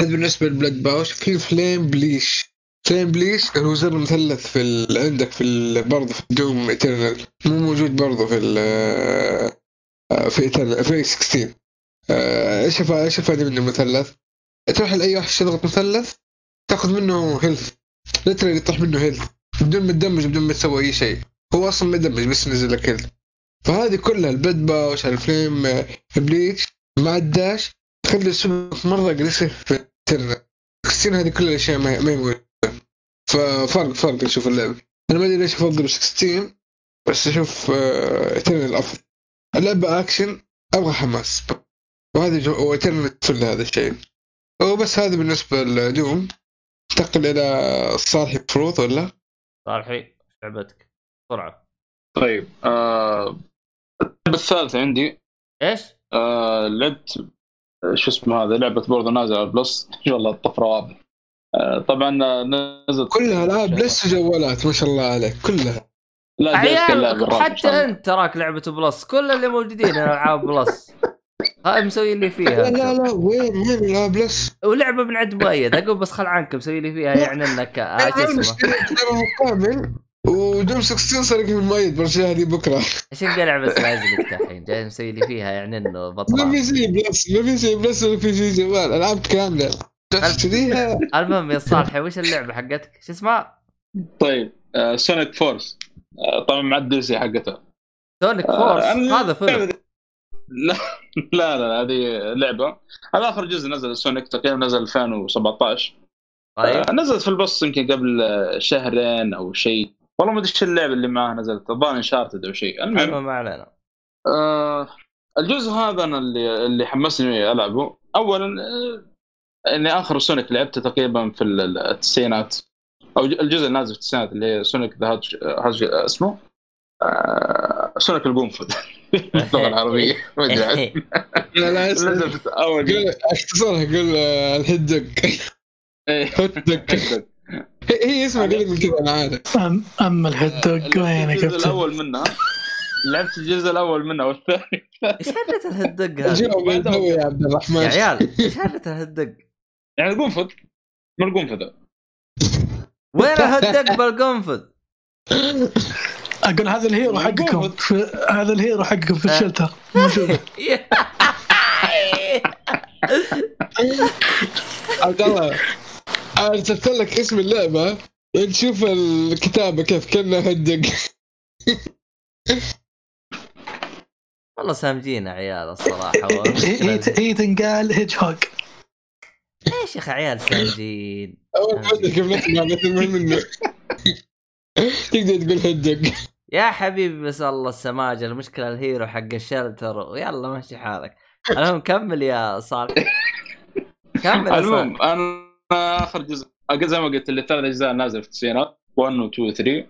[0.00, 2.56] هذا بالنسبة ل blood punch في flame belch
[2.86, 4.98] flame belch هو زر مثلث في ال...
[4.98, 5.82] عندك في ال...
[5.88, 8.54] برضه في دوم ايترنال مو موجود برضه في ال...
[10.30, 11.54] في ايترنال في 16
[12.10, 14.12] إيش إيش الفائده من المثلث؟
[14.74, 16.14] تروح لأي وحش تضغط مثلث
[16.70, 17.74] تاخذ منه health
[18.26, 19.28] لترى يطيح منه health
[19.60, 21.20] بدون ما تدمج بدون ما تسوي أي شيء.
[21.54, 23.06] هو أصلا ما يدمج بس ينزل لك health
[23.64, 25.84] فهذه كلها ال blood punch ال flame
[26.16, 26.66] belch
[26.98, 27.70] مع ال dash
[28.06, 29.70] تخلي السمك مرة اجريسيف في
[30.10, 30.46] الإنترنت.
[30.84, 32.46] كريستين هذه كل الاشياء ما هي موجوده
[33.30, 34.80] ففرق فرق أشوف اللعبه
[35.10, 36.54] أنا ما أدري ليش أفضل 16
[37.08, 39.00] بس أشوف ايترنال أفضل.
[39.56, 40.40] اللعبة اكشن
[40.74, 41.42] أبغى حماس.
[42.16, 42.70] وهذا جو...
[42.70, 43.94] وايترنال هذا الشيء.
[44.62, 46.28] وبس هذا بالنسبة لدوم
[46.90, 49.10] انتقل إلى صالحي المفروض ولا؟
[49.68, 50.90] صالحي لعبتك؟
[51.30, 51.66] بسرعة.
[52.16, 53.36] طيب آه...
[54.02, 55.18] اللعبة الثالثة عندي.
[55.62, 55.80] إيش؟
[56.12, 56.68] آه...
[56.68, 57.08] لعبت
[57.94, 59.88] شو اسمه هذا لعبة برضه نازلة على بلس.
[59.98, 61.00] إن شاء الله الطفرة واضح
[61.54, 61.78] آه...
[61.78, 62.10] طبعا
[62.90, 63.12] نزلت.
[63.12, 65.90] كلها العاب بلس وجوالات ما شاء الله عليك كلها.
[66.38, 70.90] لا عيال حتى أنت تراك لعبة بلس كل اللي موجودين العاب بلس.
[71.66, 72.50] هاي مسوي اللي فيها.
[72.50, 74.56] لا لا لا وين وين؟ لا بلس.
[74.64, 75.74] ولعبة من عند مؤيد.
[75.74, 78.56] أقول بس خل عنك مسوي لي فيها يعني إنك إيش اسمه؟
[79.38, 79.94] كامل
[80.26, 82.76] ودوم 16 صار من مؤيد برشا هذه بكرة.
[83.12, 84.64] إيش القلع بس لك الحين.
[84.64, 88.02] جاي مسوي لي فيها يعني إنه بطل ما في شيء بلس ما في شيء بلس
[88.02, 89.70] ولا في شيء جوال العاب كاملة.
[90.10, 93.58] تشتريها المهم يا صالحي وش اللعبة حقتك؟ شو اسمها؟
[94.20, 95.78] طيب آه سونيك فورس
[96.18, 97.62] آه طبعا مع الدلسي حقتها
[98.22, 99.68] سونيك فورس آه هذا فيلم.
[100.48, 100.76] لا
[101.32, 102.76] لا لا هذه لعبة.
[103.14, 105.94] هذا آخر جزء نزل سونيك تقريبا نزل 2017
[106.58, 108.22] طيب آه نزلت في البص يمكن قبل
[108.58, 109.92] شهرين أو شيء.
[110.20, 112.84] والله ما أدري إيش اللعبة اللي معاه نزلت الظاهر انشارتد أو شيء.
[112.84, 113.66] المهم ما علينا.
[114.26, 114.88] آه
[115.38, 117.96] الجزء هذا أنا اللي اللي حمسني ألعبه.
[118.16, 119.04] اولا آه
[119.74, 122.56] إني آخر سونيك لعبته تقريبا في التسعينات.
[123.16, 125.08] أو الجزء النازل في التسعينات اللي هي سونيك ذا
[125.42, 126.38] هاج اسمه؟
[127.02, 128.74] آه سونيك القنفذ.
[129.34, 130.92] باللغة العربية ما أدري.
[131.56, 131.92] لا لا
[133.32, 135.04] اختصارها قول آه، الهدق
[136.08, 136.98] هدق
[137.90, 139.56] هي اسمها قريب من كذا أنا عارف.
[140.00, 142.24] اما الهدق وين الجزء الأول منها.
[143.12, 148.58] لعبت الجزء الأول منها والثاني إيش هرجة الهدق هذا؟ يا عبد الرحمن؟ يا عيال إيش
[148.58, 149.32] هرجة الهدق؟
[149.98, 150.48] يعني القنفذ
[151.20, 151.70] ما القنفذ
[153.14, 154.60] وين الهدق بالقنفذ؟
[156.46, 157.72] أقول هذا الهيرو حقكم
[158.30, 160.40] هذا الهيرو حقكم في الشلتر موجود
[165.00, 165.60] عبد الله
[166.38, 167.98] ارسلت لك اسم اللعبة
[168.34, 170.92] تشوف الكتابة كيف كأنها هدق.
[174.58, 176.44] والله سامجين عيال الصراحة
[177.18, 178.44] ايثن قال هيج هوك
[179.66, 181.36] إيش يا أخي عيال سامجين.
[181.56, 183.42] أول حاجة قبلت ما منه
[185.10, 186.12] تقدر تقول هدق.
[186.52, 189.98] يا حبيبي بس الله السماجة المشكلة الهيرو حق الشلتر.
[189.98, 191.16] ويلا مشي حالك.
[191.50, 192.94] المهم كمل يا صالح.
[194.22, 196.46] كمل المهم أنا آخر جزء
[196.82, 199.86] زي ما قلت اللي ثلاث أجزاء نازل في التسعينات 1 و 2 و 3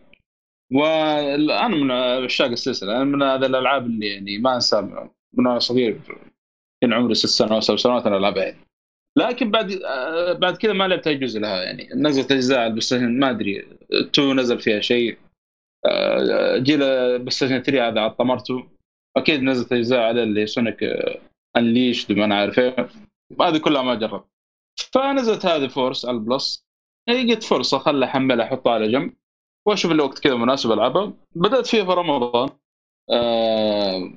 [0.72, 1.90] وأنا من
[2.24, 2.96] عشاق السلسلة.
[2.96, 5.08] أنا من هذه الألعاب اللي يعني ما أنسى من
[5.38, 6.00] وأنا صغير
[6.82, 8.66] كان عمري ست سنوات أو سبع سنوات أنا ألعبها يعني.
[9.16, 9.80] لكن بعد
[10.40, 11.88] بعد كذا ما لعبت أي جزء لها يعني.
[11.94, 15.18] نزلت أجزاء بس ما أدري 2 نزل فيها شيء.
[16.56, 16.80] جيل
[17.18, 18.68] بس 3 هذا طمرته.
[19.16, 20.78] أكيد نزلت أجزاء على اللي سونيك
[21.56, 22.88] انليش ما أنا عارف إيه.
[23.40, 24.26] هذه كلها ما جربت
[24.92, 26.66] فنزلت هذه فورس على البلس.
[27.08, 29.12] لقيت فرصة خلى أحملها أحطها على جنب.
[29.68, 31.12] وأشوف الوقت كذا مناسب ألعبها.
[31.34, 32.48] بدأت فيها في رمضان.
[33.10, 34.12] آه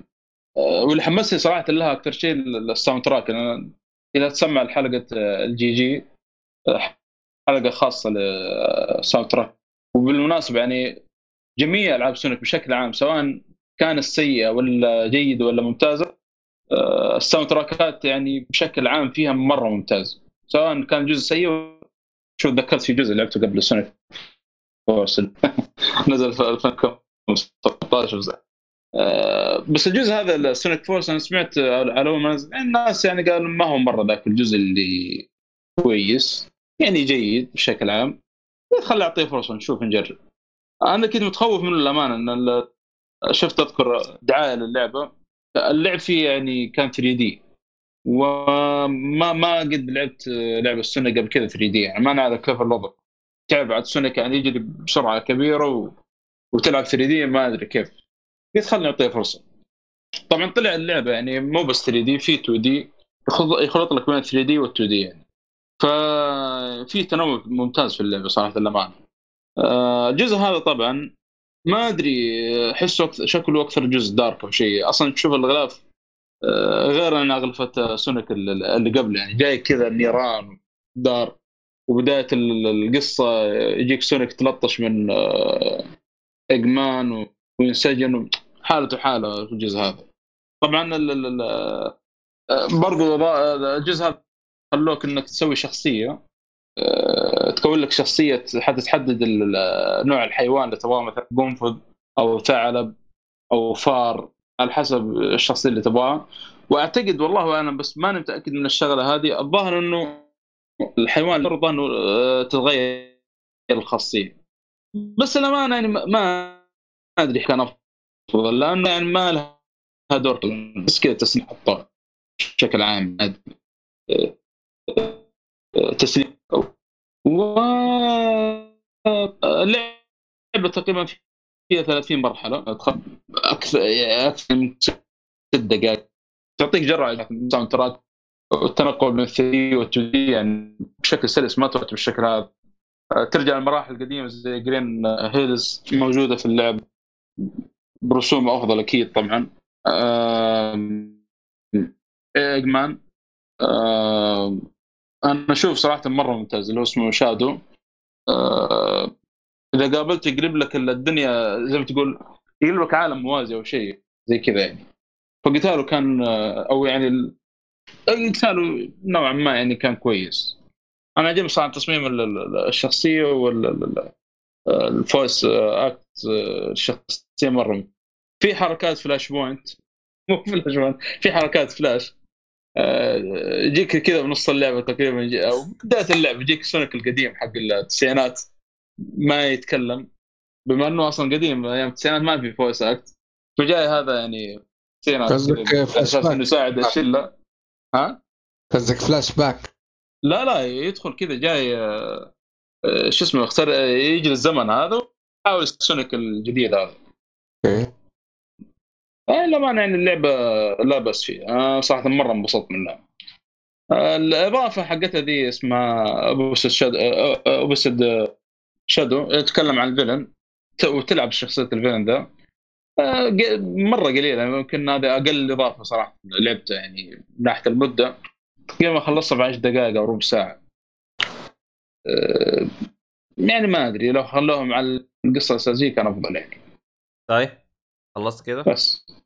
[0.58, 3.30] آه واللي حمسني صراحة لها أكثر شيء الساوند تراك.
[4.16, 6.06] إذا تسمع الحلقة الجي جي
[7.50, 9.56] حلقة خاصة للساوند تراك
[9.96, 11.04] وبالمناسبة يعني
[11.60, 13.42] جميع ألعاب سونيك بشكل عام سواء
[13.80, 16.18] كانت سيئه ولا جيدة ولا ممتازة
[16.72, 20.22] آه، ال soundtrackات يعني بشكل عام فيها مرة ممتاز.
[20.48, 21.50] سواء كان جزء سيء
[22.42, 23.94] شو تذكرت في جزء لعبته قبل سونيك؟
[26.10, 28.22] نزل في 2016
[28.96, 33.50] آه، بس الجزء هذا السونيك فورس أنا سمعت على أول ما نزل الناس يعني قالوا
[33.50, 35.30] ما هو مرة ذاك الجزء اللي
[35.84, 36.50] كويس
[36.82, 38.22] يعني جيد بشكل عام.
[38.82, 40.18] خلي اعطيه فرصة نشوف نجرب.
[40.84, 42.64] أنا كنت متخوف منه الامانه إن
[43.32, 45.12] شفت أذكر دعاية للعبة.
[45.58, 47.42] اللعب فيه يعني كان 3D.
[48.08, 50.28] وما ما قد لعبت
[50.64, 52.90] لعبة سونيك قبل كذا 3D يعني ما نعرف كيف الوضع.
[53.48, 55.92] تعرف بعد سونيك يعني يجري بسرعة كبيرة و...
[56.54, 57.92] وتلعب 3D ما أدري كيف.
[58.56, 59.44] قلت خلينا نعطيه فرصة.
[60.30, 62.90] طبعا طلع اللعبة يعني مو بس 3D في 2D.
[63.64, 65.26] يخلط لك بين 3D وال 2D يعني.
[65.82, 69.09] ففي تنوع ممتاز في اللعبة صراحة للأمانة.
[70.10, 71.16] الجزء هذا طبعا
[71.68, 74.90] ما أدري احسه شكله أكثر جزء dark أو شيء.
[74.90, 75.86] أصلا تشوف الغلاف
[76.44, 79.34] آه، غير عن أغلفة سونيك اللي قبل يعني.
[79.34, 80.60] جاي كذا نيران
[80.98, 81.36] dark
[81.90, 85.12] وبداية القصة يجيك سونيك تلطش من
[86.52, 87.28] ايجمان
[87.60, 88.30] وينسجن
[88.62, 90.06] حالته حالة في الجزء هذا.
[90.64, 90.98] طبعا
[92.82, 93.16] برضو
[93.78, 94.24] الجزء هذا
[94.74, 96.10] خلوك إنك تسوي شخصية.
[96.10, 96.29] آه،
[97.56, 98.36] تكون لك شخصية
[98.86, 99.24] تحدد
[100.06, 101.76] نوع الحيوان اللي تبغاه مثلا قنفذ
[102.20, 102.96] أو ثعلب
[103.52, 104.30] أو فار
[104.60, 106.28] على حسب الشخصية اللي تبغاها.
[106.70, 109.40] وأعتقد والله اعلم بس ماني متأكد من الشغلة هذه.
[109.40, 110.24] الظاهر إنه
[110.98, 113.20] الحيوان يرضى إنه آه، تتغير
[113.72, 114.38] الخاصية.
[114.94, 116.56] بس الامانه يعني ما
[117.20, 120.40] أدري كان أفضل لأنه يعني ما لها دور.
[120.86, 121.18] بس كذا
[121.52, 121.90] الطاقه
[122.40, 123.18] بشكل عام.
[126.00, 126.40] تسليم.
[127.28, 127.60] و
[129.44, 131.06] اللعبة تقريبا
[131.70, 132.64] فيها 30 مرحلة.
[132.68, 133.00] أكثر
[134.28, 135.04] أكثر من ست
[135.54, 136.10] دقائق.
[136.60, 138.02] تعطيك جرعة soundtrack
[138.54, 142.52] والتنقل من 3 و 2D يعني بشكل سلس ما تروح بالشكل هذا.
[143.32, 146.80] ترجع للمراحل القديمة زي جرين هيلز موجودة في اللعب.
[148.02, 149.50] برسوم أفضل أكيد طبعا.
[152.38, 153.00] ايجمان
[155.26, 157.60] أنا أشوف صراحة مرة ممتاز اللي هو اسمه شادو
[159.76, 162.20] إذا قابلت يقلب لك الدنيا زي ما تقول
[162.62, 164.86] يقلب لك عالم موازي أو شيء زي كذا يعني.
[165.46, 166.24] فقتاله كان
[166.72, 167.36] أو يعني
[168.08, 170.60] قتاله نوعا ما يعني كان كويس.
[171.18, 172.22] أنا عجبني صراحة تصميم
[172.68, 174.12] الشخصية وال
[174.68, 176.26] voice act
[176.72, 177.84] الشخصية مرة
[178.44, 179.70] في حركات flash point.
[180.30, 182.12] مو flash point في حركات فلاش.
[182.12, 182.19] آه،
[183.66, 188.42] يجيك كذا بنص اللعبة تقريبا أو بداية اللعبة يجيك سونيك القديم حق التسعينات
[189.18, 190.12] ما يتكلم.
[190.68, 193.18] بما إنه أصلا قديم أيام التسعينات ما في voice act
[193.60, 194.66] فجاي هذا يعني
[195.04, 197.34] تسعينات أساس إنه يساعد الشلة.
[197.96, 198.22] ها؟
[198.74, 199.80] قصدك فلاش باك
[200.26, 202.34] لا لا يدخل كذا جاي آه،
[202.86, 206.96] آه، شو اسمه يجي الزمن هذا ويحاول سونيك الجديد هذا.
[207.66, 207.99] okay.
[209.30, 210.30] آه لا يعني اللعبه
[210.74, 211.50] لا بس فيها.
[211.50, 213.06] أنا صراحة مرة انبسطت منها.
[213.92, 216.98] آه الإضافة حقتها ذي اسمها episode شادو
[217.48, 218.28] episode
[218.88, 220.28] شادو تتكلم عن ال villain.
[220.88, 222.30] وتلعب شخصية ال villain ذا.
[223.00, 223.30] آه
[223.60, 224.44] مرة قليلة.
[224.44, 228.16] يمكن هذا أقل إضافة صراحة لعبته يعني من ناحية المدة.
[228.68, 230.62] تقريبا خلصتها في 10 دقائق أو ربع ساعة.
[232.08, 232.68] آه
[233.38, 234.12] يعني ما أدري.
[234.12, 236.58] لو خلوهم على القصة الأساسية كان أفضل يعني.
[237.30, 237.50] طيب
[238.16, 239.19] خلصت كذا؟ بس.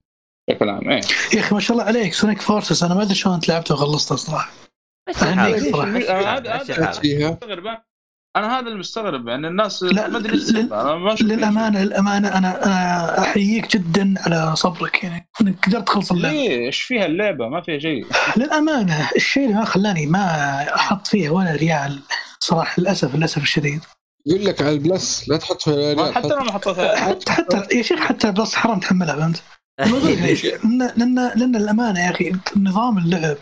[0.50, 1.02] بشكل عام إيه.
[1.34, 4.16] يا أخي ما شاء الله عليك سونيك فورسز أنا ما أدري شلون انت لعبته وخلصته
[4.16, 4.52] صراحة.
[5.16, 5.34] هذا
[8.36, 10.38] أنا هذا اللي مستغرب يعني الناس لا، ما أدري
[11.22, 16.36] للأمانة للأمانة أنا أنا أحييك جدا على صبرك يعني إنك قدرت تخلص اللعبة.
[16.36, 18.06] ليه؟ إيش فيها اللعبة؟ ما فيها شيء.
[18.38, 22.00] للأمانة الشيء اللي ما خلاني ما أحط فيها ولا ريال
[22.40, 23.82] صراحة للأسف للأسف الشديد.
[24.26, 26.96] يقول لك على البلس لا تحط فيها ريال حتى أنا ما حطيتها.
[26.96, 29.44] حتى حتى يا شيخ حتى بس حرام تحملها فهمت؟
[30.98, 33.38] لأن لأن الأمانة يا أخي نظام اللعب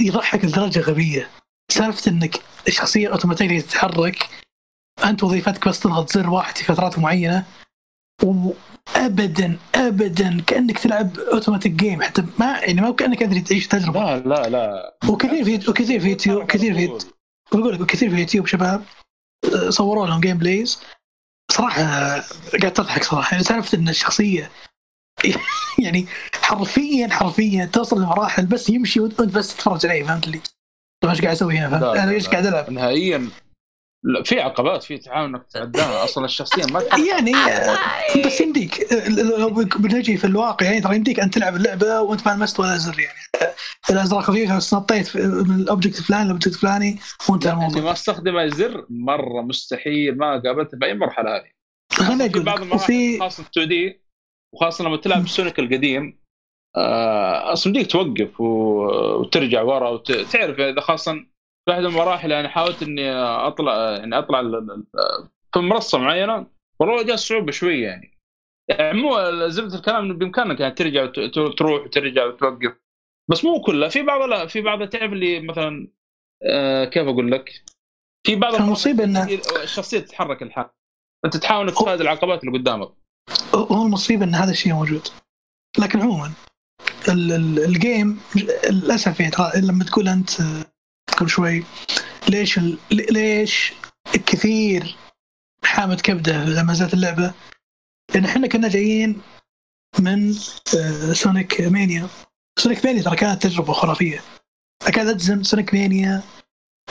[0.00, 1.30] يضحك لدرجة غبية.
[1.72, 4.28] سالفة إنك الشخصيه اوتوماتيكيا تتحرك
[5.04, 7.44] أنت وظيفتك بس تضغط زر واحد في فترات معينة
[8.22, 12.02] وابدا ابدا كأنك تلعب automatic game.
[12.02, 14.16] حتى ما يعني ما كأنك أدري تعيش تجربة.
[14.16, 14.96] لا لا لا.
[15.08, 17.06] وكثير في وكثير في يوتيوب كثير في
[17.52, 18.84] بقول لك كثير في يوتيوب شباب
[19.54, 20.80] آه، صوروا لهم gameplays
[21.52, 21.82] صراحة
[22.60, 23.32] قاعد تضحك صراحة.
[23.32, 24.50] يعني سالفة إن الشخصية
[25.84, 26.06] يعني
[26.42, 30.40] حرفيا حرفيا توصل لمراحل بس يمشي وانت بس تتفرج عليه فهمت لي؟
[31.02, 32.28] طيب إيش قاعد أسوي هنا فهمت؟ أنا إيش.
[32.28, 33.28] قاعد ألعب؟ نهائيا
[34.04, 36.82] لا في عقبات في تحاول إنك تتعداها أصلا الشخصية ما.
[37.08, 37.78] يعني آه،
[38.26, 39.48] بس يمديك آه، لو
[39.78, 43.18] بنجي في الواقع يعني ترى يمديك أن تلعب اللعبة وأنت ما لمست ولا زر يعني
[43.42, 43.54] آه،
[43.92, 46.98] الأزرار خفيفة بس نطيت في- من ال object الفلاني لل object الفلاني
[47.28, 51.50] وانتهى اللي الموضوع ما استخدم الزر مرة مستحيل ما قابلته بأي مرحلة هذه
[51.92, 54.05] خليني في أقول بعض لك المراحل وفي خاصة 2D
[54.56, 56.18] وخاصة لما تلعب سونيك القديم
[56.76, 61.12] آه، أصلا بديك توقف وترجع ورا وتعرف إذا خاصه
[61.66, 64.40] في احد المراحل يعني حاولت إني أطلع يعني أطلع
[65.54, 66.46] في منصة معينة
[66.80, 68.18] والله جاء صعوبة شوية يعني.
[68.68, 72.76] يعني مو زبدة الكلام إنه بإمكانك يعني ترجع وت- ت- تروح وترجع وتوقف.
[73.30, 75.88] بس مو كلها في بعض لا في بعض تعرف اللي مثلا
[76.42, 77.50] آه كيف أقول لك؟
[78.26, 80.70] في بعض المصيبة إنه- الشخصيه تتحرك الحال.
[81.24, 82.88] أنت تحاول إنك العقبات اللي قدامك.
[83.54, 85.08] هو المصيبة إن هذا الشيء موجود.
[85.78, 86.32] لكن عموما
[87.08, 90.30] ال- ال- ال game للأسف يعني لما تقول أنت
[91.16, 91.64] قبل شوي
[92.28, 93.72] ليش ليش
[94.26, 94.96] كثير
[95.64, 97.34] حامت كبده لما نزلت اللعبة؟
[98.14, 99.20] لأن إحنا كنا جايين
[99.98, 100.32] من
[101.12, 102.08] سونيك مانيا
[102.58, 104.22] سونيك مانيا ترى كانت تجربة خرافية.
[104.86, 106.22] أكاد أجزم سونيك مانيا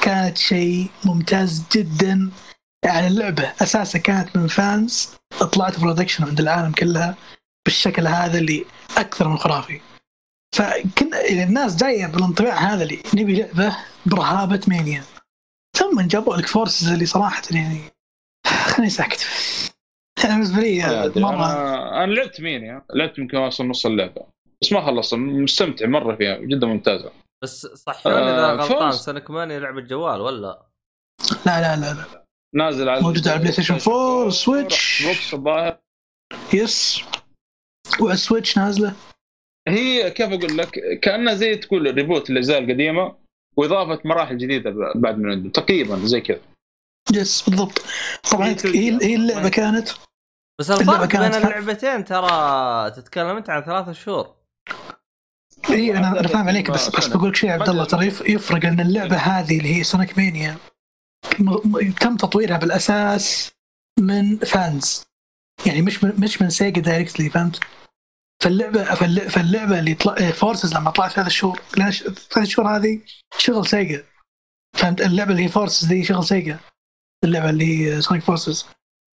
[0.02, 2.32] كانت شيء ممتاز جدا.
[2.86, 5.10] يعني اللعبة أساسا كانت من fans
[5.44, 7.16] طلعت production عند العالم كلها
[7.66, 8.66] بالشكل هذا اللي
[8.98, 9.82] أكثر من خرافي
[10.56, 15.04] فكنا يعني الناس جاية بالانطباع هذا اللي نبي لعبة برهابة مانيا
[15.78, 17.80] ثم جابوا لك فورسز اللي صراحة يعني
[18.68, 19.26] خليني ساكت
[20.26, 21.12] أنا بالنسبة لي.
[21.16, 21.46] مرة
[22.04, 24.22] أنا لعبت مانيا لعبت يمكن واصل نص اللعبة
[24.62, 27.12] بس ما خلصت مستمتع مرة فيها جدا ممتازة
[27.44, 29.00] بس آه، إذا غلطان فوز.
[29.00, 30.66] سونيك مانيا لعبة جوال ولا
[31.46, 32.25] لا لا لا, لا.
[32.56, 34.87] نازل على موجود على بلاي ستيشن 4 سويتش.
[34.87, 35.78] إكس بوكس الظاهر
[36.54, 37.02] yes
[38.00, 38.94] وعلى السويتش نازلة.
[39.68, 43.16] هي كيف أقول لك؟ كأنها زي تقول reboot الاجزاء القديمه
[43.58, 46.40] وإضافة مراحل جديدة بعد من عنده تقريبا زي كذا.
[47.14, 47.86] yes بالضبط.
[48.32, 49.90] طبعا هي هي اللعبة كانت.
[50.60, 54.36] بس اللعبة الفرق بين اللعبتين ترى تتكلم أنت عن ثلاثة شهور.
[55.70, 58.30] إي أنا أنا فاهم عليك بس بس بقول لك شيء يا عبد الله ترى يف-
[58.30, 60.58] يفرق إن اللعبة هذه اللي هي سونيك مانيا
[62.02, 63.52] تم تطويرها بالأساس
[64.00, 65.06] من fans
[65.66, 67.60] يعني مش من مش من سيجا directly فهمت؟
[68.44, 68.84] فاللعبة
[69.30, 73.02] فاللعبة, اللي طلع فورسز لما طلعت في هذا الشهور لأن ش- ثلاث شهور هذه
[73.38, 74.04] شغل سيجا
[74.76, 76.60] فهمت؟ اللعبة اللي هي فورسز دي شغل سيجا
[77.24, 78.66] اللعبة اللي هي سونيك فورسز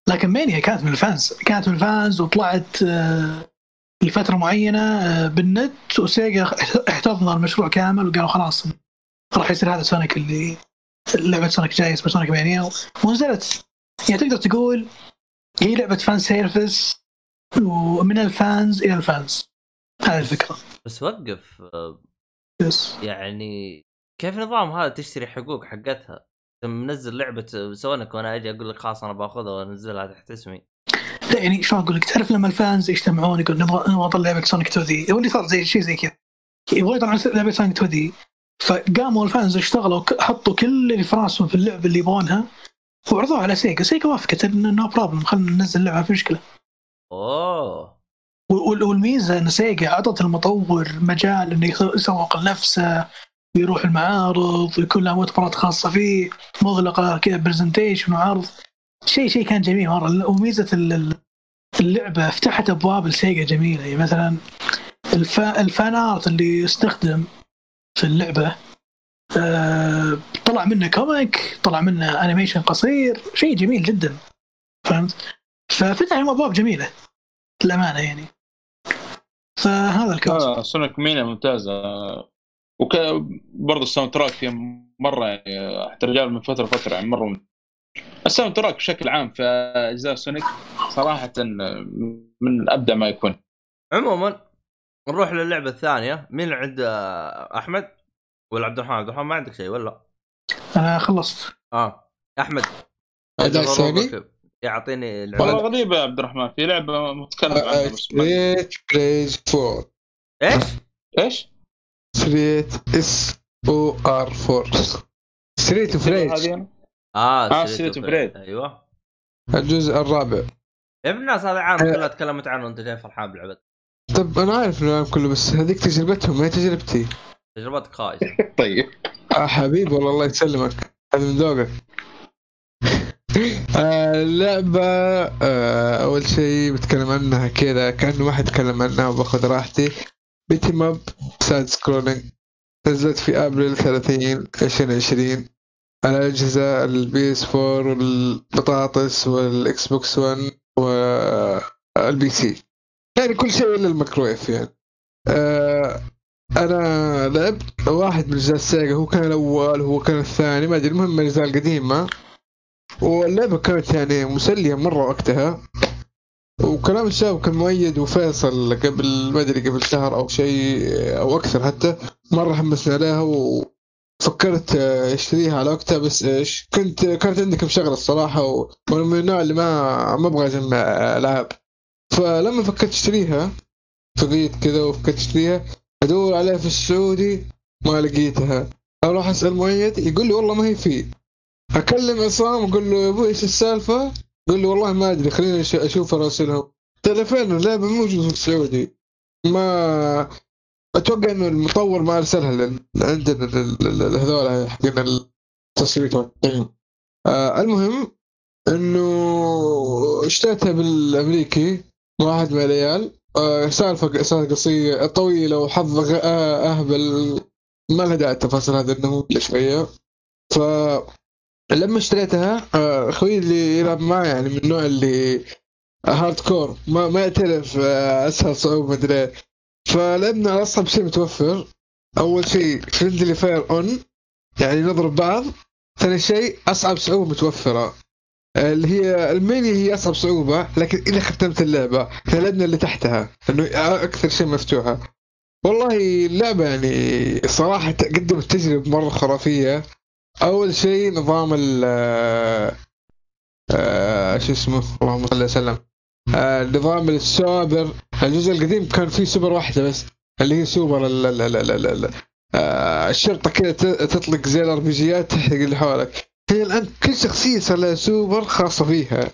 [0.10, 3.50] لكن مانيا كانت من ال fans كانت من ال fans وطلعت آه،
[4.04, 6.44] لفترة معينة آه، بالنت وسيجا
[6.90, 8.68] احتضن المشروع كامل وقالوا خلاص
[9.38, 10.58] راح يصير هذا سونيك اللي
[11.16, 12.70] لعبة سونيك جاي اسمها سونيك مانيا
[13.06, 13.66] ونزلت
[14.10, 14.88] يعني تقدر تقول
[15.62, 17.06] هي لعبة fan service
[17.62, 19.50] ومن ال fans إلى ال fans.
[20.02, 20.58] هذه الفكرة.
[20.86, 21.62] بس وقف
[22.62, 22.98] yes.
[23.04, 23.86] يعني
[24.22, 26.26] كيف نظام هذا تشتري حقوق حقتها؟
[26.64, 30.62] منزل لعبة سونيك وأنا أجي أقول لك خلاص أنا بأخذها وأنزلها تحت اسمي.
[31.34, 34.46] لا يعني شلون أقول لك؟ تعرف لما ال fans يجتمعون يقول نبغى نبغى نطلع لعبة
[34.46, 36.12] سونيك 2 دي هو اللي صار زي شيء زي كذا.
[36.74, 38.14] يبغى يطلع لعبة سونيك 2 دي
[38.64, 42.44] فقاموا ال fans اشتغلوا حطوا كل اللي في راسهم في اللعبة اللي يبغونها
[43.12, 43.84] وعرضوها على سيجا.
[43.84, 46.40] سيجا وافقت إنه no problem خلينا ننزل اللعبه في مشكلة.
[47.12, 47.96] أوه.
[48.52, 53.08] وال- والميزة إن سيجا أعطت المطور مجال إنه يسو- يسوق لنفسه
[53.56, 56.30] ويروح المعارض ويكون له مؤتمرات خاصة فيه
[56.62, 58.46] مغلقة كذا presentation وعرض.
[59.06, 60.30] شيء شيء كان جميل مرة.
[60.30, 61.18] وميزة ال- ال-
[61.80, 63.86] اللعبة فتحت أبواب لسيجا جميلة.
[63.86, 64.36] يعني مثلا
[65.14, 67.24] الفا ال fan art اللي استخدم
[67.98, 68.56] في اللعبة.
[69.38, 74.18] آه، طلع منه comic طلع منه animation قصير شيء جميل جدا.
[74.88, 75.38] فهمت؟
[75.72, 76.90] ففتح لهم أبواب جميلة
[77.64, 78.26] للأمانة يعني.
[79.60, 81.82] فهذا الكلام آه سونيك مانيا ممتازة.
[82.82, 82.98] وك
[83.54, 84.52] برضه ال soundtrack فيها
[85.00, 87.42] مرة يعني حتى الرجال من فترة فتره يعني مرة
[88.26, 89.44] ال soundtrack بشكل عام في
[89.76, 90.44] أجزاء سونيك
[90.90, 91.34] صراحة
[92.42, 93.36] من أبدع ما يكون.
[93.94, 94.45] عموما
[95.10, 96.28] نروح للعبة الثانية.
[96.30, 96.80] مين عند
[97.56, 97.92] أحمد؟
[98.54, 100.02] ولا عبد الرحمن؟ عبد الرحمن ما عندك شيء ولا؟
[100.76, 101.56] أنا خلصت.
[101.74, 102.64] آه أحمد.
[103.40, 104.24] اداء ثاني
[104.64, 106.50] يعطيني والله غريبة يا عبد الرحمن.
[106.50, 109.86] في لعبة متكلم عنها بس ستريت بليز 4
[110.44, 110.64] إيش؟
[111.20, 111.50] إيش؟
[112.16, 114.64] ستريت اس أو ار 4
[115.60, 116.66] ستريت اوف ريج
[117.16, 118.86] آه ستريت اوف ريج أيوه.
[119.56, 120.44] الجزء الرابع.
[121.06, 123.58] يا ابن الناس هذا عام كلها تكلمت عنه وانت جاي فرحان بالعبد
[124.14, 127.08] طب أنا عارف العالم كله بس هذيك تجربتهم ما هي تجربتي.
[127.58, 128.26] تجربتك خايسة.
[128.58, 128.86] طيب.
[129.38, 130.96] آه حبيبي والله الله يسلمك.
[131.14, 131.70] هذا من ذوقك.
[133.76, 139.92] اللعبة آه, آه أول شيء بتكلم عنها كذا كأنه واحد يتكلم عنها وباخذ راحتي.
[140.50, 141.00] beat 'em up
[141.40, 142.24] side scrolling
[142.88, 145.46] نزلت في أبريل 30 2020
[146.06, 150.38] على أجهزة البي إس 4 والبطاطس والإكس بوكس 1
[150.78, 152.65] والبي سي.
[153.18, 154.70] يعني كل شيء إلا الميكرويف يعني.
[155.28, 156.02] آه
[156.58, 161.20] أنا لعبت واحد من أجزاء السيجا هو كان الأول هو كان الثاني ما أدري المهم
[161.20, 162.08] الأجزاء القديمة
[163.02, 165.62] واللعبة كانت يعني مسلية مرة وقتها.
[166.64, 170.88] وكلام الشباب كان مؤيد وفيصل قبل ما أدري قبل شهر أو شيء
[171.18, 171.96] أو أكثر حتى
[172.32, 175.98] مرة حمسنا عليها وفكرت أشتريها على وقتها.
[175.98, 178.42] بس إيش كنت كانت عندي كم شغلة الصراحة
[178.92, 180.78] وأنا من النوع اللي ما ما أبغى أجمع
[181.18, 181.48] ألعاب.
[182.18, 183.52] فلما فكرت اشتريها
[184.18, 185.66] فقيت كذا وفكرت اشتريها
[186.04, 187.44] ادور عليها في السعودي
[187.86, 188.70] ما لقيتها.
[189.04, 191.06] أروح اسال مؤيد يقول لي والله ما هي فيه
[191.76, 194.14] اكلم عصام أقول له يا أبوي إيش السالفة؟
[194.50, 196.72] قول لي والله ما ادري خليني أشوف اراسلهم.
[197.04, 198.96] ترى فين اللعبة موجودة في السعودي.
[199.46, 200.30] ما
[200.96, 202.72] أتوقع إنه المطور ما ارسلها
[203.02, 203.46] عندنا
[204.24, 204.94] هذول حقين
[205.78, 206.16] التصويت
[207.26, 208.12] آه المهم
[208.68, 209.08] إنه
[210.26, 211.84] اشتريتها بالأمريكي.
[212.22, 213.12] واحد من العيال.
[213.38, 215.06] آه سالفة سالفة قصيرة.
[215.06, 217.40] طويلة وحظ أهبل.
[217.92, 219.88] ما لها داعي التفاصيل هذه إنه شوية.
[220.54, 220.60] ف
[221.72, 225.46] لما اشتريتها آه، أخوي اللي يلعب معي يعني من النوع اللي
[226.06, 229.32] hardcore ما ما يعترف آه، أسهل صعوبة مدري
[229.88, 231.68] فلعبنا أصعب شيء متوفر
[232.18, 234.00] أول شيء friendly fire on
[234.60, 235.44] يعني نضرب بعض.
[236.00, 237.86] ثاني شيء أصعب صعوبة متوفرة.
[237.86, 237.94] آه،
[238.58, 243.64] اللي هي المينيا هي أصعب صعوبة لكن اذا ختمت اللعبة لعبنا اللي تحتها انه
[244.04, 245.16] أكثر شيء مفتوحة.
[245.66, 249.84] والله اللعبة يعني صراحة قدمت تجربة مرة خرافية.
[250.42, 251.84] أول شيء نظام ال
[253.72, 255.78] آه شو اسمه؟ اللهم صل وسلم.
[256.36, 257.94] آه نظام السوبر.
[258.24, 260.06] الجزء القديم كان فيه سوبر واحدة بس
[260.42, 262.12] اللي هي سوبر ال ال ال ال ال
[262.56, 263.72] آه الشرطة كذا
[264.06, 266.35] تطلق زي ال RPG ات تحرق اللي حولك.
[266.50, 269.32] هي الآن كل شخصية صار لها سوبر خاصة فيها.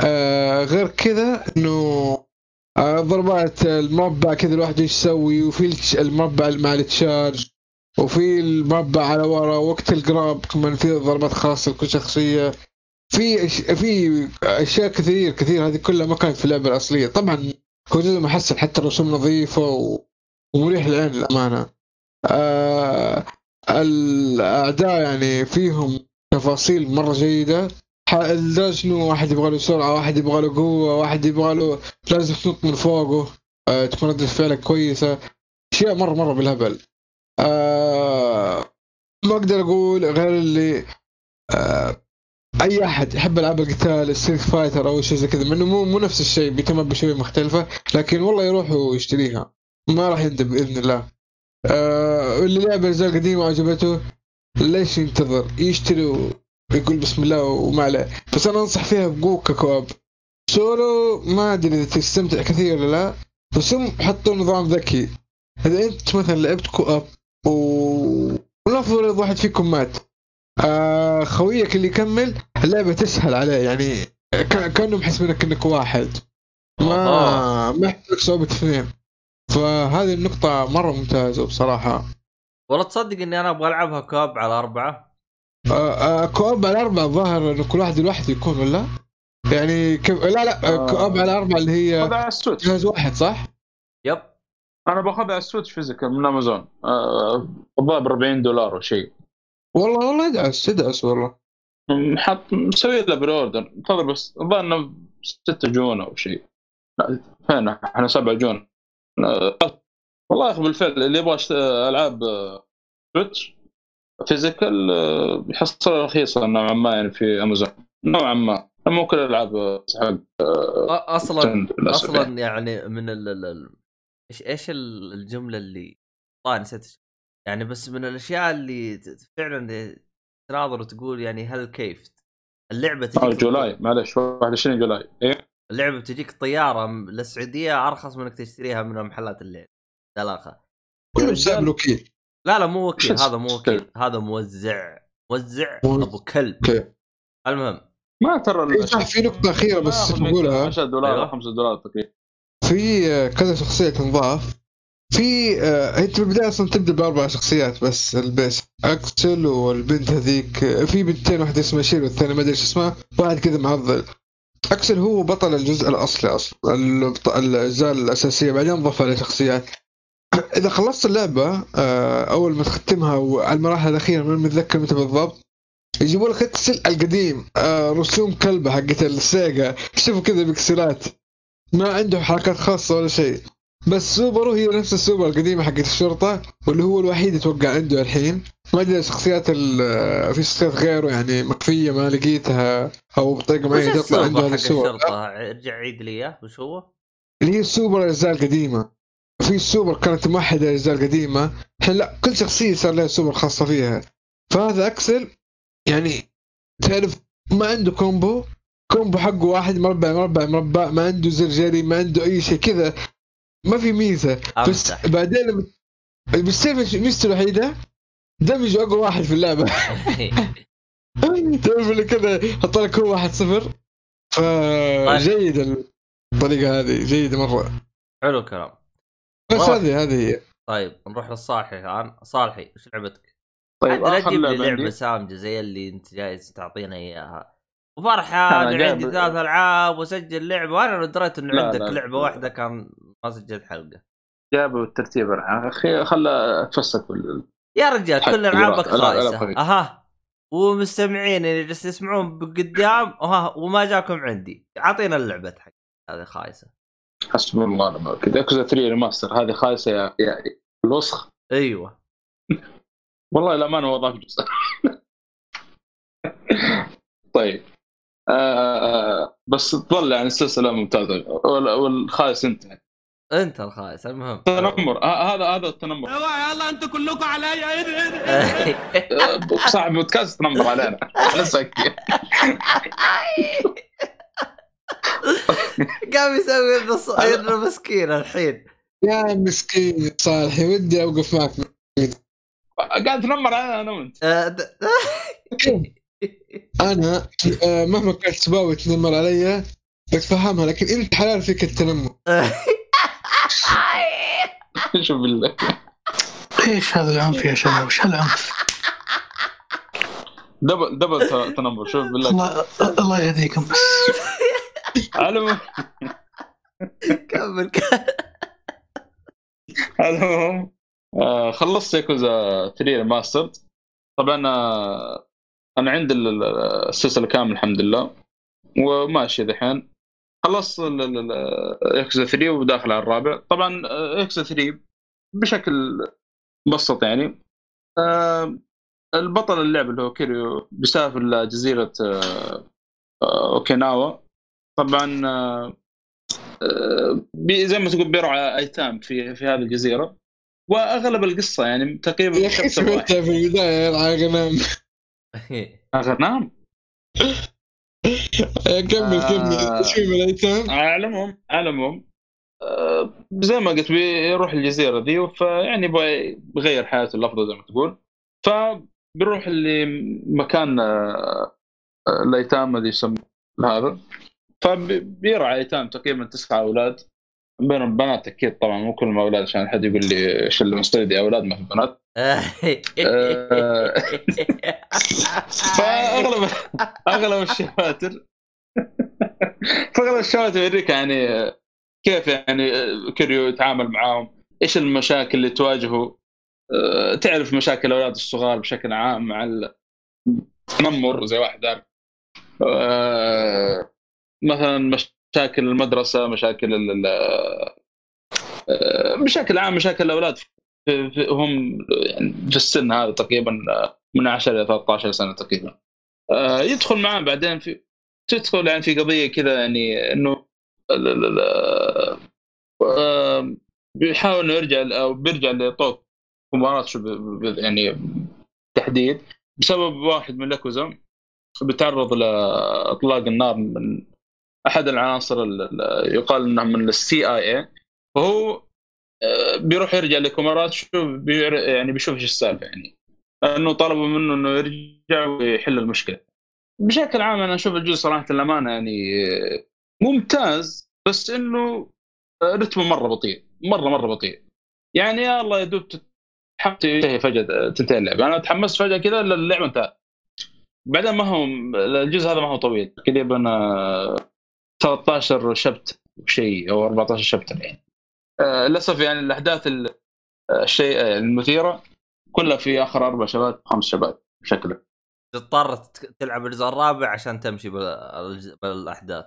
[0.00, 2.18] آه غير كذا إنه
[2.76, 7.50] آه ضربات المربع كذا الواحد إيش يسوي وفي المربع مع التشارج
[7.98, 12.52] وفي المربع على ورا وقت القراب كمان في ضربات خاصة لكل شخصية.
[13.12, 15.66] في في أشياء كثير كثير.
[15.66, 17.06] هذه كلها ما كانت في اللعبة الأصلية.
[17.06, 17.52] طبعا
[17.92, 19.98] هو جزء محسن حتى الرسوم نظيفة
[20.54, 21.66] ومريح للعين للأمانة.
[22.30, 23.24] آه
[23.70, 25.98] الاعداء يعني فيهم
[26.34, 27.68] تفاصيل مرة جيدة.
[28.12, 31.78] لدرجه انه واحد يبغى له سرعة واحد يبغى له قوة واحد يبغى له
[32.10, 33.32] لازم تنط من فوقه.
[33.68, 35.18] آه تكون ردة فعلك كويسة.
[35.74, 36.78] أشياء مرة مرة بالهبل.
[37.40, 38.64] آه
[39.24, 40.84] ما أقدر أقول غير اللي
[41.54, 41.96] آه
[42.62, 46.20] أي أحد يحب ألعاب القتال ستريت فايتر أو شيء زي كذا منه مو مو نفس
[46.20, 49.52] الشيء بيتم بشويه مختلفة لكن والله يروح ويشتريها.
[49.90, 51.08] ما راح يندم بإذن الله.
[51.66, 54.00] آه اللي لعب الأجزاء القديمة وعجبته
[54.60, 56.04] ليش ينتظر؟ يشتري
[56.72, 58.08] ويقول بسم الله وما عليه.
[58.34, 59.86] بس أنا أنصح فيها بقوة ككواب.
[60.50, 63.14] سولو ما أدري إذا تستمتع كثير ولا لا
[63.56, 65.08] بس هم حطوا نظام ذكي.
[65.66, 67.06] إذا أنت مثلا لعبت كواب
[67.46, 69.96] ونفرض واحد فيكم مات
[70.64, 73.94] آه خويك اللي يكمل اللعبة تسهل عليه يعني
[74.74, 76.08] كانه محسبينك إنك واحد.
[76.80, 78.86] ما ما يحتاج صعوبة اثنين.
[79.54, 82.04] فهذه النقطة مرة ممتازة بصراحة.
[82.74, 85.16] والله تصدق إني أنا أبغى ألعبها كوب على أربعة؟
[85.70, 88.84] آه آه كوب على أربعة الظاهر انه كل واحد لوحده يكون ولا؟
[89.52, 90.14] يعني كم...
[90.14, 92.66] لا لا آه co-op على أربعة اللي هي على السويتش.
[92.66, 93.46] جهاز واحد صح؟
[94.06, 94.22] yep.
[94.88, 96.68] أنا بأخذها على السويتش physical من أمازون.
[97.78, 99.12] الظاهر ب 40 دولار أو شيء.
[99.76, 101.34] والله والله ادعس ادعس والله.
[102.16, 106.44] حط مسوي له pre-order انتظر بس الظاهر إنه 6 June أو شيء.
[106.98, 108.68] لا فين؟ إحنا 7 June.
[110.30, 111.36] والله يا أخي بالفعل اللي يبغى
[111.88, 112.20] ألعاب
[113.16, 113.56] سويتش
[114.28, 114.90] physical
[115.50, 117.68] يحصلها رخيصة نوعا ما يعني في امازون
[118.04, 118.70] نوعا ما.
[118.86, 120.18] مو كل الالعاب تستحق
[121.08, 122.88] أصلا أصلا يعني.
[122.88, 123.70] من ال
[124.30, 125.98] إيش إيش الجملة اللي
[126.46, 126.96] طيب نسيت
[127.48, 129.00] يعني بس من الأشياء اللي
[129.36, 129.96] فعلا
[130.50, 132.14] تناظر وتقول يعني هل كيف؟
[132.72, 135.08] اللعبة تجيك آه جولاي معلش 21 جولاي.
[135.22, 139.66] إيه؟ اللعبة بتجيك طيارة للسعودية أرخص من إنك تشتريها من محلات الليل
[140.16, 140.56] ثلاثة
[141.16, 142.10] كله بسبب الوكيل
[142.46, 144.98] لا لا مو وكيل هذا مو وكيل هذا موزع
[145.32, 146.92] موزع أبو كلب.
[147.46, 147.80] المهم.
[148.22, 151.56] ما ترى إيه، في نقطة أخيرة بس بقولها 10 دولار 5 أيوه.
[151.56, 152.10] دولار تقريبا.
[152.68, 154.54] في آه، كذا شخصية تنضاف.
[155.12, 160.64] في آه انت بالبدايه أصلا تبدأ بأربع شخصيات بس ال base Axel والبنت هذيك.
[160.64, 164.04] آه، في بنتين واحدة اسمها Cherry والثانية ما أدري إيش اسمها واحد كذا معضل.
[164.72, 166.74] Axel هو بطل الجزء الأصلي أصلا
[167.36, 169.70] الأجزاء الأساسية بعدين ضاف عليه شخصيات.
[170.56, 175.40] اذا خلصت اللعبة آه أول ما تختمها وعلى المراحل الأخيرة ما متذكر متى بالضبط
[176.00, 181.04] يجيبوا لك Axel القديم آه رسوم كلبة حقت ال Sega شوفوا كذا بكسلات
[181.72, 183.40] ما عنده حركات خاصة ولا شيء.
[183.86, 188.44] بس سوبرو هي نفس السوبر القديمه حقت الشرطة واللي هو الوحيد أتوقع عنده الحين.
[188.74, 194.46] ما أدري شخصيات في شخصيات غيره يعني مكفيه ما لقيتها أو بطريقة معينة تطلع عنده
[194.46, 194.98] هذا السوبر.
[195.08, 196.84] ارجع عيد لي إياه وش هو؟
[197.42, 198.90] اللي هي السوبر الأجزاء القديمة.
[199.44, 201.52] في السوبر كانت موحده الاجزاء القديمة.
[201.80, 204.02] الحين لا كل شخصية صار لها سوبر خاصة فيها.
[204.52, 205.28] فهذا Axel
[205.88, 206.22] يعني
[206.82, 208.44] تعرف ما عنده كومبو
[208.92, 212.94] كومبو حقه واحد مربع مربع مربع ما عنده زرجري ما عنده أي شيء كذا.
[213.66, 214.40] ما في ميزة.
[214.68, 215.66] بس بعدين لما
[216.32, 217.74] بالسيف ميزته الوحيدة؟
[218.40, 219.64] دمج أقوى واحد في اللعبة.
[221.62, 223.72] تعرف اللي كذا حط لك هو واحد صفر؟
[224.32, 225.84] فجيد طيب.
[226.34, 227.72] الطريقة هذه جيده مرة.
[228.22, 228.70] حلو الكلام.
[229.52, 230.40] بس هذه هذه هي.
[230.68, 233.34] طيب نروح للصالحي الان صالحي وش لعبتك؟
[233.82, 237.54] طيب لا تجيب لي لعبه سامجة زي اللي أنت جايز تعطينا إياها.
[237.98, 240.72] وفرحان عندي ثلاث ألعاب وسجل لعبة.
[240.72, 242.90] وأنا لو دريت إنه عندك لا لعبة واحدة كان
[243.24, 244.00] ما سجلت حلقة.
[244.54, 247.44] جابوا الترتيب أخي خلى اتفسك بال...
[247.76, 249.58] يا رجال كل ألعابك خايسة.
[249.58, 250.08] أها.
[250.52, 253.54] ومستمعين اللي جالسين يسمعون بقدام أها.
[253.56, 254.66] وما جاكم عندي.
[254.78, 255.72] أعطينا اللعبة حق
[256.10, 256.68] هذه خايسة.
[257.30, 260.42] حسبي الله ونعم الوكيل ياكوزا 3 ريماستر هذه خايسه يا, يا
[260.84, 261.98] الوسخ أيوه.
[263.34, 264.44] والله الامانه هو ضاف جزء.
[267.34, 267.62] طيب.
[268.28, 271.28] آه بس تظل يعني السلسلة ممتازة.
[271.78, 272.78] والخايس انتهى.
[273.32, 274.42] انت الخايس المهم.
[274.46, 276.08] تنمر هذا هذا التنمر.
[276.10, 277.64] يلا أنتم كلكم علي.
[279.72, 280.98] صاحب بودكاست تنمر علينا.
[281.40, 281.74] نسك
[286.14, 288.64] قام يسوي انه مسكين الحين.
[289.04, 291.50] يا مسكين صالحي ودي أوقف معك.
[293.06, 294.24] قاعد تنمر علينا أنا وأنت.
[294.24, 294.56] آه،
[296.92, 297.28] أنا
[297.62, 299.64] آه، مهما كانت سباوي تنمر علي
[300.12, 302.14] بتفهمها لكن أنت حلال فيك التنمر.
[305.02, 305.56] شوف بالله.
[306.68, 308.52] إيش هذا العنف يا شباب؟ وش هالعنف؟
[310.62, 312.30] دبل دبل تنمر شوف بالله.
[312.30, 312.64] الله
[312.98, 313.64] الله يهديكم.
[313.64, 313.78] بس
[315.14, 315.58] على
[317.28, 317.70] كمل
[320.00, 320.74] المهم
[321.22, 322.28] آه، خلصت ياكوزا
[322.68, 323.56] 3 Remastered
[324.18, 325.26] طبعا آه،
[325.78, 328.16] أنا عندي السلسلة كاملة الحمد لله.
[328.78, 329.92] وماشي دحين
[330.46, 330.78] خلصت
[331.94, 333.36] ياكوزا 3 وداخل على الرابع.
[333.36, 333.82] طبعا
[334.18, 334.78] ياكوزا آه، 3
[335.34, 336.06] بشكل
[336.68, 337.38] مبسط يعني.
[339.14, 341.92] البطل اللعبه اللي هو Kiryu بيسافر لجزيرة
[343.22, 344.23] أوكيناوا.
[344.78, 345.06] طبعا
[347.48, 350.16] زي ما تقول بيرعى أيتام في في هذه الجزيرة.
[350.70, 354.52] وأغلب القصة يعني تقريبا يا أخي في البداية يلعى غنام.
[355.96, 356.50] غنام
[358.66, 359.76] كمل كمل.
[359.76, 362.04] إيش في الأيتام؟ أعلمهم أعلمهم.
[362.62, 367.96] آه، زي ما قلت بيروح الجزيرة ذي فيعني يبغى يغير حياته الأفضل زي ما تقول.
[368.46, 371.56] فبيروح لمكان آه،
[372.08, 373.18] الأيتام اللي يسمى
[373.64, 373.98] هذا.
[374.64, 377.00] فبيرعى ايتام تقريبا تسعة أولاد.
[377.62, 381.56] بينهم بنات أكيد طبعا مو كلهم أولاد عشان حد يقول لي إيش المستندي أولاد ما
[381.56, 382.00] في بنات.
[385.76, 386.50] فاغلب
[387.08, 388.26] أغلب ال chapters
[389.94, 391.50] فأغلب ال chapters يوريك يعني
[392.06, 392.70] كيف يعني
[393.12, 396.18] Kiryu يتعامل معاهم إيش المشاكل اللي تواجهه.
[396.72, 399.44] آه، تعرف مشاكل الأولاد الصغار بشكل عام مع
[400.70, 401.60] التنمر زي واحد
[404.42, 407.02] مثلا مشاكل المدرسة مشاكل
[409.24, 410.38] بشكل عام مشاكل الأولاد
[411.28, 413.58] هم يعني في السن هذا تقريبا
[414.14, 415.78] من 10 إلى 13 سنة تقريبا.
[416.60, 417.80] يدخل معاه بعدين في
[418.30, 420.46] تدخل يعني في قضية كذا يعني إنه
[423.96, 426.04] بيحاول إنه يرجع أو بيرجع لطوك
[426.54, 426.84] مباراة
[427.42, 427.96] يعني
[428.76, 429.22] تحديد
[429.56, 430.98] بسبب واحد من الأكوزا
[431.62, 434.06] بيتعرض لإطلاق النار من
[434.66, 435.46] أحد العناصر
[436.04, 437.68] يقال انها من السي اي اي
[438.16, 438.62] وهو
[439.22, 440.86] آه، بيروح يرجع لكومارات شو
[441.28, 442.96] يعني بيشوف إيش السالفة يعني.
[443.44, 446.20] انه طلبوا منه إنه يرجع ويحل المشكلة.
[446.80, 449.64] بشكل عام أنا أشوف الجزء صراحة الأمانة يعني آه،
[450.02, 451.90] ممتاز بس إنه
[452.44, 454.42] رتمه مرة بطيء مرة مرة بطيء.
[454.96, 455.88] يعني يا الله يا دوب
[456.80, 458.26] تنتهي فجأة تنتهي اللعبة.
[458.26, 459.96] أنا تحمست فجأة كذا اللعبة انتهت.
[460.88, 462.94] بعدين ما هو الجزء هذا ما هو طويل.
[462.94, 463.36] تقريبا
[464.84, 467.84] 13 شبت شيء أو 14 شابتر يعني
[468.40, 469.68] آه للأسف يعني الأحداث
[470.50, 471.82] الشيء المثيرة
[472.32, 474.80] كلها في آخر أربع شبات خمس شبات شكله.
[475.34, 475.76] تضطر
[476.18, 477.70] تلعب الجزء الرابع عشان تمشي
[478.62, 479.24] بالأحداث.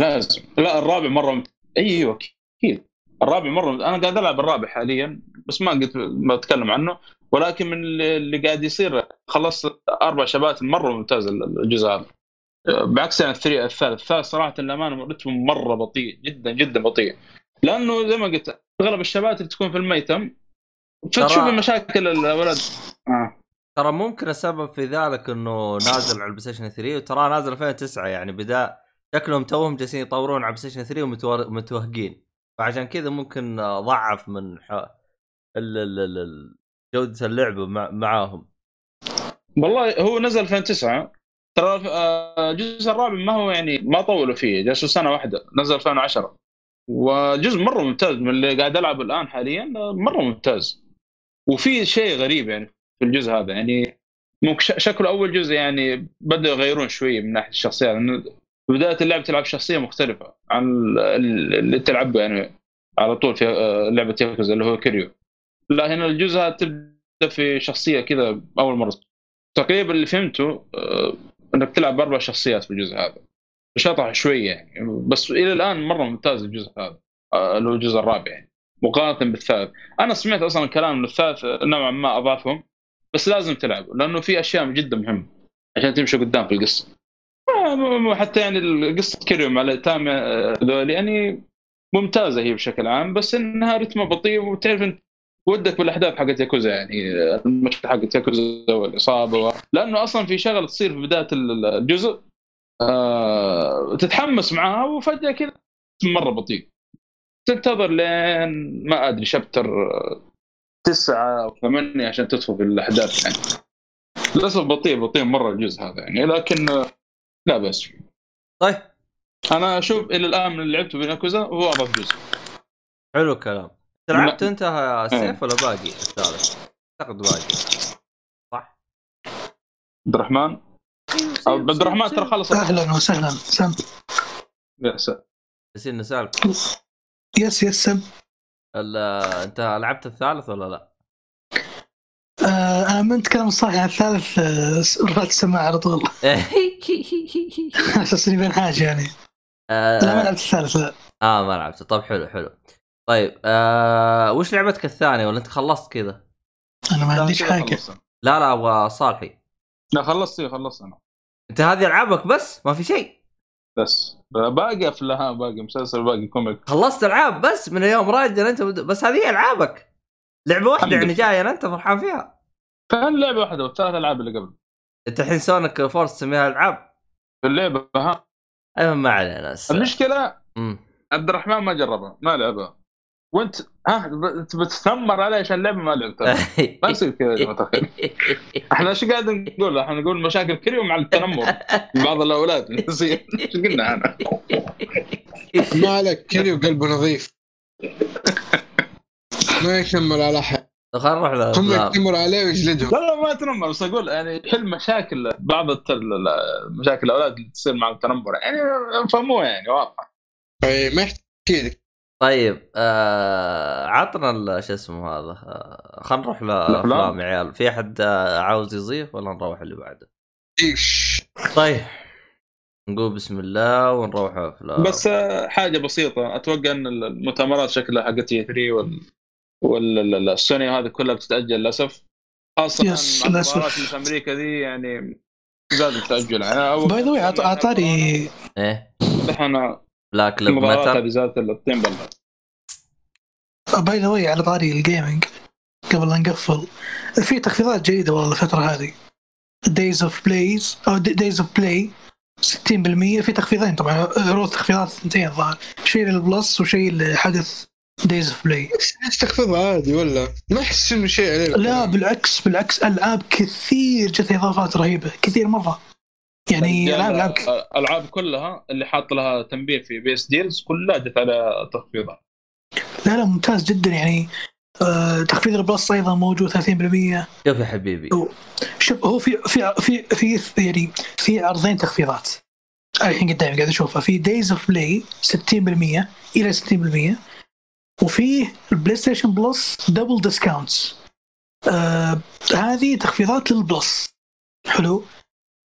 [0.00, 0.42] لازم.
[0.58, 1.44] لا الرابع مرة
[1.76, 2.18] أيوه
[2.58, 2.84] أكيد.
[3.22, 6.98] الرابع مرة أنا قاعد ألعب الرابع حاليا بس ما قلت ما أتكلم عنه.
[7.32, 12.06] ولكن من اللي قاعد يصير خلصت أربع شبات مرة ممتاز الجزء هذا.
[12.68, 14.00] بعكس يعني الثري الثالث.
[14.00, 17.16] الثالث صراحة للامانه رتمه مرة بطيء جدا جدا بطيء.
[17.62, 20.30] لأنه زي ما قلت أغلب الشبات اللي تكون في الميتم
[21.04, 22.56] فتشوف مشاكل الأولاد.
[23.08, 23.36] آه.
[23.78, 28.32] ترى ممكن السبب في ذلك إنه نازل على ال PlayStation 3 وترى نازل 2009 يعني
[28.32, 28.76] بدا
[29.14, 31.02] شكلهم توهم جالسين يطورون على ال PlayStation 3
[31.48, 32.24] ومتوهقين
[32.58, 34.72] فعشان كذا ممكن ضعف من ح...
[35.56, 35.78] ال...
[35.78, 36.18] ال...
[36.18, 36.56] ال...
[36.94, 37.90] جودة اللعبه مع...
[37.90, 38.48] معاهم.
[39.56, 41.12] والله هو نزل 2009
[41.58, 46.36] ترى آه، الجزء الرابع ما هو يعني ما طولوا فيه جلسوا سنة واحدة نزل 2010
[46.90, 50.84] وجزء مرة ممتاز من اللي قاعد ألعب الآن حاليا مرة ممتاز.
[51.48, 52.66] وفي شيء غريب يعني
[52.98, 53.98] في الجزء هذا يعني
[54.44, 58.24] ممكن أول جزء يعني بدأوا يغيرون شوية من ناحية الشخصيات لأنه
[58.70, 62.50] بداية اللعبه تلعب شخصية مختلفة عن اللي تلعبه يعني
[62.98, 65.10] على طول في آه، لعبة ياكوزا اللي هو كيريو.
[65.70, 68.92] لا هنا الجزء هذا تبدأ في شخصية كذا أول مرة.
[69.54, 71.12] تقريبا اللي فهمته آه،
[71.54, 73.16] إنك تلعب بأربع شخصيات في الجزء هذا.
[73.78, 76.98] شطح شوية يعني بس إلى الآن مرة ممتاز الجزء هذا
[77.32, 78.50] آه، اللي هو الجزء الرابع يعني
[78.82, 79.70] مقارنة بالثالث.
[80.00, 82.62] أنا سمعت أصلا كلام من الثالث نوعا ما أضافهم
[83.14, 85.26] بس لازم تلعبه لأنه في أشياء جدا مهمة
[85.76, 86.88] عشان تمشي قدام في القصة.
[87.48, 91.42] آه، حتى يعني قصه Kiryu مع الايتام هذول يعني
[91.94, 95.00] ممتازة هي بشكل عام بس إنها رتمها بطيء وتعرف انت
[95.48, 97.12] ودك بالأحداث حقت ياكوزا يعني
[97.46, 99.52] المشكلة حقت ياكوزا والإصابة و...
[99.72, 102.22] لأنه أصلا في شغله تصير في بداية الجزء
[102.80, 103.96] آه...
[103.96, 105.52] تتحمس معاها وفجأة كذا
[106.04, 106.68] مرة بطيء.
[107.48, 109.90] تنتظر لين ما أدري شابتر
[110.86, 113.64] تسعة أو ثمانية عشان تدخل في الأحداث يعني.
[114.36, 116.66] للأسف بطيء بطيء مرة الجزء هذا يعني لكن
[117.48, 117.92] لا بأس
[118.62, 118.76] طيب.
[119.52, 122.14] أنا أشوف إلى الآن من اللي لعبته بيناكوزا هو افضل جزء.
[123.14, 123.70] حلو الكلام.
[124.10, 124.62] لعبت انت
[125.12, 126.56] السيف ولا باقي الثالث؟
[127.00, 127.54] اعتقد باقي.
[128.52, 128.80] صح؟
[130.06, 130.60] عبد الرحمن؟
[131.46, 132.52] عبد الرحمن ترى خلص.
[132.52, 133.74] أهلا وسهلا سم.
[134.82, 135.22] يا سلام
[135.76, 136.46] ياسين نسالك
[137.38, 138.00] يس يس سم.
[138.76, 140.90] أنت لعبت الثالث ولا لا؟
[142.48, 144.80] آه أنا من تكلم الصح عن الثالث آه
[145.10, 146.02] رفعت السماعه على طول.
[148.02, 149.08] أساس إني بين حاجة يعني.
[149.70, 150.76] آه لا ما لعبت الثالث.
[150.76, 151.84] لا آه ما لعبته.
[151.84, 152.50] طيب حلو حلو.
[153.08, 156.24] طيب آه وش لعبتك الثانية؟ ولا انت خلصت كذا؟
[156.92, 157.78] أنا ما عنديش حاجة.
[158.22, 159.38] لا لا أبغى صالحي.
[159.92, 160.98] لا خلصت خلصت أنا.
[161.50, 163.20] انت هذه ألعابك بس؟ ما في شيء.
[163.78, 164.16] بس.
[164.30, 166.68] باقي أفلام باقي مسلسل باقي comic.
[166.68, 169.94] خلصت ألعاب بس من اليوم راجل أنت بس هذه ألعابك.
[170.48, 172.40] لعبة واحدة يعني جاية أنت فرحان فيها؟
[172.92, 174.54] كان لعبة واحدة والثلاث ألعاب اللي قبل.
[175.08, 176.94] أنت الحين Sonic Forces تسميها ألعاب؟
[177.44, 178.26] اللعبة ها.
[178.78, 180.36] أيوه ما علينا المشكلة
[181.12, 182.79] عبد الرحمن ما جربها ما لعبها.
[183.32, 183.56] وانت
[183.88, 184.10] ها
[184.54, 186.36] بتتنمر علي عشان اللعبة ما لعبتها.
[186.82, 187.56] ما يصير كذا يا
[188.72, 191.46] إحنا إيش قاعد نقول؟ إحنا نقول مشاكل كريم مع التنمر.
[191.94, 192.70] بعض الأولاد.
[193.40, 194.16] إيش قلنا أنا؟
[195.74, 197.30] ما عليك كريم قلبه نظيف.
[199.64, 200.70] ما يتنمر على أحد.
[200.96, 204.64] خلينا نروح له هم يتنمر عليه ويجلدهم لا لا ما يتنمر بس أقول يعني حل
[204.64, 205.66] مشاكل بعض
[206.80, 208.32] مشاكل الأولاد اللي تصير مع التنمر.
[208.42, 208.58] يعني
[209.12, 210.14] فهموها يعني واضحة.
[210.64, 211.80] اي ما يحكي لك
[212.22, 217.54] طيب آه عطنا شو اسمه هذا آه خلينا نروح لافلام يا عيال.
[217.54, 220.10] في أحد آه عاوز يضيف ولا نروح اللي بعده؟
[220.62, 221.22] إيش؟
[221.56, 221.80] طيب
[222.88, 224.82] نقول بسم الله ونروح أفلام.
[224.82, 226.36] بس آه، حاجة بسيطة.
[226.36, 229.00] أتوقع إن المؤتمرات شكلها حقت E3 وال
[229.64, 232.02] والسوني هذه كلها بتتأجل للأسف.
[232.58, 235.20] خاصة يس المباريات اللي في أمريكا دي يعني
[235.80, 236.38] لازم تأجل.
[236.88, 237.82] by the way أعطاني
[238.58, 238.94] إيه؟
[239.28, 239.76] دحين
[240.12, 242.08] Black Lives Matter هذه زادت الطين بلة
[243.78, 245.24] by the way على طاري ال gaming
[245.92, 246.66] قبل لا نقفل
[247.22, 248.92] في تخفيضات جيده والله الفترة هذه.
[249.66, 251.90] Days of Plays أو Days of Play
[252.40, 252.44] 60%
[253.22, 255.58] في تخفيضين طبعا عروض تخفيضات ثنتين الظاهر.
[255.84, 257.64] شيء لل Plus وشيء لحدث
[258.04, 258.70] Days of Play
[259.06, 264.32] إيش تخفيض عادي ولا؟ ما أحس إنه شيء عليه لا بالعكس بالعكس ألعاب كثير جت
[264.32, 265.80] إضافات رهيبة كثير مرة.
[266.50, 271.68] يعني العاب العاب العاب كلها اللي حاط لها تنبيه في PS Deals كلها جت على
[271.72, 272.20] تخفيضات
[273.06, 274.28] لا لا ممتاز جدا يعني.
[274.82, 276.54] آه تخفيض ال Plus أيضا موجود 30%
[277.46, 278.08] شوف يا حبيبي.
[278.78, 279.74] شوف هو في في
[280.10, 282.28] في في يعني في عرضين تخفيضات.
[283.02, 284.02] الحين قدامي قاعد أشوفها.
[284.02, 286.06] في Days of Play 60%
[286.36, 290.96] إلى 60% وفي ال PlayStation Plus Double Discounts
[291.68, 292.20] آه
[292.54, 294.08] هذه تخفيضات لل Plus.
[294.66, 295.04] حلو؟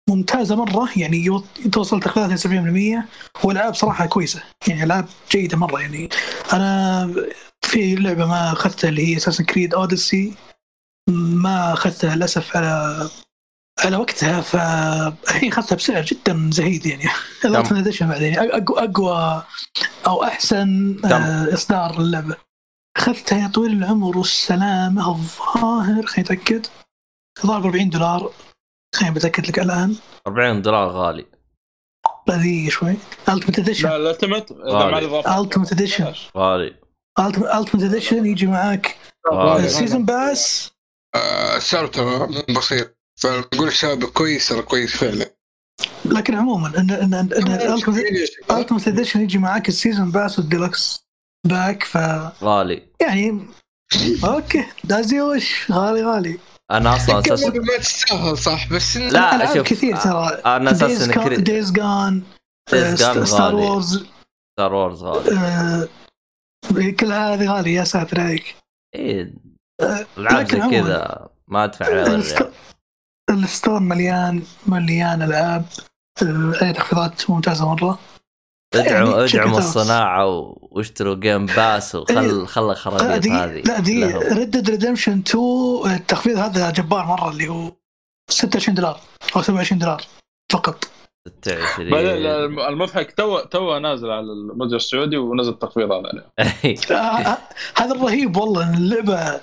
[0.09, 1.43] ممتازة مرة يعني
[1.73, 6.09] توصل تخفيضات 70% والعاب صراحة كويسة يعني ألعاب جيدة مرة يعني.
[6.53, 7.07] أنا
[7.63, 10.35] في لعبة ما أخذتها اللي هي Assassin's Creed Odyssey
[11.11, 13.09] ما أخذتها للأسف على
[13.85, 17.05] على وقتها فالحين أخذتها بسعر جدا زهيد يعني.
[17.79, 19.43] edition بعدين اقوى أقوى
[20.07, 22.37] أو أحسن آه، إصدار اللعبه
[22.97, 26.67] أخذتها يا طويل العمر والسلامة الظاهر خليني أتأكد.
[27.39, 28.33] الظاهر 40 دولار.
[28.95, 29.97] خليني بتاكد لك الآن.
[30.27, 31.27] 40 دولار غالي.
[32.31, 32.97] ذي شوي.
[33.29, 34.53] Ultimate Edition لا ال Ultimate
[35.29, 36.75] Ultimate Edition غالي.
[37.19, 38.97] Ultimate Edition يجي معك
[39.67, 40.73] Season Pass
[41.59, 42.97] سعره ترى بسيط.
[43.17, 45.27] فنقول حساب كويس ترى كويس فعلا.
[46.05, 47.29] لكن عموما ان ان ان
[48.51, 51.07] Ultimate Edition يجي معك ال Season Pass وال Deluxe
[51.47, 51.97] Pack ف
[52.43, 52.83] غالي.
[53.01, 53.47] يعني
[54.25, 54.65] okay.
[54.85, 56.39] دازي وش غالي غالي.
[56.71, 60.29] أنا أصلا أساس ما تستاهل صح بس لا شوف كثير ترى.
[60.47, 62.23] أنا أساس Days Gone
[62.73, 64.07] Days Gone Star Wars
[64.53, 65.89] Star Wars غالي.
[67.01, 68.57] كل هذه غالي يا ساتر عليك.
[68.95, 69.35] إيه
[70.19, 72.23] العاب زي كذا ما أدفع عليها
[73.31, 75.65] ال store مليان مليان ألعاب.
[76.63, 77.99] أي تخفيضات ممتازة مرة.
[78.75, 82.47] ادعموا يعني أدعموا الصناعة واشتروا Game Pass وخل إيه.
[82.47, 87.73] خل خرابيط هذه لا دي Red Dead Redemption 2 التخفيض هذا جبار مرة اللي هو
[88.31, 89.01] 26 دولار
[89.37, 90.03] أو 27 دولار
[90.53, 90.85] فقط.
[91.43, 91.95] 26
[92.69, 96.27] المضحك تو تو نازل على المتجر السعودي ونزل تخفيض عليه
[96.91, 97.39] آه، آه،
[97.77, 99.41] هذا الرهيب والله اللعبة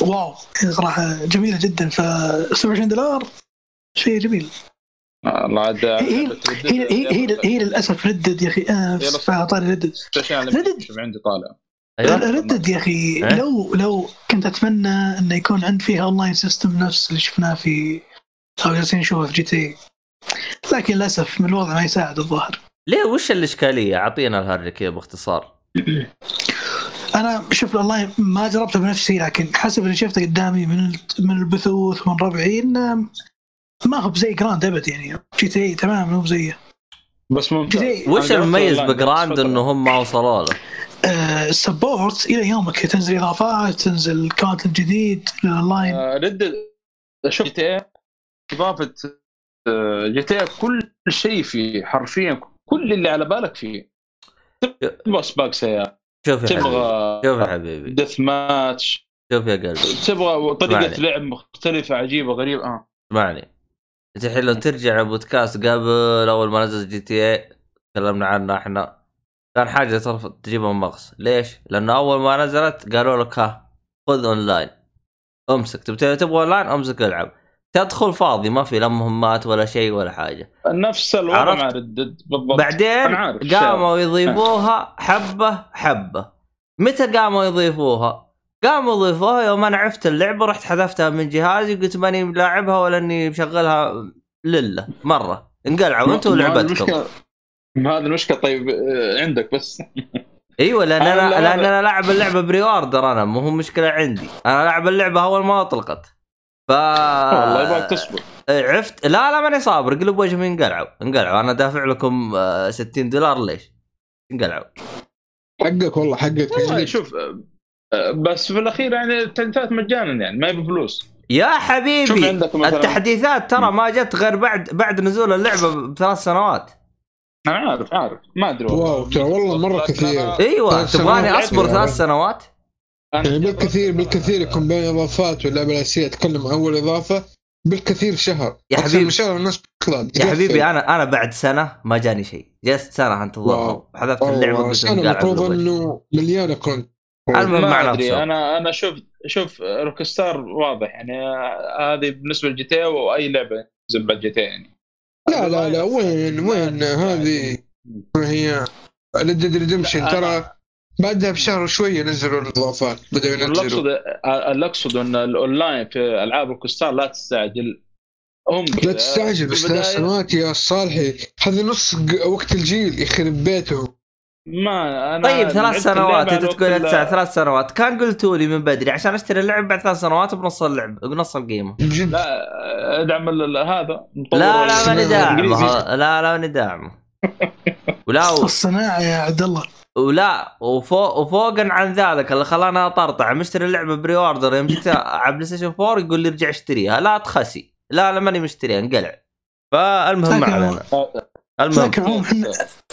[0.00, 0.34] wow
[0.70, 3.22] صراحة جميلة جدا ف 27 دولار
[3.98, 4.48] شيء جميل.
[5.26, 6.26] الله عاد هي
[6.64, 8.62] هي هي, هي, للأسف Red Dead يا أخي.
[9.28, 9.92] أنا طاري Red Dead.
[10.30, 10.86] Red Dead.
[10.98, 11.56] عندي طالع.
[12.00, 12.30] أيوة.
[12.30, 13.16] Red Dead يا أخي.
[13.24, 18.00] إيه؟ لو لو كنت أتمنى انه يكون عند فيها online system نفس اللي شفناه في
[18.66, 19.74] أو جالسين نشوفه في GTA
[20.72, 22.60] لكن للأسف من الوضع ما يساعد الظاهر.
[22.88, 25.52] ليه؟ وش الإشكالية؟ أعطينا الهرجه كذا باختصار.
[27.14, 32.16] أنا شوف الاونلاين ما جربته بنفسي لكن حسب اللي شفته قدامي من من البثوث من
[32.22, 33.06] ربعي انه
[33.86, 35.18] ما هو بزي Grand أبد يعني.
[35.40, 36.58] GTA تمام مو بزيه.
[37.30, 38.08] بس ممتاز.
[38.08, 40.56] وش المميز ب Grand إنه هم ما وصلوا له؟
[41.48, 42.86] ال support إلى يومك.
[42.86, 46.54] تنزل إضافات تنزل content جديد للاونلاين آه رد
[47.28, 47.80] شوف GTA
[48.52, 48.92] إضافة
[50.06, 53.92] GTA كل شيء فيه حرفيا كل اللي على بالك فيه.
[55.04, 55.98] تبغى سباق سيارة.
[56.26, 57.90] شوف يا تبغى شوف يا حبيبي.
[57.90, 60.04] deathmatch شوف يا قلبي.
[60.06, 62.64] تبغى طريقة لعب مختلفة عجيبة غريبة.
[62.64, 62.88] آه.
[63.12, 63.48] اسمعني
[64.16, 67.48] انت الحين لو ترجع بودكاست قبل أول ما نزل GTA
[67.94, 68.96] تكلمنا عنه إحنا.
[69.56, 71.14] كان حاجة ترفض تجيبها من مغص.
[71.18, 73.70] ليش؟ لأنه أول ما نزلت قالوا لك ها
[74.08, 74.68] خذ أونلاين.
[75.50, 75.84] أمسك.
[75.84, 77.32] تبغى تبغى أونلاين؟ أمسك ألعب.
[77.72, 80.52] تدخل فاضي ما في لا مهمات ولا شيء ولا حاجة.
[80.66, 82.58] نفس الوضع مع Red Dead بالضبط.
[82.58, 83.16] بعدين
[83.54, 86.32] قاموا يضيفوها حبة حبة.
[86.78, 88.31] متى قاموا يضيفوها؟
[88.64, 93.30] قاموا يضيفوها يوم أنا عرفت اللعبة رحت حذفتها من جهازي قلت ماني لاعبها ولا إني
[93.30, 94.12] مشغلها
[94.44, 95.52] لله مرة.
[95.66, 97.04] انقلعوا أنتم ولعبتكم.
[97.78, 99.82] هذا المشكلة طيب آه، عندك بس.
[100.60, 104.28] إيوه لأن أنا لأن أنا لاعب اللعبة pre-order أنا مو هو مشكلة عندي.
[104.46, 106.06] أنا لاعب اللعبة أول ما أطلقت.
[106.68, 108.20] ف والله يبغاك تصبر.
[108.48, 110.86] عرفت لا لا ماني صابر قلب وجهي انقلعوا.
[111.02, 112.32] انقلعوا أنا دافع لكم
[112.70, 113.72] 60 آه، دولار ليش؟
[114.32, 114.64] انقلعوا.
[115.60, 116.50] حقك والله حقك.
[116.56, 117.14] والله شوف
[118.14, 123.90] بس في الأخير يعني التحديثات مجانا يعني ما يبي فلوس يا حبيبي التحديثات ترى ما
[123.90, 126.70] جت غير بعد بعد نزول اللعبة بثلاث سنوات.
[127.48, 128.18] أنا عارف عارف.
[128.36, 130.40] ما أدري واو ترى والله مرة كثير.
[130.40, 132.42] إيوه تبغاني أصبر ثلاث سنوات؟
[133.14, 137.24] يعني بالكثير بالكثير يكون بين اضافات واللعبة الأساسية أتكلم عن أول إضافة
[137.68, 138.56] بالكثير شهر.
[138.70, 139.10] يا حبيبي.
[139.10, 139.62] شهر الناس
[140.16, 142.46] يا حبيبي أنا أنا بعد سنة ما جاني شيء.
[142.64, 146.91] جلست سنه انتظر حذفت اللعبة سنه المفروض إنه مليانه كنت
[147.28, 148.94] المهم ما أدري أنا أنا شوف
[149.26, 151.12] شوف Rockstar واضح يعني
[151.80, 154.78] هذه بالنسبة ل GTA لعبة زبده GTA يعني.
[155.30, 157.58] لا لا لا وين وين؟ هذه
[158.16, 158.64] هي؟
[159.16, 160.52] Red Redemption ترى
[161.00, 163.62] بعدها بشهر وشوية نزلوا الإضافات بدأوا ينزلوا.
[163.62, 163.86] اقصد
[164.50, 167.82] اللي اقصد إن الأونلاين في ألعاب Rockstar لا تستعجل.
[168.50, 171.96] هم لا تستعجل بس ثلاث سنوات يا صالحي هذا نص
[172.26, 173.94] وقت الجيل يخرب بيته.
[174.46, 177.70] ما أنا طيب ثلاث سنوات أنت تقول ثلاث سنوات.
[177.70, 181.76] كان قلتوا لي من بدري عشان أشتري اللعب بعد ثلاث سنوات بنص اللعب بنص القيمة.
[181.80, 184.04] لا أدعم هذا.
[184.32, 186.90] لا لا ماني داعمه لا لا ماني داعمه
[188.06, 189.62] ولا الصناعه يا عبد الله.
[189.98, 193.32] ولا وفوق وفوقا عن ذلك اللي خلاني أطرطع.
[193.32, 197.00] مشتري اللعبة pre-order يوم جيت على PlayStation 4 يقول لي ارجع اشتريها.
[197.00, 197.74] لا تخسي.
[197.90, 199.14] لا لا ماني مشتريها انقلع.
[199.72, 200.82] فالمهم ما علينا
[201.60, 202.44] المهم.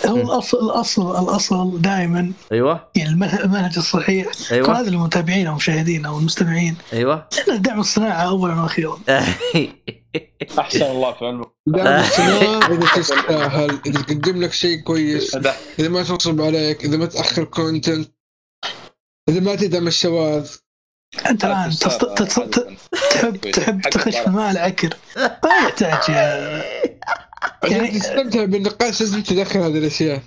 [0.06, 2.90] هو الاصل الاصل الأصل دائما أيوه.
[2.96, 3.10] يعني
[3.44, 4.28] المنهج الصحيح.
[4.52, 4.80] أيوه.
[4.80, 6.76] هذا للمتابعين أو المشاهدين أو المستمعين.
[6.94, 7.28] أيوه.
[7.48, 9.00] دعم الصناعة اولا وأخيرا.
[10.60, 11.48] أحسن الله في علمك.
[11.68, 12.72] دعم الصناعة.
[12.74, 15.36] إذا تستاهل إذا تقدم لك شيء كويس
[15.80, 18.12] إذا ما تنصب عليك إذا ما تأخر كونتنت
[19.30, 20.52] إذا ما تدعم الشواذ.
[21.30, 24.90] أنت الآن تحب تحب تخش في الماء العكر.
[25.18, 26.12] ما يحتاج
[27.64, 30.22] يعني تستمتع بالنقاش لازم تدخل هذه الأشياء.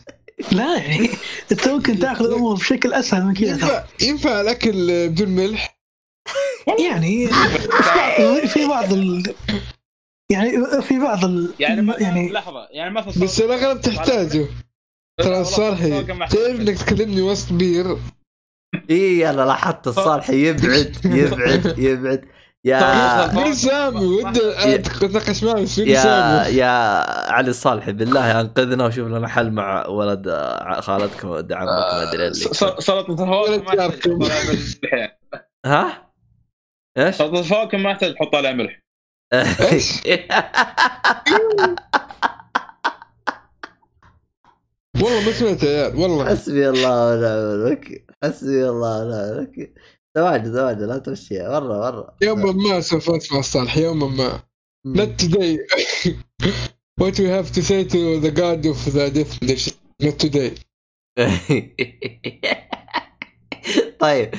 [0.53, 1.11] لا يعني
[1.53, 3.51] أنت ممكن تأخذ الأمور بشكل أسهل من كذا.
[3.51, 5.79] ينفع ينفع الاكل بدون ملح؟
[6.79, 7.29] يعني
[8.47, 9.35] في بعض ال...
[10.31, 11.55] يعني في بعض ال...
[11.61, 14.47] يعني يعني لحظة يعني مثلا بس الاغلب تحتاجه
[15.21, 17.97] ترى صالحي تعرف إنك تكلمني وسط بير؟
[18.91, 22.25] اي أنا لاحظت الصالحي يبعد يبعد يبعد.
[22.65, 26.67] يا مين سامي؟ ودي اتناقش معه بس يا سامي؟ يا
[27.33, 30.31] علي الصالحي بالله أنقذنا وشوف لنا حل مع ولد
[30.81, 33.25] خالتكم ولد عمك ما أدري اللي سلطة
[33.57, 34.13] الفواكه
[35.67, 36.13] ها؟
[36.99, 38.83] إيش؟ سلطة الفواكه ما يحتاج تحط عليها ملح.
[39.73, 40.03] إيش؟
[44.97, 46.29] والله ما سمعت يا عيال والله.
[46.29, 49.75] حسبي الله ونعم الوكيل حسبي الله ونعم الوكيل.
[50.17, 54.43] تواجد تواجد لا تمشيها مره مره يوما ما سوف أسمع الصالح يوما ما.
[54.87, 55.59] not today.
[57.01, 59.41] What we have to say to the god of the death
[60.03, 60.55] not today.
[64.01, 64.35] طيب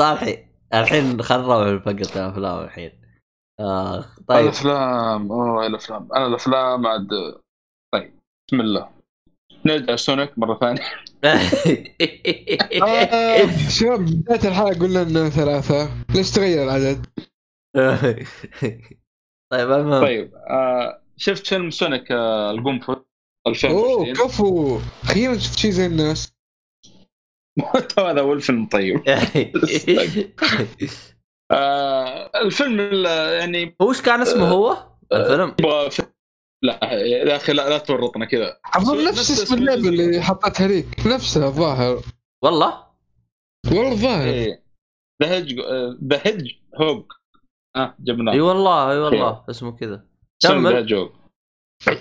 [0.00, 2.90] صالحي الحين خلينا نروح الأفلام الحين.
[3.60, 4.44] اخ طيب.
[4.44, 6.12] الأفلام أوه الأفلام.
[6.12, 7.08] أنا الأفلام عاد
[7.94, 8.90] طيب بسم الله.
[9.66, 10.80] نرجع Sonic مرة ثانية.
[10.82, 11.04] آه،
[13.68, 17.06] شباب بدايه الحلقة قلنا انه ثلاثة ليش تغير العدد؟
[19.52, 22.96] طيب المهم طيب آه شفت فيلم Sonic آه القنفذ
[23.46, 24.78] 2020 أوه كفو.
[25.04, 26.34] أخيرا شفت شيء زي الناس.
[27.98, 29.02] هذا أول فيلم طيب.
[31.52, 33.04] آه الفيلم
[33.40, 34.76] يعني هو إيش كان اسمه هو؟
[35.12, 35.54] الفيلم؟
[36.64, 38.56] لا يا أخي لا, لا تورطنا كذا.
[38.76, 42.02] اظن نفس اسم اللعبة اللي حطتها ليك نفسها الظاهر.
[42.44, 42.84] والله؟
[43.66, 44.56] والله ظاهر
[45.22, 45.60] the hedge
[46.04, 47.04] the hedge هوج
[47.76, 48.32] آه جبناه.
[48.32, 50.06] إي والله إي والله اسمه كذا.
[50.42, 51.06] كمل.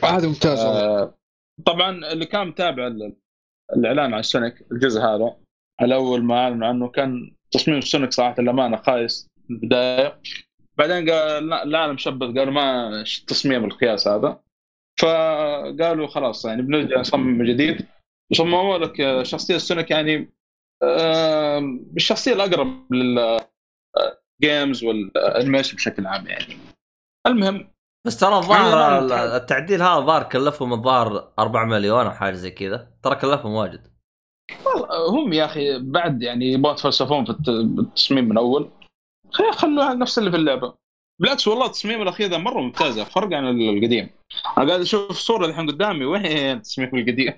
[0.04, 0.60] هذا ممتاز.
[0.60, 1.18] آه
[1.66, 2.92] طبعا اللي كان متابع
[3.76, 5.36] الإعلان عن Sonic الجزء هذا
[5.82, 10.22] الأول ما اعلنوا عنه كان تصميم Sonic صراحة للامانه خايس في البداية.
[10.78, 14.43] بعدين قال العالم شبت قالوا ما تصميم القياس هذا.
[15.00, 17.88] فقالوا خلاص يعني بنرجع نصمم من جديد.
[18.32, 20.34] وصمموا لك شخصية سونيك يعني
[21.94, 26.58] بالشخصية الأقرب لل games وال animation بشكل عام يعني.
[27.28, 27.74] المهم
[28.08, 29.00] بس ترى الظاهر
[29.36, 32.92] التعديل هذا الظاهر كلفهم الظاهر 4 مليون أو حاجة زي كذا.
[33.04, 33.88] ترى كلفهم واجد.
[34.66, 38.72] والله هم يا أخي بعد يعني يبغوا يتفلسفون في التصميم من أول.
[39.32, 40.83] خلوها نفس اللي في اللعبة.
[41.22, 44.10] بالعكس والله التصميم الأخير ذا مرة ممتازه فرق عن القديم.
[44.58, 47.34] أنا قاعد أشوف الصورة الحين قدامي وين التصميم القديم؟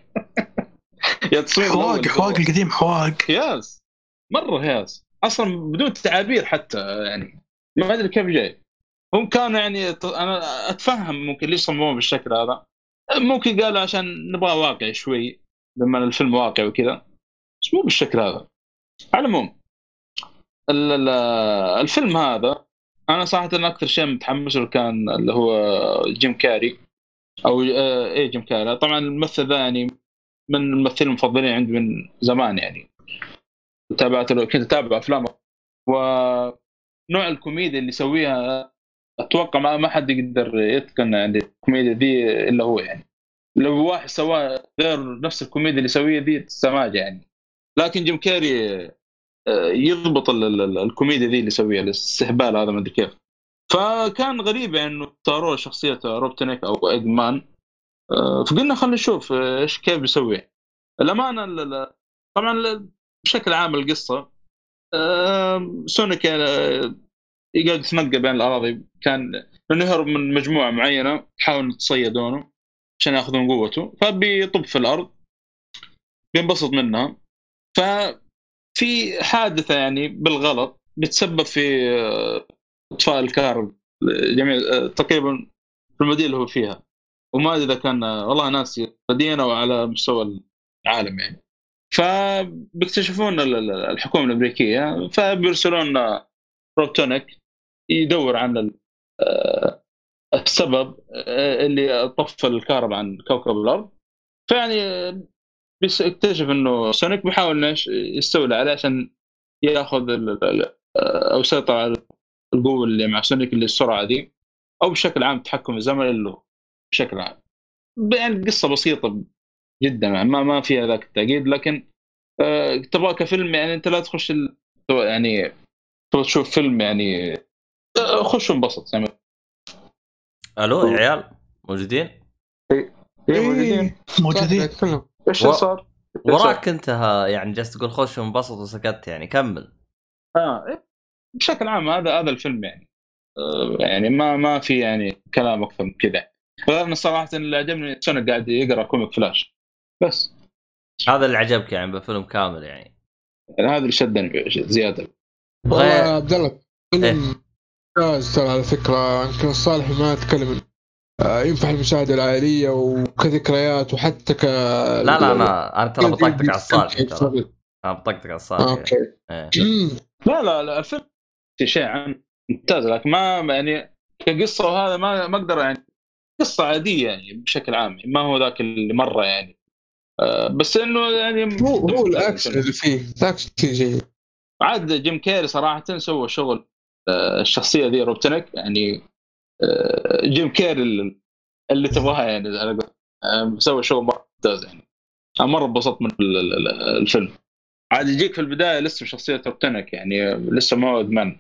[1.34, 3.31] يا تصميم حواق حواق القديم حواق.
[3.31, 3.80] ياس.
[4.31, 5.03] مرة ياس.
[5.23, 7.43] أصلا بدون تعابير حتى يعني.
[7.77, 8.61] ما أدري كيف جاي.
[9.14, 12.65] هم كانوا يعني أنا أتفهم ممكن ليش صمموه بالشكل هذا.
[13.18, 15.39] ممكن قالوا عشان نبغى واقعي شوي
[15.77, 17.06] لما الفيلم واقعي وكذا.
[17.64, 18.47] بس مو بالشكل هذا.
[19.14, 19.56] على العموم
[21.81, 22.65] الفيلم هذا
[23.10, 26.80] أنا صراحة أكثر شيء متحمس له كان اللي هو جيم كاري
[27.45, 28.76] أو آه اي جيم كاري.
[28.76, 29.88] طبعا الممثل ذا يعني
[30.49, 32.90] من الممثلين المفضلين عندي من زمان يعني.
[33.98, 35.27] تابعت كنت أتابع أفلامه.
[35.88, 38.72] ونوع الكوميديا اللي يسويها
[39.19, 43.06] أتوقع ما, ما حد يقدر يتقن يعني الكوميديا دي إلا هو يعني.
[43.57, 47.22] لو واحد سواه غير نفس الكوميديا اللي يسويها دي سماجه يعني.
[47.80, 48.91] لكن جيم كاري
[49.74, 53.16] يضبط الكوميديا ذي اللي يسويها الاستهبال هذا ما أدري كيف.
[53.72, 57.42] فكان غريب إنه اختاروا شخصية روبتنيك أو ايج مان
[58.12, 60.50] آه، فقلنا خلينا نشوف آه، إيش كيف بيسوي
[61.02, 61.66] الأمانة
[62.38, 62.90] طبعا
[63.26, 64.32] بشكل عام القصة
[65.86, 66.26] سونيك
[67.56, 68.86] يقعد يتنقل بين الأراضي.
[69.02, 69.32] كان
[69.70, 72.52] لأنه يهرب من مجموعة معينة تحاول تصيدونه
[73.00, 73.94] عشان يأخذون قوته.
[74.02, 75.12] فبيطب في الأرض
[76.34, 77.18] بينبسط منها.
[78.76, 82.47] ففي حادثة يعني بالغلط بتسبب في آه،
[82.93, 83.76] إطفاء الكهرب
[84.38, 85.52] جميع آه، تقريبا
[85.97, 86.84] في المدينة اللي هو فيها.
[87.35, 90.41] وما أدري إذا كان آه، والله ناسي مدينه أو على مستوى
[90.85, 91.41] العالم يعني.
[91.93, 93.39] فبيكتشفون
[93.69, 95.97] الحكومة الأمريكية فبيرسلون
[96.80, 97.41] روبوتنيك
[97.91, 98.72] يدور عن
[100.34, 100.99] السبب
[101.65, 103.89] اللي طفى الكهرباء عن كوكب الأرض.
[104.49, 104.76] فيعني
[105.81, 109.10] بيكتشف إنه سونيك بيحاول إيش يستولى عليه عشان
[109.64, 110.06] ياخذ
[110.97, 111.93] أو يسيطر على
[112.53, 114.34] القوة اللي مع سونيك اللي السرعة دي
[114.84, 116.38] أو بشكل عام تحكم الزمن اللي
[116.91, 117.41] بشكل عام.
[118.14, 119.23] يعني قصة بسيطة
[119.84, 121.88] جدا يعني ما ما فيها ذاك التعقيد لكن
[122.41, 124.57] آه تبغى كفيلم يعني أنت لا تخش ال...
[124.89, 125.53] يعني
[126.14, 127.34] تبغى تشوف فيلم يعني
[127.97, 129.07] آه خش وانبسط يعني.
[130.60, 131.30] ألو يا عيال
[131.69, 132.10] موجودين؟
[132.72, 132.91] اي
[133.30, 133.95] اي موجودين.
[134.19, 134.69] موجودين.
[135.27, 135.88] إيش اللي صار؟
[136.26, 136.88] وراك أنت
[137.30, 139.73] يعني جالس تقول خش وانبسط وسكت يعني كمل.
[140.35, 140.85] آه إيه.
[141.35, 142.89] بشكل عام هذا هذا الفيلم يعني.
[143.38, 146.27] آه يعني ما ما في يعني كلام أكثر من كذا.
[146.69, 149.56] أنا صراحة اللي عجبني سونيك قاعد يقرأ comic فلاش.
[150.03, 150.35] بس.
[151.07, 152.95] هذا اللي عجبك يعني بالفيلم كامل يعني.
[153.57, 155.07] يعني هذا اللي شدني زيادة.
[155.65, 156.60] والله يا عبد الله
[156.93, 157.35] فيلم
[157.97, 159.26] ممتاز ترى على فكرة.
[159.26, 160.61] يمكن صالح ما تكلم
[161.22, 167.46] ينفع المشاهده العائلية وكذكريات وحتى ك لا لا أنا أنا ترى بطقطق على الصالح ترى.
[167.86, 168.96] أنا بطقطق على الصالح أوكي.
[169.32, 169.50] إيه.
[170.28, 170.80] لا لا لا.
[170.80, 171.02] الفيلم
[171.60, 172.22] في شيء عن
[172.52, 175.86] ممتاز لكن ما يعني كقصة وهذا ما ما أقدر يعني
[176.42, 179.60] قصة عادية يعني بشكل عام ما هو ذاك اللي مرة يعني.
[180.20, 183.02] آه بس إنه يعني هو هو الاكشن اللي فيه.
[183.22, 184.04] الاكشن جيد.
[184.62, 186.68] عاد جيم كيري صراحة سوى شغل
[187.08, 189.15] آه الشخصية ذي روبتنك يعني آه
[190.23, 191.15] جيم كيري اللي,
[191.72, 192.49] اللي تبغاها يعني
[193.23, 194.82] آه سوى شغل ممتاز يعني.
[195.40, 196.10] أنا مرة انبسطت من
[197.02, 197.32] الفيلم.
[197.91, 201.38] عاد يجيك في البداية لسه شخصية روبتنك يعني لسه ما هو ايج مان.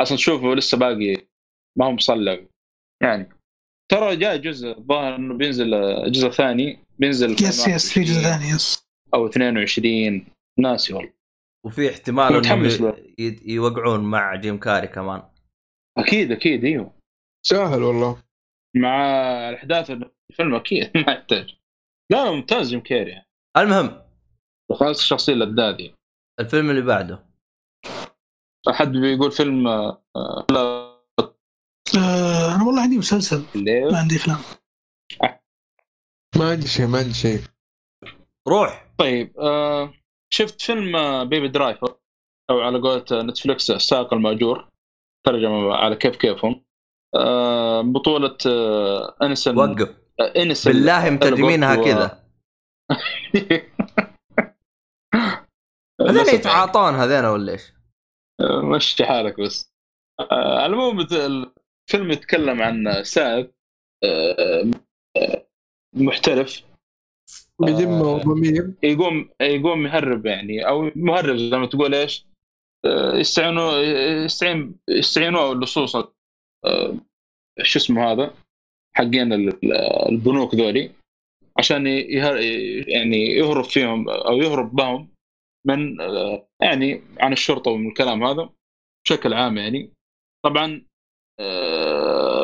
[0.00, 1.16] أصلا تشوفه لسه باقي
[1.78, 2.48] ما هو مصلع
[3.02, 3.28] يعني
[3.90, 5.70] ترى جاء جزء الظاهر إنه بينزل
[6.12, 6.78] جزء ثاني.
[6.98, 10.26] بينزل yes yes في جزء ثاني yes أو 22
[10.58, 11.12] ناسي والله.
[11.66, 12.94] وفي احتمال إنهم
[13.46, 15.22] يوقعون مع جيم كاري كمان.
[15.98, 16.97] أكيد أكيد إيوه.
[17.46, 18.22] سهل والله.
[18.76, 18.96] مع
[19.48, 19.90] الأحداث
[20.30, 21.54] الفيلم أكيد ما يحتاج.
[22.12, 23.22] لا ممتاز جيم كاري
[23.56, 24.02] المهم.
[24.72, 25.94] خلاص الشخصية اللذاذه
[26.40, 27.26] الفيلم اللي بعده.
[28.70, 30.02] أحد بيقول فيلم لا.
[31.98, 33.44] آه أنا والله عندي مسلسل.
[33.54, 33.92] الليل.
[33.92, 34.38] ما عندي أفلام.
[36.36, 37.40] ما عندي شيء ما عندي شيء.
[38.48, 38.94] روح.
[38.98, 39.94] طيب آه
[40.32, 41.98] شفت فيلم بيبي درايفر
[42.50, 44.68] أو على قولة نتفلكس السائق المأجور.
[45.26, 46.52] ترجمة على كيف كيفهم.
[46.52, 46.67] آه
[47.82, 49.96] بطولة آه انسل الجورت.
[50.20, 51.84] آه انسل بالله مترجمينها و...
[51.84, 52.24] كذا.
[56.00, 57.72] هذين يتعاطون هذين ولا إيش؟
[58.74, 59.72] مشي حالك بس.
[60.20, 63.50] آه المهم الفيلم يتكلم عن سائق
[64.04, 64.70] آه
[65.96, 66.68] محترف.
[67.60, 72.26] بذمه وضمير يقوم يقوم يهرب يعني أو مهرب زي ما تقول إيش؟
[73.14, 73.72] يستعينوا
[74.24, 75.96] يستعين يستعينوا اللصوص
[77.62, 78.34] شو اسمه هذا؟
[78.96, 79.32] حقين
[80.12, 80.90] البنوك ذولي
[81.58, 85.08] عشان يعني يهرب فيهم أو يهرب بهم
[85.66, 85.96] من
[86.62, 88.48] يعني عن الشرطة ومن الكلام هذا
[89.04, 89.92] بشكل عام يعني.
[90.44, 90.82] طبعا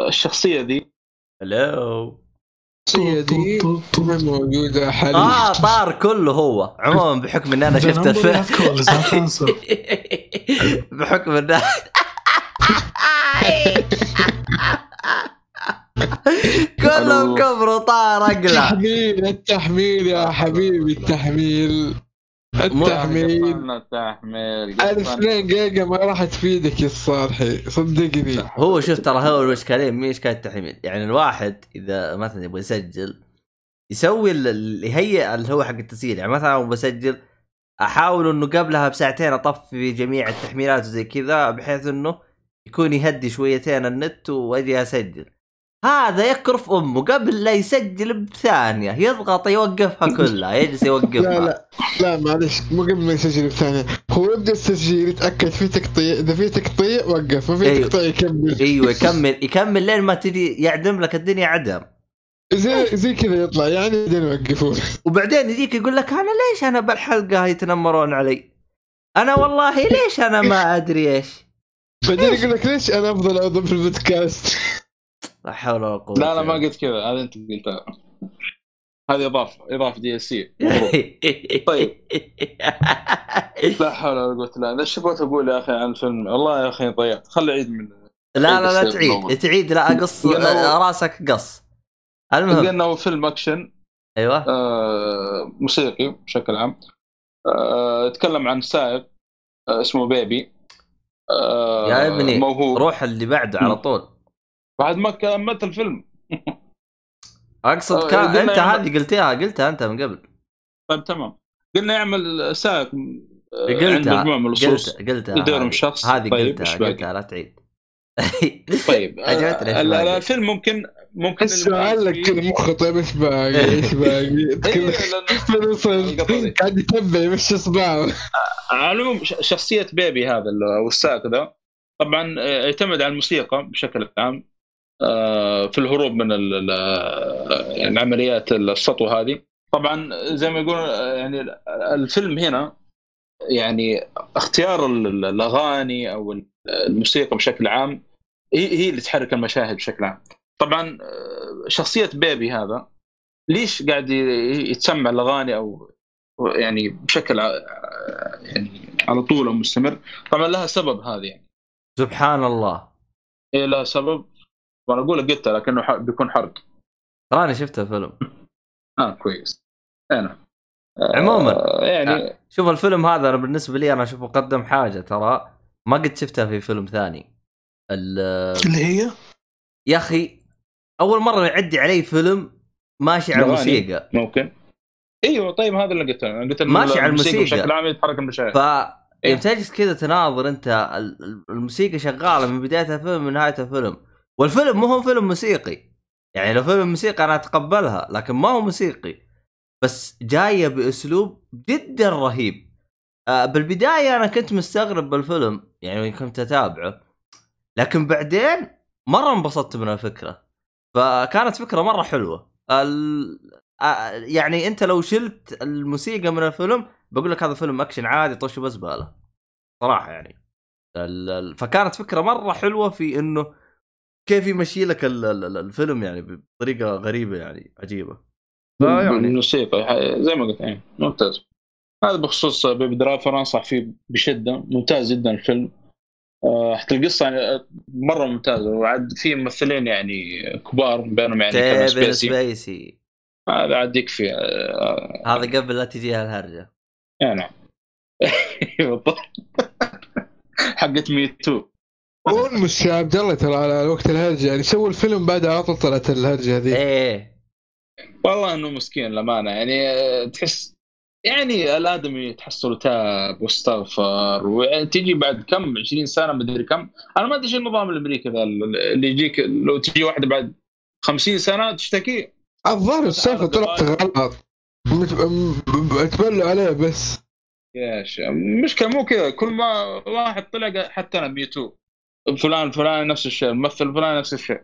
[0.09, 0.87] الشخصية ذي
[1.43, 2.19] هلو
[2.89, 3.59] الشخصية دي
[4.25, 5.17] موجودة حاليا.
[5.17, 6.77] آه طار كله هو.
[6.79, 8.45] عموما بحكم إن أنا شفت الفيلم.
[11.01, 11.61] بحكم ان
[16.83, 18.71] كلهم كبروا طار أقلع.
[18.71, 21.95] التحميل التحميل يا حبيبي التحميل.
[22.55, 23.71] التحميل.
[23.71, 28.37] التحميل 2000 جيجا ما راح تفيدك يا الصالحي صدقني.
[28.57, 33.21] هو شوف ترى هو الاشكالين مين اشكال التحميل؟ يعني الواحد إذا مثلا يبغى يسجل
[33.91, 36.19] يسوي اللي يهيئ اللي هو حق التسجيل.
[36.19, 37.17] يعني مثلا بسجل
[37.81, 42.19] أحاول إنه قبلها بساعتين أطفي جميع التحميلات وزي كذا بحيث إنه
[42.67, 45.27] يكون يهدي شويتين النت واجي أسجل
[45.85, 51.69] هذا يكرف أمه قبل لا يسجل بثانية يضغط يوقفها كلها يجلس يوقفها لا لا
[52.01, 56.49] لا معلش مو قبل ما يسجل بثانية هو يبدأ التسجيل يتأكد في تقطيع إذا في
[56.49, 57.89] تقطيع وقف ما في أيوه.
[57.89, 61.81] تقطيع يكمل أيوه يكمل يكمل لين ما تجي يعدم لك الدنيا عدم
[62.53, 67.47] زي زي كذا يطلع يعني بعدين يوقفون وبعدين يجيك يقول لك أنا ليش أنا بالحلقة
[67.47, 68.51] يتنمرون علي؟
[69.17, 71.45] أنا والله ليش أنا ما أدري إيش؟
[72.09, 74.57] بعدين يقول لك ليش أنا أفضل عضو في البودكاست؟
[75.45, 77.05] لا حول ولا قوة لا لا ما قلت كذا.
[77.05, 77.85] هذا أنت قلتها
[79.11, 80.55] هذه إضافة إضافة DLC
[81.67, 82.01] طيب.
[83.81, 84.81] لا حول ولا قوة إلا بالله.
[84.81, 87.89] إيش بغيت أقول يا أخي عن الفيلم والله يا أخي ضيعت خلي عيد من
[88.37, 89.39] لا لا لا تعيد.
[89.39, 91.63] تعيد لا اقص راسك قص.
[92.35, 92.67] المهم.
[92.67, 93.73] انه فيلم أكشن.
[94.19, 94.45] أيوه.
[94.49, 96.81] آه موسيقي بشكل عام.
[97.47, 99.07] آه يتكلم عن سائق
[99.69, 100.54] آه اسمه بيبي.
[101.31, 102.79] آه يا ابني موهوب.
[102.79, 104.09] روح اللي بعده على طول.
[104.81, 106.05] بعد ما كملت الفيلم
[107.65, 110.19] أقصد آه، كان أنت هذه قلتيها قلتها أنت من قبل.
[110.91, 111.37] طيب تمام.
[111.75, 112.91] قلنا يعمل سائق
[113.55, 116.07] آه، قلتها قلتها قلتها يدورهم شخص.
[116.07, 117.61] هذه طيب قلتها قلتها لا تعيد.
[118.89, 119.81] طيب عجبتني
[120.17, 124.61] الفيلم ممكن ممكن السؤال لك كذا مخه طيب إيش باقي إيش باقي.
[126.51, 128.07] قاعد يتبع يمشي اصبعه
[128.71, 131.55] على العموم شخصية بيبي هذا أو السائق ذا.
[132.01, 134.45] طبعا آه، يعتمد على الموسيقى بشكل عام
[135.03, 136.31] آه، في الهروب من
[137.71, 139.43] يعني عمليات السطو هذه.
[139.73, 140.79] طبعا زي ما يقول
[141.19, 141.57] يعني
[141.95, 142.77] الفيلم هنا
[143.51, 148.03] يعني اختيار الأغاني أو الموسيقى بشكل عام
[148.55, 150.21] هي هي اللي تحرك المشاهد بشكل عام.
[150.61, 152.89] طبعا آه، شخصية بيبي هذا
[153.51, 155.91] ليش قاعد يتسمع الأغاني أو
[156.57, 157.39] يعني بشكل
[158.43, 158.71] يعني
[159.09, 159.99] على طول مستمر؟
[160.33, 161.47] طبعا لها سبب هذه يعني.
[161.99, 162.89] سبحان الله.
[163.55, 164.25] إيه لها سبب.
[164.89, 166.55] وأنا أقول قلتها لكنه بيكون حرق.
[167.33, 168.13] تراني شفت الفيلم
[169.01, 169.63] آه كويس.
[170.13, 170.39] أنا
[170.99, 175.01] آه عموما آه يعني آه شوف الفيلم هذا أنا بالنسبة لي أنا اشوفه قدم حاجة
[175.01, 175.59] ترى
[175.89, 177.27] ما قد شفتها في فيلم ثاني.
[177.91, 179.11] اللي هي؟
[179.89, 180.44] يا أخي
[181.01, 182.61] أول مرة يعدي علي فيلم
[183.01, 184.11] ماشي على الموسيقى.
[184.13, 184.53] ممكن.
[185.25, 186.27] إيوه طيب هذا اللي قلته.
[186.27, 188.59] أنا قلت ماشي على الموسيقى بشكل عام يتحرك المشاهد ف
[189.25, 190.91] إيه؟ يوم تجلس كذا تناظر أنت
[191.51, 193.97] الموسيقى شغالة من بداية الفيلم من نهاية الفيلم.
[194.39, 195.79] والفيلم مو هو فيلم موسيقي.
[196.37, 199.23] يعني لو فيلم موسيقى أنا أتقبلها لكن ما هو موسيقي.
[199.85, 202.75] بس جاية بأسلوب جدا رهيب.
[203.29, 207.01] آه بالبداية أنا كنت مستغرب بالفيلم يعني كنت أتابعه.
[207.79, 208.69] لكن بعدين
[209.09, 210.44] مرة انبسطت من الفكرة.
[210.95, 212.51] فكانت فكرة مرة حلوة.
[212.71, 213.39] ال...
[214.27, 219.15] يعني أنت لو شلت الموسيقى من الفيلم بقول لك هذا فيلم أكشن عادي طش بزباله
[219.83, 220.43] صراحة يعني.
[220.97, 221.57] ال...
[221.57, 223.55] فكانت فكرة مرة حلوة في إنه
[224.29, 228.19] كيف يمشي لك الفيلم يعني بطريقة غريبة يعني عجيبة.
[228.83, 229.87] فيعني الموسيقى
[230.23, 231.47] زي ما قلت يعني ممتاز.
[232.05, 235.71] هذا بخصوص بيبي درايفر أنصح فيه بشدة ممتاز جدا الفيلم.
[236.77, 238.71] حتى القصة يعني مرة ممتازة.
[238.71, 240.43] وعاد في ممثلين يعني
[240.73, 242.99] كبار بينهم يعني كيفن سبيسي, سبيسي.
[243.49, 246.71] هذا عاد يكفي آه، هذا قبل لا تجيها الهرجه
[247.23, 247.51] نعم.
[248.79, 249.19] بالضبط.
[250.77, 251.65] حقت me too.
[252.29, 254.47] هو المشكلة عبد الله ترى على وقت الهرجة.
[254.47, 257.35] يعني سووا الفيلم بعد على طول طلعت الهرجة هذه إيه.
[258.25, 259.51] والله إنه مسكين للأمانة.
[259.51, 260.74] يعني آه، تحس
[261.27, 266.91] يعني الآدمي تحصل تاب واستغفر وتجي بعد كم؟ 20 سنة مدري كم.
[267.17, 270.55] أنا ما أدري إيش النظام الأمريكي ذا اللي يجيك لو تجي واحدة بعد
[271.05, 272.33] 50 سنة تشتكي.
[272.67, 274.35] الظاهر السالفه طلعت غلط
[276.13, 277.25] تبلوا عليه بس.
[277.77, 279.31] يا شيخ المشكلة مو كذا.
[279.31, 281.73] كل ما واحد طلع حتى أنا ميتو.
[282.43, 284.61] فلان فلان نفس الشيء الممثل فلان نفس الشيء.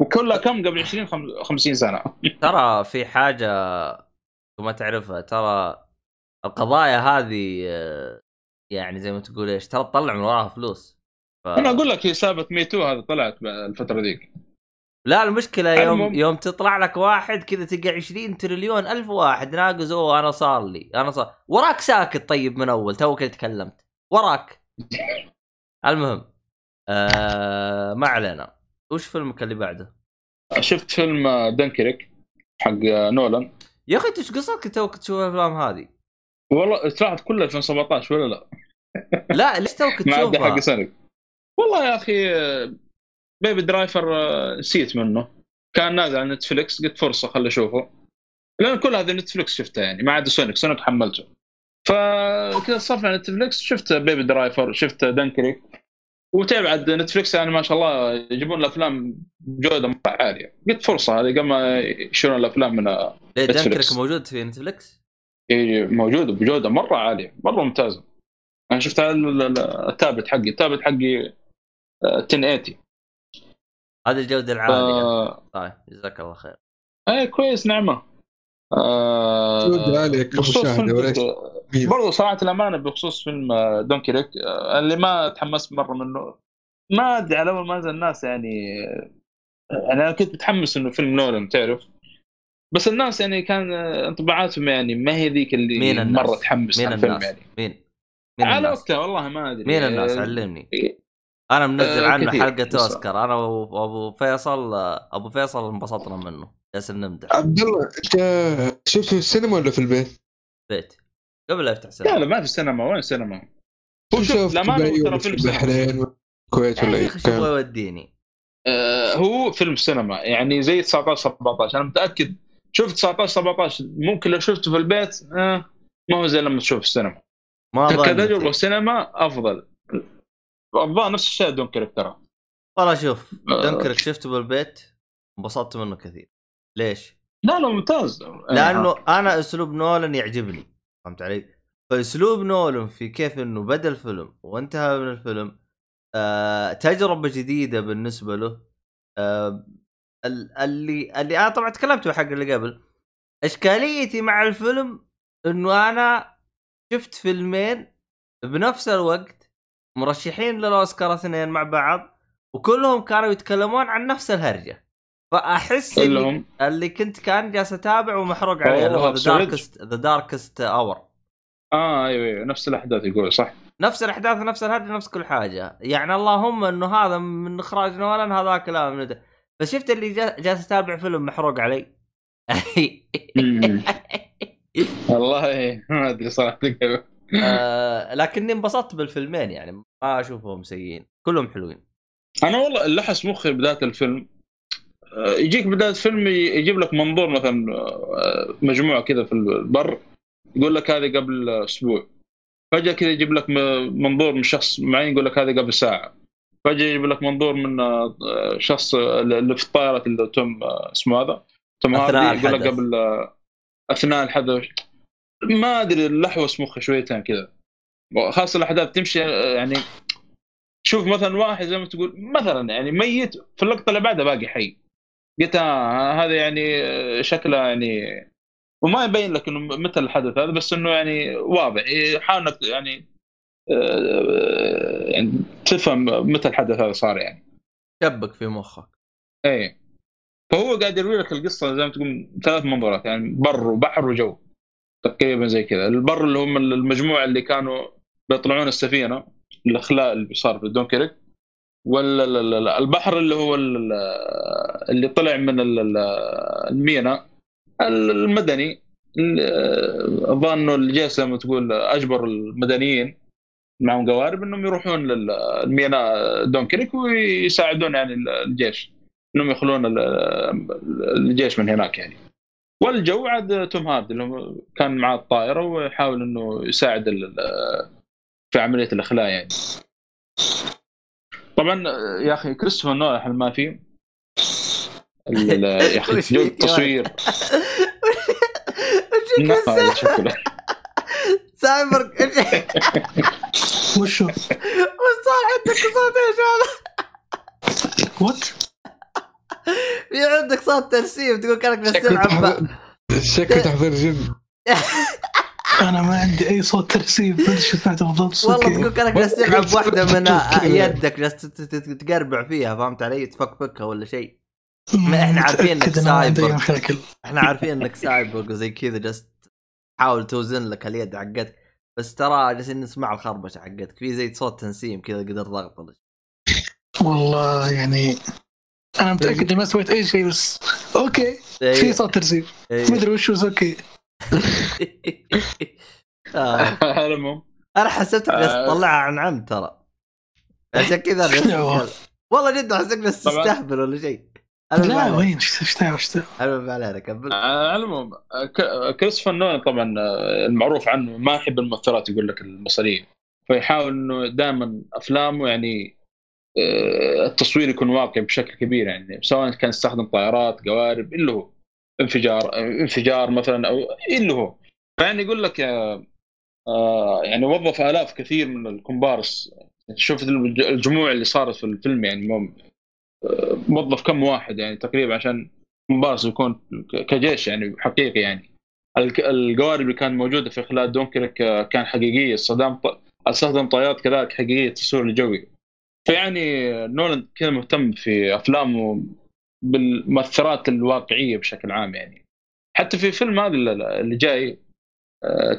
[0.00, 1.06] وكلها كم؟ قبل 20
[1.42, 2.02] 50 سنة.
[2.40, 3.48] ترى في حاجة
[4.60, 5.84] ما تعرفها ترى
[6.44, 7.68] القضايا هذه
[8.72, 10.98] يعني زي ما تقول إيش ترى تطلع من وراها فلوس.
[11.44, 11.48] ف...
[11.48, 14.32] أنا أقول لك هي سالفة ميتو هذا طلعت الفترة ذيك.
[15.06, 16.14] لا المشكلة يوم المم...
[16.14, 20.90] يوم تطلع لك واحد كذا تلقى 20 تريليون ألف واحد ناقص أوه أنا صار لي
[20.94, 23.84] أنا صار وراك ساكت طيب من أول توك تكلمت.
[24.12, 24.62] وراك.
[25.86, 26.24] المهم
[26.88, 28.56] آه ما علينا.
[28.92, 29.94] وش فيلمك اللي بعده؟
[30.60, 32.10] شفت فيلم دنكيرك
[32.62, 32.78] حق
[33.10, 33.52] نولان.
[33.88, 35.88] يا أخي انت إيش قصتك توك تشوف الأفلام هذه؟
[36.52, 38.46] والله تلاحظ كله 2017 ولا لا؟
[39.30, 40.88] لا ليش توك تشوفها؟ حق سنة
[41.58, 42.34] والله يا أخي
[43.42, 44.06] بيبي درايفر
[44.58, 45.28] نسيت منه.
[45.76, 47.90] كان نازل على نتفلكس قلت فرصة خل أشوفه.
[48.60, 51.24] لأن كل هذا نتفلكس شفته يعني ما عدا سونيك سونيك حملته
[51.88, 55.62] فكذا صرف على نتفلكس شفت بيبي درايفر شفت دنكيرك
[56.34, 61.30] وتابع عاد نتفلكس يعني ما شاء الله يجيبون الأفلام بجوده مره عاليه قلت فرصة هذه
[61.30, 62.84] قبل ما يشيلون الأفلام من
[63.36, 65.01] ليه دنكيرك موجود في نتفلكس؟
[65.52, 68.04] اي موجود بجودة مرة عالية مرة ممتازة.
[68.72, 71.32] أنا شفت التابلت حقي التابلت حقي
[72.04, 72.76] 1080
[74.08, 75.30] هذه الجودة العالية.
[75.30, 75.40] ف...
[75.52, 76.56] طيب جزاك الله خير.
[77.08, 78.02] اي كويس نعمة.
[78.72, 79.68] آه...
[79.68, 81.12] جودة عالية كمشاهده
[81.88, 84.30] برضو صراحة الأمانة بخصوص فيلم دونكي ريك
[84.78, 86.34] اللي ما تحمست مرة منه.
[86.92, 88.76] ما أدري على اول ما نزل الناس يعني
[89.72, 91.88] يعني أنا كنت متحمس إنه فيلم نولان تعرف؟
[92.74, 96.92] بس الناس يعني كان انطباعاتهم يعني ما هي ذيك اللي مين الناس؟ مرة تحمس مين
[96.92, 97.38] الناس؟ يعني.
[97.58, 97.84] مين؟
[98.40, 99.64] مين على وقتها والله ما أدري.
[99.64, 100.68] مين الناس؟ علمني.
[101.50, 102.40] أنا منزل عنه كثير.
[102.42, 103.24] حلقة أوسكار.
[103.24, 104.74] أنا وابو فيصل
[105.12, 106.50] أبو فيصل انبسطنا منه.
[106.74, 107.36] جالسين نمدح.
[107.36, 110.20] عبد الله أنت شفته في السينما ولا في البيت؟
[110.70, 110.96] بيت.
[111.50, 112.12] قبل لا افتح سينما.
[112.12, 113.48] لا لا ما في السينما وين سينما؟
[114.14, 116.06] هو شوف ترى فيلم البحرين
[116.46, 118.14] الكويت ولا أي شو يوديني؟
[118.66, 120.20] آه هو فيلم سينما.
[120.20, 122.36] يعني زي 19 17 أنا متأكد
[122.76, 125.64] شفت 19 17 ممكن لو شفته في البيت آه
[126.10, 127.22] ما هو زي لما تشوف في السينما.
[127.74, 129.68] ما كتجربه سينما أفضل.
[130.76, 132.20] الظاهر نفس الشيء دونكريك ترى.
[132.78, 133.70] والله شوف آه.
[133.70, 134.80] دونكريك شفته بالبيت
[135.38, 136.30] انبسطت منه كثير.
[136.78, 138.22] ليش؟ لا لا ممتاز.
[138.50, 140.64] لأنه أنا أسلوب نولان يعجبني.
[141.04, 141.54] فهمت علي؟
[141.92, 145.58] فأسلوب نولان في كيف إنه بدأ الفيلم وانتهى من الفيلم
[146.14, 148.60] آه تجربة جديدة بالنسبة له
[149.18, 149.66] آه
[150.24, 152.80] اللي اللي أنا طبعا تكلمت حق اللي قبل.
[153.44, 155.04] إشكاليتي مع الفيلم
[155.46, 156.36] إنه أنا
[156.92, 157.92] شفت فيلمين
[158.44, 159.50] بنفس الوقت
[159.98, 162.18] مرشحين للأوسكار اثنين مع بعض
[162.54, 164.84] وكلهم كانوا يتكلمون عن نفس الهرجة.
[165.32, 170.60] فأحس اللي, اللي كنت كان جالس اتابع ومحروق عليه اللي هو the Darkest the Darkest
[170.60, 171.02] Hour
[171.72, 173.52] آه أيوه أيوه نفس الأحداث يقول صح.
[173.80, 175.76] نفس الأحداث نفس الهرجة نفس كل حاجة.
[175.80, 179.22] يعني اللهم إنه هذا من إخراج نولان هذا كلام من ده.
[179.60, 181.86] فشفت اللي جالس أتابع فيلم محروق علي.
[185.08, 186.58] والله ما أدري صراحة.
[187.42, 191.80] آه لكني انبسطت بالفيلمين يعني ما أشوفهم سيئين كلهم حلوين.
[192.42, 194.26] أنا والله لحس مخي بداية الفيلم.
[195.16, 199.98] آه، يجيك بداية الفيلم يجيب لك منظور مثلا آه، مجموعة كذا في البر
[200.56, 202.06] يقول لك هذه قبل أسبوع.
[202.72, 203.50] فجأة كذا يجيب لك
[203.90, 206.14] منظور من شخص معين يقول لك هذه قبل ساعة.
[206.66, 208.16] فجأة يجيب لك منظور من آه،
[208.58, 211.44] شخص اللي في الطائره اللي توم اسمه هذا؟
[211.82, 212.94] توم هاردي يقول لك قبل
[213.90, 214.68] أثناء الحدث.
[215.42, 217.52] ما أدري لحوس مخي شويتين كذا.
[218.30, 219.18] خاصه الأحداث تمشي
[219.54, 219.74] يعني
[220.86, 224.76] شوف مثلا واحد زي ما تقول مثلا يعني ميت في اللقطة اللي بعدها باقي حي.
[225.40, 226.62] قلت آه هذا يعني
[227.22, 228.22] شكله يعني
[228.84, 231.82] وما يبين لك إنه متى الحدث هذا بس إنه يعني واضح.
[231.88, 233.11] يحاول إنك يعني آه
[235.08, 235.32] يعني
[235.66, 237.44] تفهم متى الحدث هذا صار يعني.
[238.02, 238.88] شبك في مخك.
[239.44, 239.78] إيه.
[240.52, 244.36] فهو قاعد يروي لك القصة زي ما تقول ثلاث منظورات يعني بر وبحر وجو.
[245.04, 245.88] تقريبا زي كذا.
[245.88, 247.88] البر اللي هم المجموعة اللي كانوا
[248.28, 249.24] بيطلعون السفينة
[249.66, 251.16] الأخلاء اللي صار في دونكيرك
[251.86, 257.28] والبحر اللي هو اللي طلع من الميناء
[257.80, 258.82] المدني.
[260.26, 263.21] ظنوا الجيش لما تقول اجبر المدنيين
[263.82, 268.14] معهم قوارب إنهم يروحون للميناء دونكريك ويساعدون يعني
[268.46, 268.92] الجيش.
[269.36, 269.98] إنهم يخلون
[271.16, 272.16] الجيش من هناك يعني.
[272.82, 277.04] والجو عاد توم هاردي اللي كان معاه الطائرة ويحاول إنه يساعد
[278.50, 279.48] في عملية الإخلاء يعني.
[281.56, 281.88] طبعا
[282.18, 283.62] يا أخي كريستوفر نولان ما في
[285.94, 287.06] يا أخي جو التصوير.
[291.62, 292.12] سايبر
[293.98, 294.34] وشو؟ وش
[295.24, 296.68] صار عندك صوت إيش هذا؟
[298.20, 298.44] what؟
[300.08, 302.66] في عندك صوت ترسيم تقول كانك بس تلعب
[303.20, 304.34] شكل تحضير game.
[305.80, 309.34] أنا ما عندي أي صوت ترسيم ما أدري شو سمعت بالضبط والله تقول كانك جالس
[309.34, 310.26] تلعب واحدة من
[310.62, 311.42] يدك جالس
[312.00, 314.38] تقربع فيها فهمت علي؟ تفكفكها ولا شيء.
[314.94, 316.56] إحنا عارفين إنك سايبر.
[317.24, 319.31] إحنا عارفين إنك سايبر وزي كذا جالس
[320.02, 321.56] تحاول توزن لك اليد حقتك
[321.98, 325.96] بس ترى جالسين نسمع الخربشة حقتك في زي صوت تنسيم كذا قدر ضغط
[327.00, 328.16] والله يعني
[329.00, 330.58] أنا متأكد إني ما سويت أي شيء بس
[330.96, 333.76] okay في صوت ترسيم ما أدري وش بس أوكي.
[336.34, 337.42] المهم
[337.76, 339.86] أنا حسبتك بس تطلعها عن عمد ترى.
[340.74, 341.26] عشان كذا
[342.32, 344.31] والله جد حسيت بس تستهبل ولا شيء.
[344.78, 347.32] لا وين؟ إيش تعرف إيش تعرف المهم علينا كمل.
[347.32, 348.12] على العموم
[349.00, 349.94] كريستوفر نولان طبعا
[350.46, 353.08] المعروف عنه ما يحب المؤثرات يقول لك المصريه
[353.46, 355.96] فيحاول إنه دائما أفلامه يعني
[356.58, 361.48] آه، التصوير يكون واقعي بشكل كبير يعني سواء كان يستخدم طائرات قوارب اللي هو
[362.00, 363.78] انفجار انفجار مثلا أو
[364.10, 364.54] اللي هو.
[365.00, 369.54] فيعني يقول لك آه، يعني وظف آلاف كثير من الكومبارس.
[369.94, 372.52] شوف الجموع اللي صارت في الفيلم يعني
[373.68, 375.50] موظف كم واحد يعني تقريبا عشان
[375.90, 376.60] كومبارس يكون
[377.08, 378.50] كجيش يعني حقيقي يعني.
[378.98, 381.34] القوارب اللي كانت موجودة في خلال دونكرك
[381.68, 382.34] كان حقيقية.
[382.34, 382.80] استخدام
[383.26, 385.48] استخدم طائرات كذلك حقيقية التصوير الجوي
[386.08, 389.02] فيعني نولان كذا مهتم في أفلامه
[389.64, 392.22] بالمؤثرات الواقعية بشكل عام يعني.
[392.76, 393.54] حتى في فيلم هذا
[394.00, 394.58] اللي جاي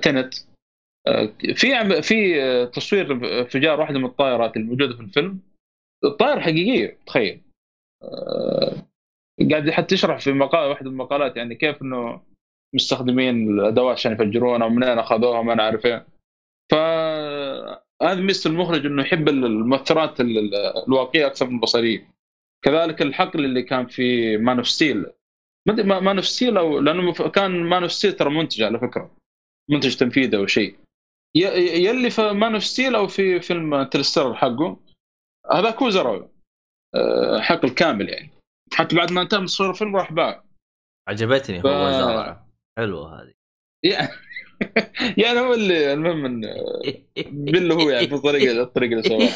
[0.01, 0.33] Tenet
[1.07, 3.11] آه، آه، في في تصوير
[3.41, 5.39] انفجار واحدة من الطائرات الموجودة في الفيلم.
[6.03, 7.35] الطائرة حقيقية تخيل.
[7.35, 7.52] آه،
[9.51, 12.21] قاعد حتى يشرح في مقال واحدة من المقالات يعني كيف إنه
[12.75, 16.07] مستخدمين الأدوات عشان يفجرونها ومنين أخذوها ما نعرف إيه
[16.71, 16.75] ف
[18.03, 20.21] هذا ميزة المخرج إنه يحب المؤثرات
[20.87, 22.13] الواقعية أكثر من البصرية.
[22.65, 25.05] كذلك الحقل اللي كان في Man of Steel
[25.67, 29.15] Man of Steel أو لأنه كان Man of Steel ترى منتج على فكرة.
[29.69, 30.75] منتج تنفيذي أو شيء.
[31.35, 34.79] يلي في Man of Steel أو في فيلم Interstellar حقه
[35.51, 36.29] هذاك آه،
[37.39, 38.29] حقل كامل يعني.
[38.73, 40.43] حتى بعد ما انتهى من تصوير الفيلم راح باع.
[41.09, 41.67] عجبتني ف...
[41.67, 42.37] هو
[42.77, 43.33] حلوة هذه.
[45.23, 46.47] يعني هو اللي المهم انه
[47.27, 49.29] بالله هو يعني في الطريقة الطريقة اللي سواها.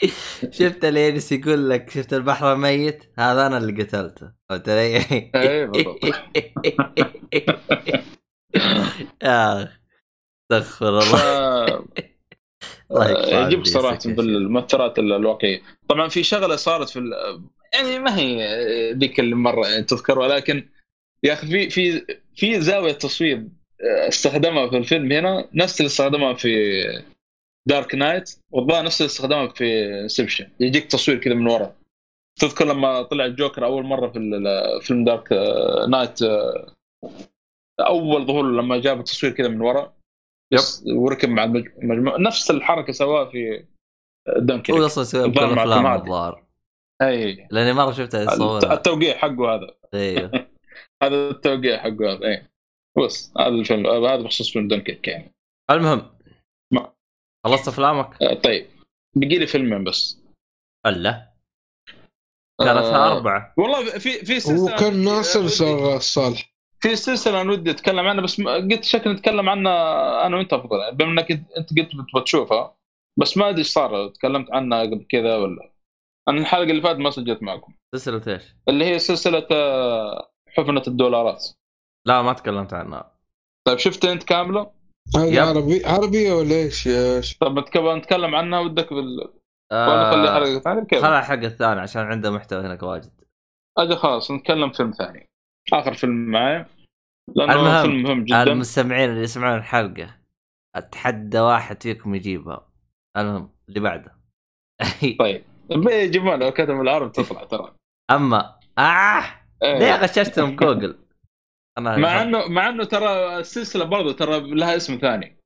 [0.58, 4.32] شفت الانس يقول لك شفت البحر الميت هذا أنا اللي قتلته.
[4.48, 4.96] فهمت علي؟
[5.34, 6.04] اي بالضبط.
[9.22, 9.68] يا
[10.52, 11.84] استغفر الله.
[13.28, 15.62] يجيب صراحة بالمؤثرات الواقعية.
[15.88, 17.10] طبعا في شغلة صارت في
[17.74, 18.46] يعني ما هي
[18.92, 20.68] ذيك المرة تذكر ولكن
[21.22, 22.06] يا أخي في في
[22.36, 23.44] في زاوية تصوير
[23.80, 26.82] استخدمها في الفيلم هنا نفس اللي استخدمها في
[27.68, 31.76] Dark Knight والله نفس اللي استخدمها في Inception يجيك تصوير كذا من ورا.
[32.40, 35.32] تذكر لما طلع الجوكر أول مرة في فيلم Dark
[35.88, 36.18] Knight
[37.80, 39.92] أول ظهور لما جاب التصوير كذا من ورا.
[40.52, 40.60] yep.
[40.96, 43.66] وركب مع المجموعه نفس الحركة سواها في
[44.38, 46.46] دنكر هو أصلا سوى بكل أفلام الظاهر.
[47.02, 47.48] أي.
[47.50, 49.74] لأني مرة شفته يصور التوقيع حقه هذا.
[49.94, 50.30] أيوه.
[51.02, 52.48] هذا التوقيع حقه هذا أي.
[53.04, 55.34] بس هذا الفيلم هذا بخصوص فيلم دنكرك يعني.
[55.70, 56.10] المهم.
[56.72, 56.92] ما.
[57.46, 58.66] خلصت أفلامك؟ آه طيب.
[59.16, 60.22] بقي لي فيلمين بس.
[60.86, 61.32] ألا.
[62.60, 63.54] كانت آه أربعة.
[63.56, 65.48] والله في في سلسلة وكان ناصر
[65.98, 66.55] صالح.
[66.80, 71.10] في سلسلة أنا ودي أتكلم عنها بس قلت شكل نتكلم عنها أنا وأنت أفضل بما
[71.10, 72.76] إنك انت قلت بتشوفها
[73.18, 75.72] بس ما أدري إيش صار تكلمت عنها قبل كذا ولا؟
[76.28, 77.74] أنا الحلقة اللي فاتت ما سجلت معكم.
[77.94, 81.46] سلسلة إيش؟ اللي هي سلسلة آه، حفنة الدولارات.
[82.06, 83.12] لا ما تكلمت عنها.
[83.66, 84.70] طيب شفت أنت كاملة؟
[85.16, 86.88] هذه عربي عربية ولا إيش
[87.38, 87.58] طب
[87.88, 89.32] نتكلم عنها ودك بال
[89.72, 89.88] آه...
[89.88, 93.20] ولا خلي حلقة ثانية كيف؟ خلها الحلقة الثانية عشان عنده محتوى هناك واجد.
[93.78, 95.25] أجل خلاص نتكلم فيلم ثاني.
[95.72, 96.66] آخر فيلم معي
[97.34, 98.42] لأنه المهم فيلم مهم جدا.
[98.42, 100.16] المستمعين اللي يسمعون الحلقة
[100.76, 102.68] أتحدى واحد فيكم يجيبها
[103.16, 104.16] المهم اللي بعده.
[105.20, 105.44] طيب.
[105.70, 107.74] يجيبون لو كتب العرب تطلع ترى.
[108.10, 109.24] أما آه!
[109.62, 109.78] إيه.
[109.78, 110.98] ليه غششتهم جوجل؟
[111.78, 115.36] أنا مع انه مع إنه ترى السلسلة برضو ترى لها اسم ثاني.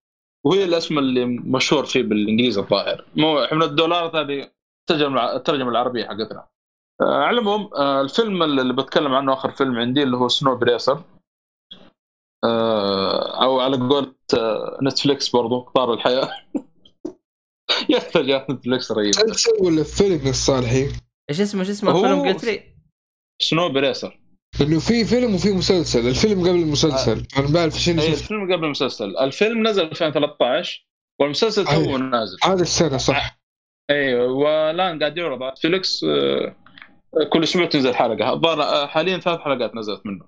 [0.46, 3.04] وهي الاسم اللي مشهور فيه بالإنجليزي الظاهر.
[3.16, 6.49] مو حمله الدولارات هذه الترجمه الترجمة العربية حقتنا.
[7.00, 11.02] على العموم آه، الفيلم اللي بتكلم عنه آخر فيلم عندي اللي هو Snowpiercer
[12.44, 14.14] آه، أو على قولة
[14.82, 16.30] Netflix برضو قطار الحياة.
[17.90, 19.14] يا أخي Netflix رهيب.
[19.60, 20.88] ولا فيلم الصالحي
[21.30, 22.62] إيش اسمه إيش اسمه؟ الفيلم قلت لي
[23.42, 24.20] Snowpiercer
[24.60, 27.26] إنه في فيلم وفي مسلسل الفيلم قبل المسلسل.
[27.36, 27.40] آه.
[27.40, 29.16] أنا بعرف شنو أيه الفيلم قبل المسلسل.
[29.18, 30.86] الفيلم نزل 2013
[31.20, 32.36] والمسلسل تو نازل.
[32.44, 33.40] هذا السنة صح.
[33.90, 36.56] أيوه والان قاعد يعرض على Netflix آه،
[37.32, 38.32] كل أسبوع تنزل حلقة.
[38.32, 40.24] الظاهر آه، حاليا ثلاث حلقات نزلت منه.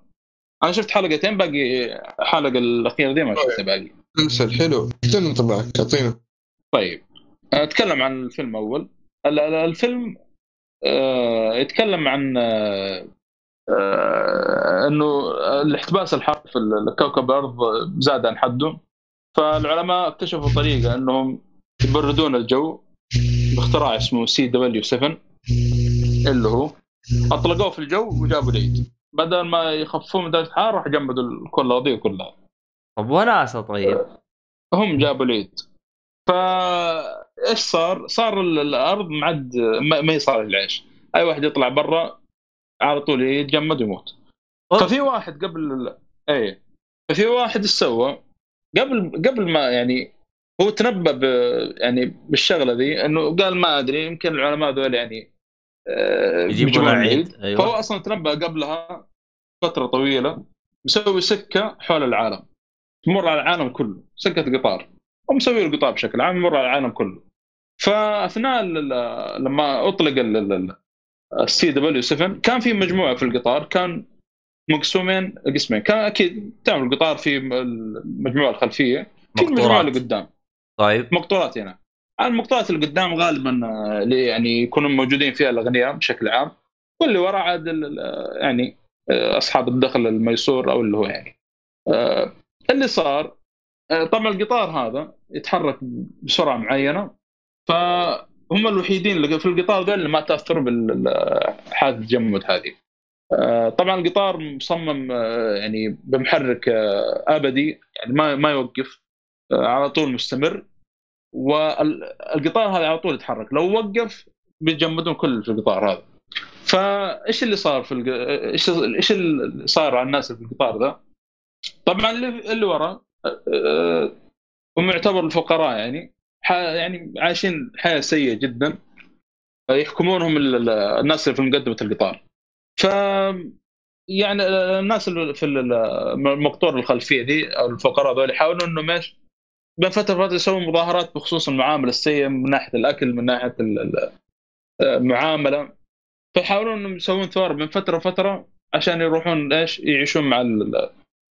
[0.63, 1.85] أنا شفت حلقتين باقي
[2.19, 3.91] الحلقة الأخيرة دي ما شفتها باقي.
[4.17, 4.89] مسلسل حلو.
[5.05, 6.13] شنو انطباعك اعطينا
[6.73, 7.03] طيب.
[7.53, 8.89] أتكلم عن الفيلم أول.
[9.25, 10.17] الفيلم
[11.53, 13.07] يتكلم عن آه،
[14.87, 15.31] إنه
[15.61, 17.55] الاحتباس الحار في الكوكب الأرض
[17.99, 18.77] زاد عن حده.
[19.37, 21.41] فالعلماء اكتشفوا طريقة إنهم
[21.83, 22.79] يبردون الجو
[23.55, 25.17] باختراع اسمه CW7
[26.27, 26.71] اللي هو
[27.31, 28.93] أطلقوه في الجو وجابوا العيد.
[29.13, 32.35] بدل ما يخففون من درجه الحراره راح جمدوا الكره الارضيه كلها.
[32.97, 34.05] طب وناسة طيب.
[34.73, 35.59] هم جابوا العيد.
[36.29, 40.83] فايش صار؟ صار الأرض معد ما هي صار العيش.
[41.15, 42.19] أي واحد يطلع برا
[42.81, 44.15] على طول يتجمد ويموت.
[44.79, 45.95] ففي واحد قبل
[46.29, 46.61] اي
[47.11, 48.23] ففي واحد إيش سوى؟
[48.77, 50.13] قبل قبل ما يعني
[50.61, 51.23] هو تنبأ ب
[51.77, 55.32] يعني بالشغلة ذي إنه قال ما أدري يمكن العلماء ذول يعني
[56.49, 57.61] يجيبون العيد أيوة.
[57.61, 59.07] فهو أصلا تنبا قبلها
[59.63, 60.45] فترة طويلة
[60.85, 62.45] مسوي سكة حول العالم
[63.05, 64.89] تمر على العالم كله سكة قطار
[65.29, 67.23] ومسوي القطار بشكل عام يمر على العالم كله.
[67.81, 68.63] فأثناء
[69.37, 70.13] لما أطلق
[71.39, 74.05] السي دبليو 7 كان في مجموعة في القطار كان
[74.69, 75.81] مقسومين قسمين.
[75.81, 80.29] كان أكيد تعمل القطار في المجموعة الخلفية في المجموعة اللي قدام.
[80.79, 81.13] طيب.
[81.13, 81.82] مقطورات هنا.
[82.21, 86.51] المقطورات اللي قدام غالبا آه، اللي يعني يكونوا موجودين فيها الأغنياء بشكل عام.
[87.01, 87.67] واللي وراء عاد
[88.41, 88.77] يعني
[89.09, 91.39] آه، أصحاب الدخل الميسور أو اللي هو يعني.
[91.87, 92.33] آه،
[92.69, 93.37] اللي صار
[94.11, 95.79] طبعا القطار هذا يتحرك
[96.23, 97.15] بسرعة معينة.
[97.67, 102.73] فهم الوحيدين اللي في القطار ذا اللي ما تأثروا بالحادث التجمد هذه.
[103.69, 105.11] طبعا القطار مصمم
[105.57, 106.69] يعني بمحرك
[107.27, 109.01] أبدي يعني ما ما يوقف
[109.51, 110.65] على طول مستمر.
[111.33, 113.53] والقطار هذا على طول يتحرك.
[113.53, 114.25] لو وقف
[114.61, 116.03] بيتجمدون كل في القطار هذا.
[116.63, 118.13] فايش اللي صار في الق...
[118.29, 120.99] إيش إيش اللي صار على الناس في القطار ذا؟
[121.85, 123.01] طبعا اللي ورا
[124.77, 126.13] هم يعتبروا الفقراء يعني.
[126.49, 128.77] يعني عايشين حياة سيئة جدا.
[129.71, 132.23] يحكمونهم الناس اللي في مقدمة القطار.
[132.79, 132.83] ف
[134.09, 134.43] يعني
[134.79, 139.15] الناس اللي في المقطور الخلفية دي أو الفقراء ذول يحاولون إنهم إيش؟
[139.79, 143.55] بين فترة وفترة يسوون مظاهرات بخصوص المعاملة السيئه من ناحية الأكل من ناحية
[144.81, 145.69] المعاملة.
[146.37, 150.41] فيحاولون إنهم يسوون ثوره من فترة وفترة عشان يروحون إيش؟ يعيشون مع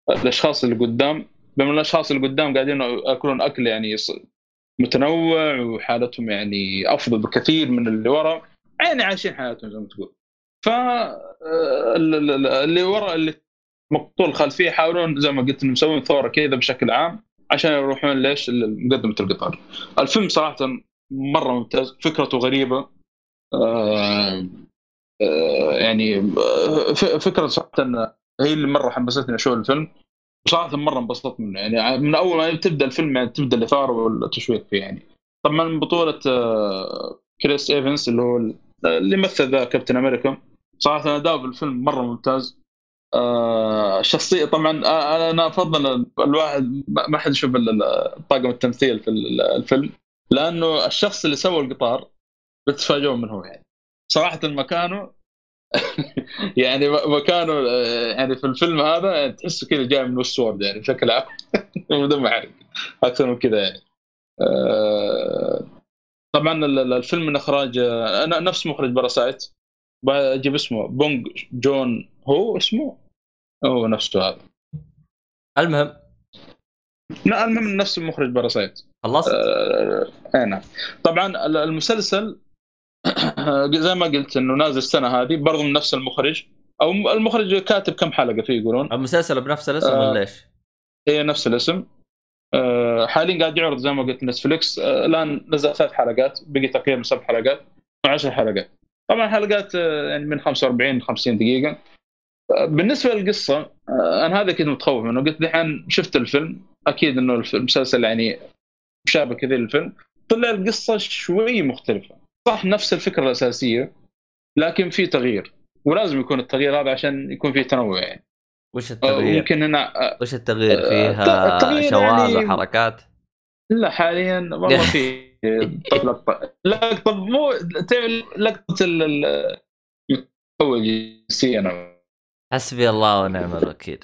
[0.10, 1.26] الأشخاص اللي قدام.
[1.58, 3.96] بما الأشخاص اللي قدام قاعدين يأكلون أكل يعني
[4.80, 8.42] متنوع وحالتهم يعني أفضل بكثير من اللي ورا
[8.82, 10.14] يعني عايشين حياتهم زي ما تقول.
[10.66, 10.70] ف
[11.96, 13.34] اللي ورا اللي
[13.92, 17.24] مقطورة الخلفيه يحاولون زي ما قلت إنهم يسوون ثورة كذا بشكل عام.
[17.54, 19.60] عشان يروحون ليش؟ مقدمة القطار.
[20.00, 20.56] الفيلم صراحة
[21.12, 22.88] مرة ممتاز فكرته غريبة.
[23.54, 24.48] آه
[25.22, 29.92] آه يعني آه، فكرة صراحة هي اللي مرة حمستني أشوف الفيلم.
[30.46, 31.60] وصراحه مرة انبسطت منه.
[31.60, 35.02] يعني من أول ما تبدأ الفيلم يعني تبدأ الإثارة والتشويق فيه يعني.
[35.46, 36.20] طبعا بطولة
[37.42, 38.38] كريس ايفنس اللي هو
[38.86, 40.38] اللي مثل ذا كابتن أمريكا.
[40.80, 42.63] صراحة اداؤه في الفيلم مرة ممتاز.
[43.14, 47.52] آه الشخصيه طبعا آه أنا أفضل الواحد ما حد يشوف
[48.30, 49.10] طاقم التمثيل في
[49.58, 49.90] الفيلم
[50.32, 52.10] لأنه الشخص اللي سوى القطار
[52.68, 53.64] بتتفاجئون من هو يعني.
[54.12, 55.12] صراحة مكانه
[56.64, 61.24] يعني مكانه آه، يعني في الفيلم هذا تحسه كذا جاي من وورد يعني بشكل عام.
[62.06, 62.44] بدون ما
[63.04, 63.82] أكثر من كذا يعني.
[64.42, 65.68] آه
[66.36, 69.46] طبعا الفيلم من إخراج آه، نفس مخرج Parasite.
[70.06, 73.03] بجيب اسمه بونج جون هو اسمه.
[73.66, 74.38] هو نفسه هذا
[75.58, 75.94] المهم.
[77.26, 78.82] لا المهم نفس المخرج Parasite.
[79.06, 79.32] خلصت؟
[80.36, 80.62] آه نعم.
[81.04, 82.40] طبعا المسلسل
[83.88, 86.46] زي ما قلت إنه نازل السنة هذه برضه من نفس المخرج
[86.82, 88.94] أو المخرج كاتب كم حلقة فيه يقولون.
[88.94, 90.46] المسلسل بنفس الاسم آه ولا إيش؟
[91.10, 91.86] هي نفس الاسم.
[92.54, 97.04] آه حاليا قاعد يعرض زي ما قلت نتفلكس آه الآن نزل ثلاث حلقات بقي تقريبا
[97.04, 97.62] سبع حلقات
[98.06, 98.70] 10 حلقات.
[99.10, 101.78] طبعا حلقات آه، يعني من 45 50 دقيقة.
[102.62, 103.58] بالنسبة للقصة
[103.90, 105.22] آه، أنا هذا كنت متخوف منه.
[105.22, 108.40] قلت دحين شفت الفيلم أكيد إنه المسلسل يعني
[109.08, 109.94] مشابه كثير للفيلم.
[110.30, 112.16] طلع القصة شوي مختلفة.
[112.48, 113.92] صح نفس الفكرة الأساسية
[114.58, 115.54] لكن في تغيير.
[115.86, 118.24] ولازم يكون التغيير هذا عشان يكون فيه تنوع يعني.
[118.76, 122.46] وش التغيير؟ يمكن هنا وش التغيير فيها؟ التغيير شواذ يعني...
[122.46, 123.02] وحركات؟
[123.72, 125.34] لا حاليا والله في
[125.94, 126.54] لقطة.
[126.66, 127.54] لقطة مو
[128.38, 128.86] لقطة
[130.62, 131.93] اول جنسيه
[132.54, 134.00] حسبي الله ونعم الوكيل.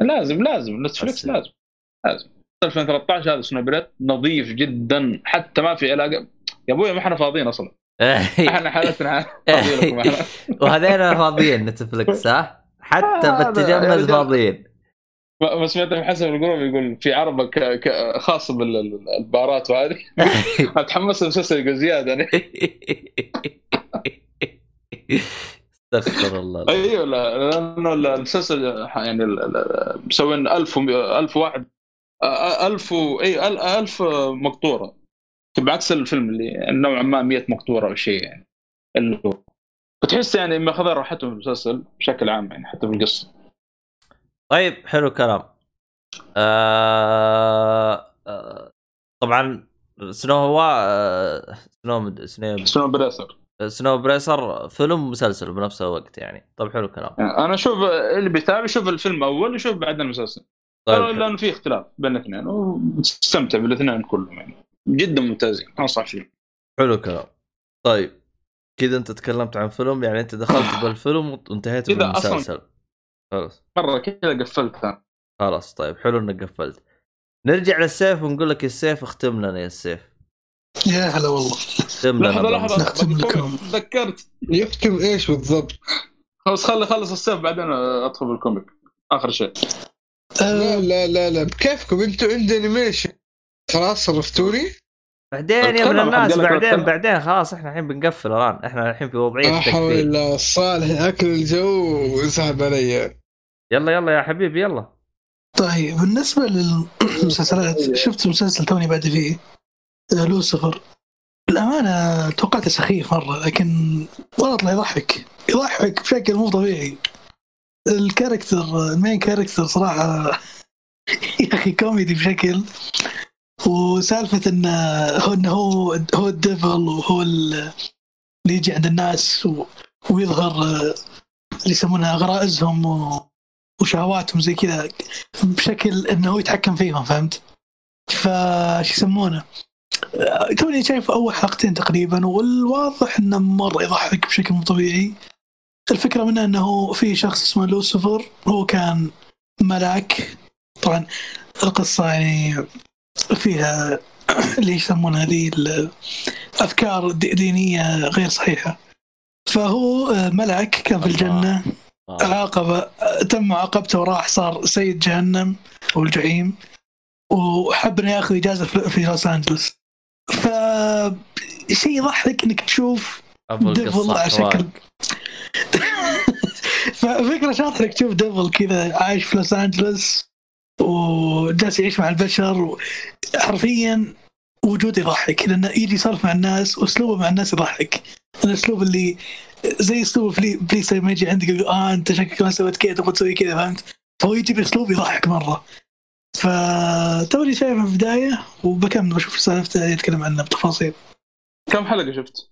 [0.00, 0.86] لازم لازم.
[0.86, 1.50] نتفلكس لازم.
[2.06, 2.28] لازم.
[2.64, 5.20] 2013 هذا سنوبريت نظيف جدا.
[5.24, 6.26] حتى ما في علاقة.
[6.68, 7.72] يا أبوي ما إحنا فاضيين أصلا.
[8.48, 9.26] إحنا حالتنا
[10.62, 14.64] وهذين فاضيين نتفلكس ها حتى بالتجمد فاضيين.
[15.42, 17.50] ما سمعت حسن القروب يقول في عربه
[18.18, 19.98] خاص بالبارات وهذه.
[20.76, 22.12] أتحمس المسلسل يقول زيادة.
[22.12, 22.28] أنا
[25.98, 28.64] استغفر الله أيوه لا لأنه المسلسل
[28.96, 29.26] يعني
[30.06, 31.66] مسوين 1000 1000 واحد
[32.24, 33.48] 1000 إي
[33.78, 34.02] 1000
[34.32, 34.96] مقطورة.
[35.58, 38.46] بعكس الفيلم اللي نوعا ما 100 مقطورة أو شيء يعني.
[38.96, 39.32] اللي هو
[40.02, 43.32] فتحس يعني ماخذين راحتهم في المسلسل بشكل عام يعني حتى في القصة.
[44.52, 45.42] طيب حلو الكلام.
[46.36, 48.72] آه آه
[49.22, 49.66] طبعا
[50.10, 56.52] سنو هو آه سنو سنو سنو بريسر سنو بريسر فيلم ومسلسل بنفس الوقت يعني.
[56.56, 57.14] طيب حلو الكلام.
[57.18, 57.78] أنا أشوف
[58.18, 60.44] اللي بيتابع يشوف الفيلم أول ويشوف بعدين المسلسل.
[60.88, 64.54] طيب لأنه في اختلاف بين الاثنين وتستمتع بالاثنين كلهم يعني.
[64.88, 66.32] جدا ممتازين أنصح فيه
[66.80, 67.24] حلو الكلام.
[67.86, 68.12] طيب
[68.80, 72.60] كذا أنت تكلمت عن فيلم يعني أنت دخلت بالفيلم وانتهيت بالمسلسل.
[73.32, 73.64] خلاص.
[73.78, 75.04] مرة كذا قفلتها
[75.40, 76.82] خلاص طيب حلو إنك قفلت.
[77.46, 80.11] نرجع للسيف ونقول لك السيف اختم لنا يا السيف.
[80.86, 81.52] يا هلا والله.
[81.52, 82.76] اختم لحظة لحظة.
[82.76, 84.26] اختم لكم تذكرت.
[84.48, 85.72] يختم إيش بالضبط؟
[86.46, 88.64] خلاص خلي خلص السيف بعدين أدخل بال comic.
[89.12, 89.52] آخر شيء.
[90.40, 91.42] لا لا لا لا.
[91.42, 93.10] بكيفكم أنتم عند animation
[93.72, 94.72] خلاص صرفتوني؟
[95.32, 98.64] بعدين يا ابن الناس بعدين بعدين خلاص إحنا الحين بنقفل الآن.
[98.64, 100.36] إحنا الحين في وضعية لا حول الله.
[100.36, 103.16] صالح أكل الجو وسحب علي.
[103.72, 104.86] يلا يلا يا حبيبي يلا.
[105.58, 109.36] طيب بالنسبة للمسلسلات شفت مسلسل توني بعد فيه؟
[110.14, 110.80] لوسيفر.
[111.50, 113.66] الأمانة توقعته سخيف مرة لكن
[114.38, 115.26] والله طلع يضحك.
[115.48, 116.96] يضحك بشكل مو طبيعي.
[117.88, 120.30] ال character ال main character صراحة
[121.40, 122.62] يا أخي كوميدي بشكل.
[123.66, 124.70] وسالفة انه
[125.18, 127.72] هو انه هو هو ال devil وهو اللي
[128.48, 129.48] يجي عند الناس
[130.10, 130.62] ويظهر
[131.52, 132.82] اللي يسمونها غرائزهم
[133.80, 134.88] وشهواتهم زي كذا
[135.44, 137.42] بشكل إنه هو يتحكم فيهم فهمت؟
[138.10, 139.44] فش يسمونه؟
[140.58, 145.12] توني شايف أول حلقتين تقريبا والواضح إنه مره يضحك بشكل مو طبيعي.
[145.90, 149.10] الفكرة منه إنه في شخص اسمه لوسيفر هو كان
[149.60, 150.36] ملاك.
[150.82, 151.06] طبعا
[151.62, 152.66] القصة يعني
[153.16, 153.98] فيها
[154.58, 158.78] اللي يسمونها ذي الأفكار دينيه غير صحيحة.
[159.48, 161.64] فهو ملك كان في الجنة
[162.10, 162.80] عاقبه
[163.30, 165.56] تم معاقبته وراح صار سيد جهنم
[165.96, 166.54] أو الجحيم
[167.32, 169.81] وحب إنه يأخذ إجازة في لوس أنجلوس.
[170.30, 170.48] ف
[171.72, 173.22] شيء يضحك إنك تشوف
[173.62, 174.64] devil على شكل.
[177.02, 180.24] ففكرة شاطحة إنك تشوف devil كذا عايش في لوس أنجلوس
[180.80, 182.76] وجالس يعيش مع البشر
[183.36, 184.14] حرفيا
[184.64, 185.48] وجود يضحك.
[185.48, 188.02] لأنه يجي يسولف مع الناس وأسلوبه مع الناس يضحك.
[188.44, 189.16] الأسلوب اللي
[189.80, 193.34] زي أسلوب بليس لما يجي عندك يقول آه أنت شكلك ما سويت كذا تبغى تسوي
[193.34, 193.84] كذا فهمت؟
[194.22, 195.64] فهو يجي باسلوب يضحك مرة.
[196.42, 200.92] فتوني شايفه في البداية وبكمل بشوف سالفته يتكلم عنه بتفاصيل.
[201.70, 202.50] كم حلقة شفت؟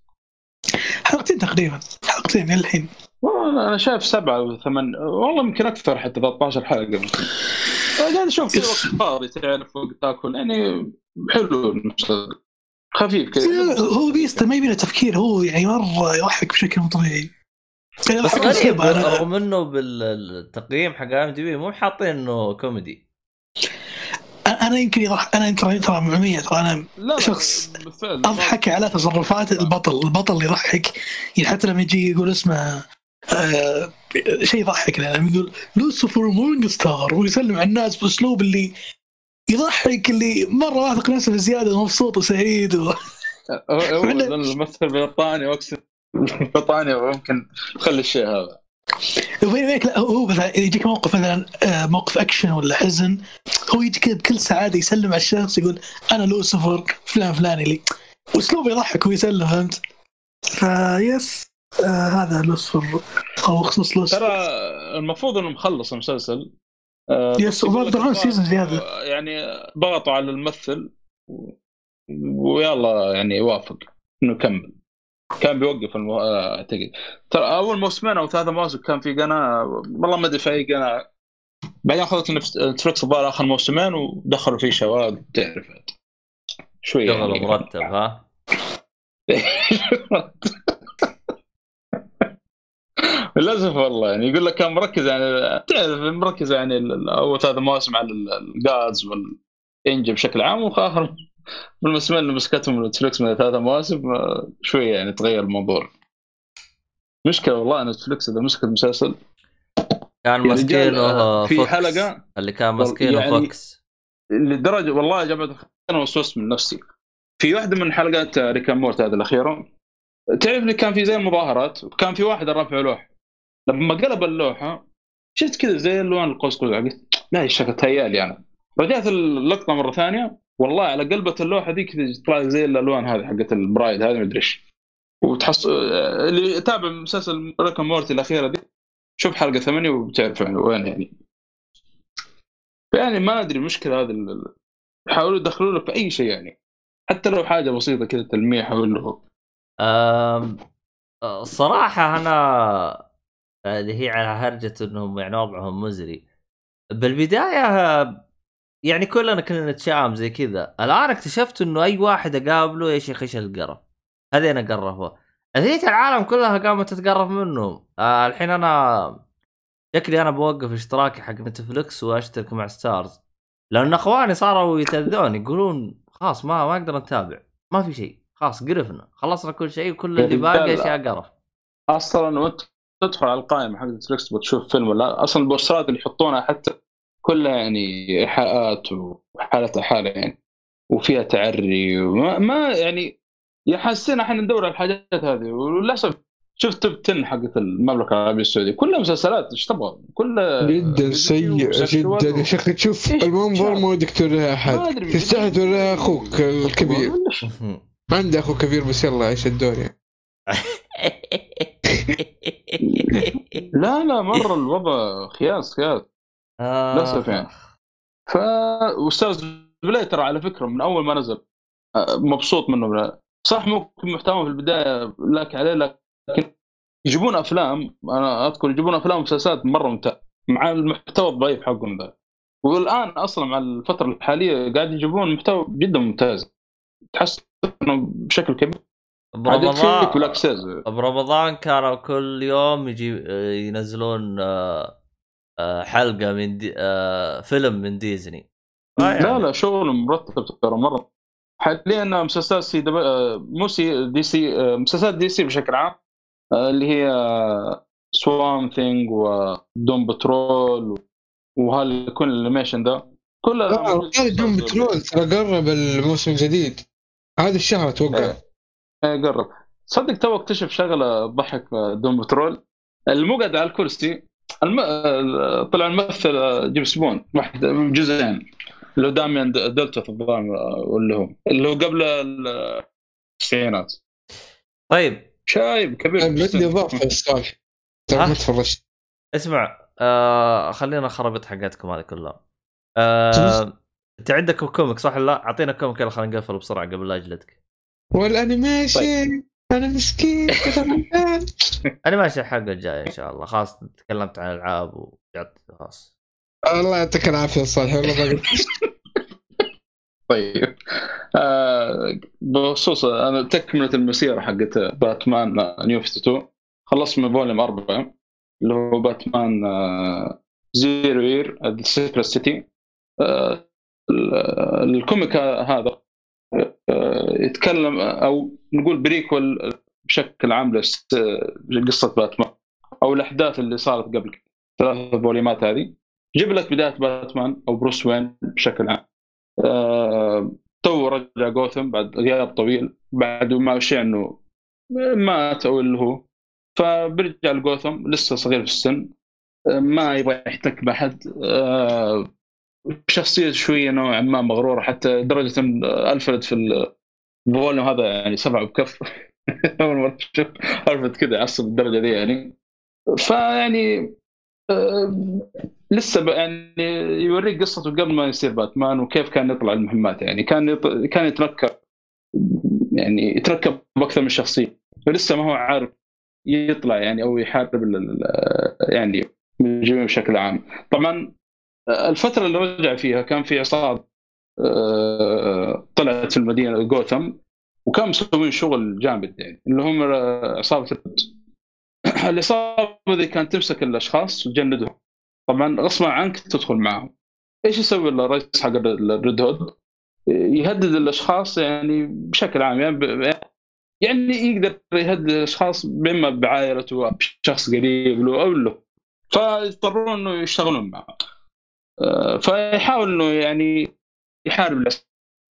[1.05, 2.89] حلقتين تقريبا حلقتين الحين
[3.23, 7.01] والله أنا شايف سبعة أو ثمان والله يمكن أكثر حتى 13 حلقة.
[7.99, 10.93] قاعد أشوف في وقت فاضي تعرف وقت تاكل يعني
[11.31, 11.83] حلو
[12.95, 13.81] خفيف كذا.
[13.81, 17.31] هو بسيط ما يبي تفكير هو يعني مرة يضحك بشكل مو طبيعي.
[18.25, 23.10] بس غريب رغم إنه بالتقييم حق IMDb مو حاطين إنه كوميدي.
[24.47, 27.73] أنا يمكن يضحك أنا ترى ترى معمية ترى أنا لا شخص
[28.03, 30.99] أضحك على تصرفات البطل البطل يضحك
[31.37, 32.85] يعني حتى لما يجي يقول اسمه
[33.33, 33.93] آه
[34.43, 38.73] شيء يضحك لما يقول لوسيفر مورنينج ستار ويسلم على الناس بأسلوب اللي
[39.51, 42.93] يضحك اللي مرة واثق نفسه بزياده مبسوط وسعيد و...
[43.71, 45.77] هو الممثل بريطاني و accent
[46.55, 47.47] بريطاني ممكن
[47.77, 48.60] يخلي الشيء هذا.
[49.43, 53.19] وبين لا هو مثلا يجيك موقف مثلا آه، موقف اكشن ولا حزن
[53.75, 55.81] هو يجي كذا بكل سعادة يسلم على الشخص يقول
[56.13, 57.65] أنا لوسيفر فلان فلاني.
[57.65, 57.81] لي
[58.35, 59.83] واسلوبه يضحك ويسلم فهمت؟
[60.45, 61.47] فيس
[61.85, 63.01] آه هذا لوسيفر
[63.49, 64.21] أو خصوص لوسيفر.
[64.21, 64.49] ترى
[64.99, 66.53] المفروض إنه مخلص المسلسل
[67.11, 69.31] آه yes وبرضه season زياده يعني
[69.79, 70.91] ضغطوا على الممثل
[72.37, 73.79] ويلا يعني يوافق
[74.23, 74.80] إنه يكمل.
[75.41, 76.21] كان بيوقف المو...
[76.21, 76.91] آه، اعتقد.
[77.31, 81.11] ترى أول موسمين أو ثلاثة مواسم كان في قناة والله ما أدري في أي قناة.
[81.85, 85.67] بعدين أخذت نتفلكس الظاهر آخر موسمين ودخلوا فيه شواذ تعرف
[86.83, 88.31] شوي شغل مرتب ها؟
[93.37, 95.25] للأسف والله يعني يقول لك كان مركز يعني
[95.69, 96.75] تعرف مركز يعني
[97.09, 101.17] أول ثلاث مواسم على ال gods وال angels بشكل عام وآخر
[101.83, 104.03] بالموسمين اللي مسكتهم نتفلكس من ثلاثة مواسم
[104.63, 105.91] شوية يعني تغير الموضوع.
[107.27, 109.15] مشكلة والله نتفلكس إذا مسكت مسلسل
[110.25, 113.85] كان ماسكينه في حلقة اللي كان ماسكينه يعني فوكس.
[114.33, 115.57] لدرجه والله يا جماعة
[115.91, 116.81] أنا وسوست من نفسي.
[117.43, 119.69] في واحدة من حلقات Rick and Morty هذه الأخيرة.
[120.41, 123.11] تعرف اللي كان في زي المظاهرات؟ وكان في واحد رافع لوحة.
[123.69, 124.87] لما قلب اللوحة
[125.35, 128.45] شفت كذا زي ألوان القوس قزح قلت لا شكل تهيألي أنا.
[128.81, 130.39] رجعت اللقطة مرة ثانية.
[130.61, 134.71] والله على قلبة اللوحة ذيك طلعت زي الألوان هذه حقت البرايد هذه مدري إيش.
[135.25, 138.59] وتحص اللي يتابع مسلسل ريكون مورتي الأخيرة دي
[139.21, 141.13] شوف حلقة ثمانية وبتعرف يعني وين يعني.
[142.95, 144.43] يعني ما أدري المشكلة هذه
[145.09, 146.59] يحاولوا يدخلوا لك في أي شيء يعني.
[147.11, 149.21] حتى لو حاجة بسيطة كذا تلميح ولا
[151.25, 153.11] الصراحه أنا
[153.67, 156.25] اللي هي على هرجة إنهم يعني وضعهم مزري.
[156.93, 158.30] بالبداية
[158.83, 160.75] يعني كلنا كنا نتشائم زي كذا.
[160.81, 163.79] الآن اكتشفت إنه أي واحد أقابله يا شيخ إيش القرف؟
[164.35, 165.11] هذين قرفوا
[165.57, 167.87] اذية العالم كلها قامت تتقرف منهم.
[167.99, 169.25] آه الحين أنا
[169.97, 173.21] شكلي أنا بوقف اشتراكي حق نتفلكس وأشترك مع ستارز.
[173.71, 177.39] لأن أخواني صاروا يتاذون يقولون خلاص ما ما أقدر نتابع
[177.73, 178.19] ما في شيء.
[178.35, 179.09] خلاص قرفنا.
[179.13, 181.31] خلصنا كل شيء وكل اللي باقي أشياء قرف.
[181.89, 182.61] أصلا وأنت
[183.03, 186.80] تدخل على القائمة حق نتفلكس بتشوف فيلم ولا؟ أصلا البوسترات اللي يحطونها حتى
[187.21, 190.43] كلها يعني إيحاءات وحالتها حالة يعني
[190.91, 193.21] وفيها تعري وما ما يعني
[193.67, 195.53] يحسنا إحنا ندور على الحاجات هذه.
[195.53, 196.15] وللأسف
[196.55, 198.73] شفت توب 10 حقت المملكة العربية السعودية.
[198.73, 202.39] كلها مسلسلات إيش تبغى؟ كلها جدا سيء جدا.
[202.39, 205.11] يا شيخ تشوف المنظر ما ودك توريها أحد.
[205.13, 207.13] تستحي توريها أخوك الكبير؟
[208.13, 210.01] عندي أخو كبير بس يلا عيش الدور يعني.
[213.83, 216.03] لا لا مرة الوضع خياس خياس.
[216.61, 217.49] للاسف يعني
[218.31, 218.37] ف
[218.99, 219.45] واستاذ
[219.85, 221.45] بلاي ترى على فكرة من أول ما نزل
[221.97, 223.21] آه، مبسوط منه بلا.
[223.47, 226.55] صح ممكن محتوى في البداية لك عليه لكن
[227.07, 230.17] يجيبون أفلام أنا أذكر يجيبون أفلام ومسلسلات مرة ممتاز
[230.49, 232.17] مع المحتوى الضعيف حقهم ذا.
[232.65, 236.53] والآن أصلا مع الفترة الحالية قاعد يجيبون محتوى جدا ممتاز.
[237.13, 237.49] تحس
[237.83, 238.83] إنه بشكل كبير.
[239.37, 240.11] برمضان
[240.87, 243.25] برمضان كانوا كل يوم يجي
[243.69, 245.00] ينزلون آه، آه،
[245.85, 246.75] حلقة من دي...
[246.77, 248.51] آه، فيلم من ديزني.
[249.01, 249.21] يعني.
[249.21, 251.11] لا لا شغل مرتب ترى مرة.
[251.61, 252.95] حاليا مسلسلات سي دب...
[253.49, 255.95] مو سي DC مسلسلات DC بشكل عام
[256.53, 257.11] اللي هي
[258.13, 260.99] Swamp Thing و Doom Patrol
[261.59, 263.11] وهل كل ال animation ذا
[263.45, 266.81] كلها Doom Patrol ترى قرب الموسم الجديد.
[267.41, 268.19] هذا الشهر أتوقع.
[268.19, 268.35] إيه,
[269.05, 269.51] إيه قرب.
[269.87, 272.65] صدق تو اكتشف شغلة ضحك Doom Patrol
[273.09, 274.23] المقعد على الكرسي.
[274.63, 274.81] الم...
[275.63, 278.51] طلع الممثل جيمس بوند واحد جزئين.
[278.97, 280.45] اللي هو داميان دالتون الظاهر
[280.87, 282.03] ولا هو اللي هو قبل
[283.43, 283.95] التسعينات.
[284.93, 285.31] طيب.
[285.47, 286.25] شايب كبير.
[286.25, 287.53] عندي إضافة الصالح
[288.13, 288.87] ما تفرجت.
[289.35, 292.47] اسمع آه خلينا خربط حقتكم هذه كلها.
[292.97, 293.81] آه
[294.21, 297.63] انت عندك comic صح لا؟ أعطينا comic يلا خلينا نقفل بسرعة قبل لا اجلدك
[298.15, 299.01] وال animation.
[299.01, 299.50] طيب.
[299.73, 300.51] أنا مسكين
[302.07, 303.47] animation حق الجاي إن شاء الله.
[303.47, 306.17] خلاص تكلمت عن الألعاب وجعت خلاص.
[306.73, 307.95] الله يعطيك العافية صالح.
[307.95, 308.43] والله
[310.31, 310.77] طيب.
[311.37, 315.49] آه بخصوص أنا تكملة المسيرة حقت باتمان
[315.87, 316.49] New 52
[316.87, 318.15] خلصت من volume 4
[318.63, 322.65] اللي هو باتمان آه Zero Year the Secret City
[324.85, 326.01] ال comic هذا
[326.89, 329.73] آه يتكلم أو نقول prequel
[330.05, 330.81] بشكل عام
[331.69, 332.51] لقصة باتمان
[333.03, 334.37] أو الأحداث اللي صارت قبل
[334.79, 335.95] ثلاث فوليومات هذه.
[336.37, 339.05] جيب لك بداية باتمان أو بروس وين بشكل عام.
[339.65, 344.41] آه، تو رجع جوثم بعد غياب طويل بعد ما أشيع إنه
[345.15, 346.25] مات أو اللي هو.
[346.79, 349.09] فبرجع لجوثم لسه صغير في السن
[349.67, 351.27] ما يبغى يحتك بأحد.
[351.45, 352.25] آه،
[353.09, 355.61] شخصية شوية نوعا ما مغرورة حتى درجة
[356.13, 356.55] ألفرد في
[357.49, 358.99] ال volume هذا يعني سبعة بكف.
[359.81, 360.47] أول مرة أشوف.
[360.89, 362.57] الفرد كذا يعصب الدرجة دي يعني.
[363.19, 364.15] فيعني
[365.91, 366.75] لسه يعني
[367.25, 370.43] يوريك قصته قبل ما يصير باتمان وكيف كان يطلع المهمات يعني.
[370.43, 370.75] كان.
[371.07, 371.69] كان يتركب
[372.93, 374.81] يعني يتركب بأكثر من شخصية.
[375.07, 375.91] فلسه ما هو عارف
[376.47, 377.71] يطلع يعني أو يحارب
[378.89, 379.25] يعني
[379.61, 380.63] المجرمين بشكل عام.
[380.91, 381.33] طبعا
[381.89, 383.99] الفترة اللي رجع فيها كان في عصابة.
[384.01, 384.10] آه،
[385.97, 387.33] طلعت في المدينة جوثم
[387.87, 390.03] وكان مسوين شغل جامد يعني اللي هم
[390.59, 390.97] عصابة
[392.29, 394.95] العصابة ذي كانت تمسك الأشخاص وتجندهم.
[395.49, 397.17] طبعا غصبا عنك تدخل معهم.
[397.67, 399.75] إيش يسوي الرئيس حق الريد هود؟
[400.29, 403.41] يهدد الأشخاص يعني بشكل عام يعني
[404.03, 408.83] يعني يقدر يهدد الأشخاص اما بعائلته أو بشخص قريب له أو له.
[409.31, 411.19] فيضطرون إنه يشتغلون معه.
[412.01, 414.00] آه، فيحاول إنه يعني
[414.47, 414.87] يحارب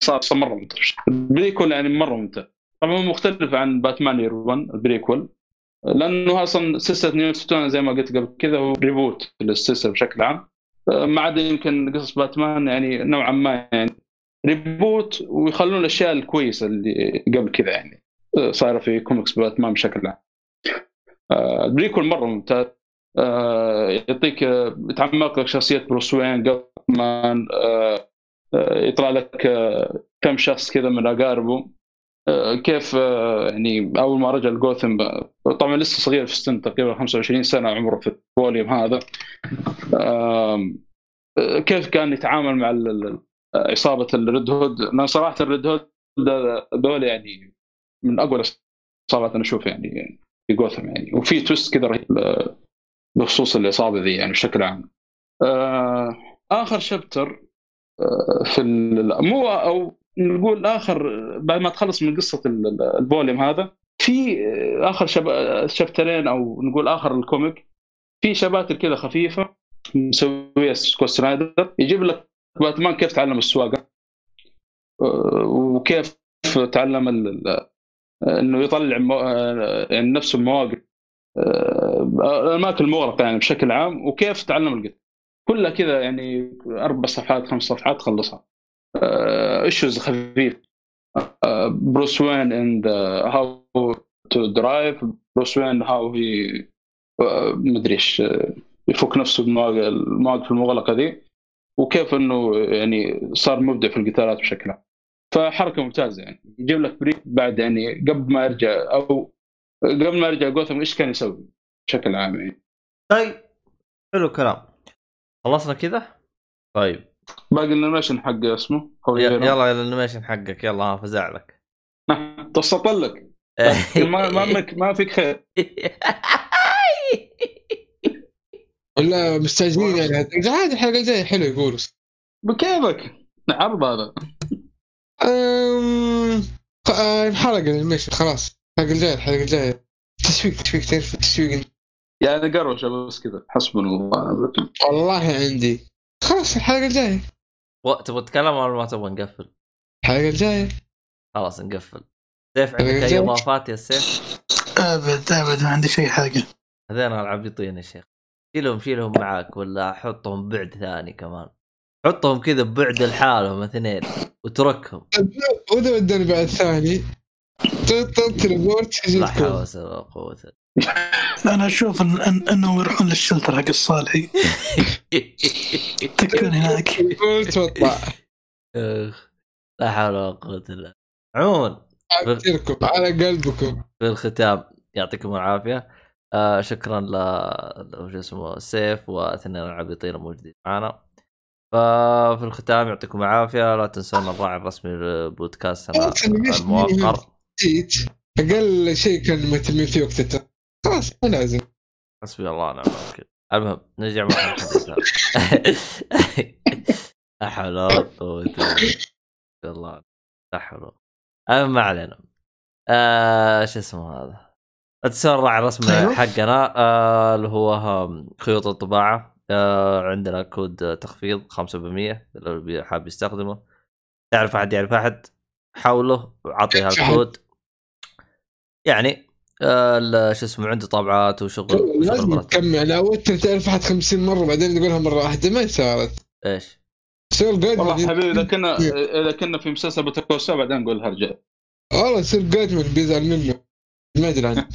[0.03, 0.77] العصابة مرة ممتع
[1.07, 2.43] ال prequel يعني مرة ممتع
[2.81, 5.29] طبعا مختلف عن باتمان Year 1 ال prequel
[5.85, 10.47] لأنه أصلا سلسلة New زي ما قلت قبل كذا هو reboot للسلسلة بشكل عام.
[10.89, 13.91] آه، ما عدا يمكن قصص باتمان يعني نوعا ما يعني
[14.45, 18.03] reboot ويخلون الأشياء الكويسة اللي قبل كذا يعني
[18.37, 20.17] آه، صايرة في كوميكس باتمان بشكل عام.
[21.75, 22.65] prequel مرة ممتاز.
[23.17, 24.41] آه، يعطيك
[24.89, 27.47] يتعمق لك شخصية بروس وين باتمان
[28.53, 29.47] يطلع لك
[30.21, 31.69] كم شخص كذا من اقاربه
[32.63, 32.93] كيف
[33.53, 34.97] يعني أول ما رجع لجوثم
[35.59, 38.99] طبعا لسه صغير في السن تقريبا 25 سنة عمره في ال volume هذا.
[41.65, 42.73] كيف كان يتعامل مع
[43.55, 45.89] عصابه ال Red Hood؟ لأن صراحة ال Red Hood
[46.73, 47.53] دول يعني
[48.05, 51.13] من أقوى العصابات أنا أشوف يعني في جوثم يعني.
[51.13, 52.07] وفي twist كذا رهيب
[53.17, 54.89] بخصوص العصابه ذي يعني بشكل عام.
[56.51, 57.46] آخر chapter
[58.45, 58.63] في
[59.21, 61.09] مو أو نقول آخر
[61.39, 62.41] بعد ما تخلص من قصة
[62.99, 64.37] ال volume هذا في
[64.81, 65.27] آخر شب...
[65.67, 67.67] شابترين أو نقول آخر ال comic
[68.21, 69.55] في شباتر كذا خفيفة
[69.95, 73.87] مسويها سكوت سنايدر يجيب لك باتمان كيف تعلم السواقة
[75.45, 76.17] وكيف
[76.71, 77.07] تعلم
[78.27, 78.97] إنه يطلع
[79.89, 80.81] يعني نفسه المواقف
[82.23, 84.99] الأماكن المغلقة يعني بشكل عام وكيف تعلم القتل
[85.47, 88.45] كلها كذا يعني أربع صفحات خمس صفحات تخلصها
[89.63, 90.61] issues خفيف.
[91.69, 93.65] بروس وين and how
[94.29, 96.65] to drive بروس وين how he
[97.53, 98.23] مدري إيش
[98.87, 101.21] يفك نفسه بالمواقف المغلقة ذي.
[101.79, 104.83] وكيف إنه يعني صار مبدع في القتالات بشكل عام.
[105.35, 106.41] فحركة ممتازة يعني.
[106.59, 109.33] يجيب لك break بعد يعني قبل ما يرجع أو
[109.83, 111.45] قبل ما يرجع جوثم إيش كان يسوي
[111.87, 112.61] بشكل عام يعني؟
[113.11, 113.33] طيب
[114.13, 114.66] حلو كلام
[115.45, 116.15] خلصنا كذا
[116.75, 117.13] طيب.
[117.51, 121.63] باقي ال animation حق اسمه يلا ال animation حقك يلا فزع لك.
[122.53, 123.31] توسط لك.
[123.97, 124.45] ما ما
[124.81, 125.45] ما فيك خير.
[128.97, 130.15] ولا مستعجلين يعني.
[130.15, 131.79] عادي الحلقة الجايه حلو يقولوا
[132.45, 133.27] بكيفك.
[133.49, 134.13] عرض هذا.
[137.27, 138.59] انحرق ال animation خلاص.
[138.79, 139.87] الحلقة الجاية الحلقة الجاية.
[140.23, 141.67] تسويق تسويق تعرف التسويق
[142.21, 143.45] يعني قروشة بس كذا.
[143.49, 144.53] حسبنا الله
[144.87, 145.87] والله عندي.
[146.23, 147.19] خلاص الحلقة الجاية.
[148.05, 149.51] تبغى تتكلم ولا ما تبغى نقفل؟
[150.03, 150.69] الحلقة الجاية.
[151.35, 152.01] خلاص نقفل.
[152.57, 154.39] سيف عندك أي إضافات يا سيف؟
[154.77, 156.43] أبد أبد ما عندي شيء حاجة.
[156.91, 158.03] هذين العبيطين يا شيخ.
[158.55, 161.49] شيلهم شيلهم معاك ولا حطهم بعد ثاني كمان؟
[162.05, 164.01] حطهم كذا ببعد لحالهم اثنين
[164.43, 165.07] وتركهم.
[165.71, 167.03] واذا وداني بعد ثاني.
[168.37, 170.53] تليبورت لا حول ولا قوة
[171.53, 174.29] أنا أشوف إن إن إنهم يروحون للشلتر حق الصالحي.
[176.17, 176.89] تكون هناك.
[177.19, 177.57] قلت
[179.81, 180.93] لا حول ولا قوة إلا
[181.35, 181.85] عموما
[182.83, 183.83] على قلبكم.
[183.99, 185.87] في الختام يعطيكم العافية.
[186.33, 187.11] آه شكرا ل
[188.11, 190.99] شو اسمه سيف واثنين العبيطين الموجودين معنا.
[191.73, 193.75] ففي الختام يعطيكم العافية.
[193.75, 196.13] لا تنسون الراعي الرسمي لبودكاستنا
[196.59, 197.19] الموقر
[198.39, 200.47] أقل شيء كان مهتمين فيه وقتها
[200.87, 201.59] خلاص ما لازم.
[202.23, 203.25] حسبي الله ونعم الوكيل.
[203.53, 204.55] المهم نرجع مع
[207.41, 210.01] لا حول ولا قوة إلا الله
[210.53, 210.91] لا حول
[211.49, 212.19] ما علينا.
[212.89, 214.47] آه شو اسمه هذا؟
[215.59, 216.13] الرسمي أيوه.
[216.13, 218.09] حقنا آه اللي هو
[218.39, 219.37] خيوط الطباعة.
[219.49, 221.65] آه عندنا كود تخفيض 5%
[222.35, 223.63] لو حاب يستخدمه.
[224.33, 225.25] تعرف أحد؟ يعرف أحد؟
[225.75, 227.37] حاوله وعطي هالكود.
[228.87, 229.26] يعني
[230.33, 234.99] شو اسمه عنده طابعات وشغل لازم تكمل لو انت تعرف احد 50 مرة بعدين تقولها
[234.99, 236.25] مرة واحدة ما صارت.
[236.45, 236.79] إيش؟
[237.33, 238.77] سير جايد والله حبيبي إذا كنا
[239.21, 241.31] إذا كنا في مسلسل بتكوسا بعدين نقول هرجع
[241.93, 243.63] والله سير جايدمان بيزعل منه.
[244.17, 244.67] ما أدري عن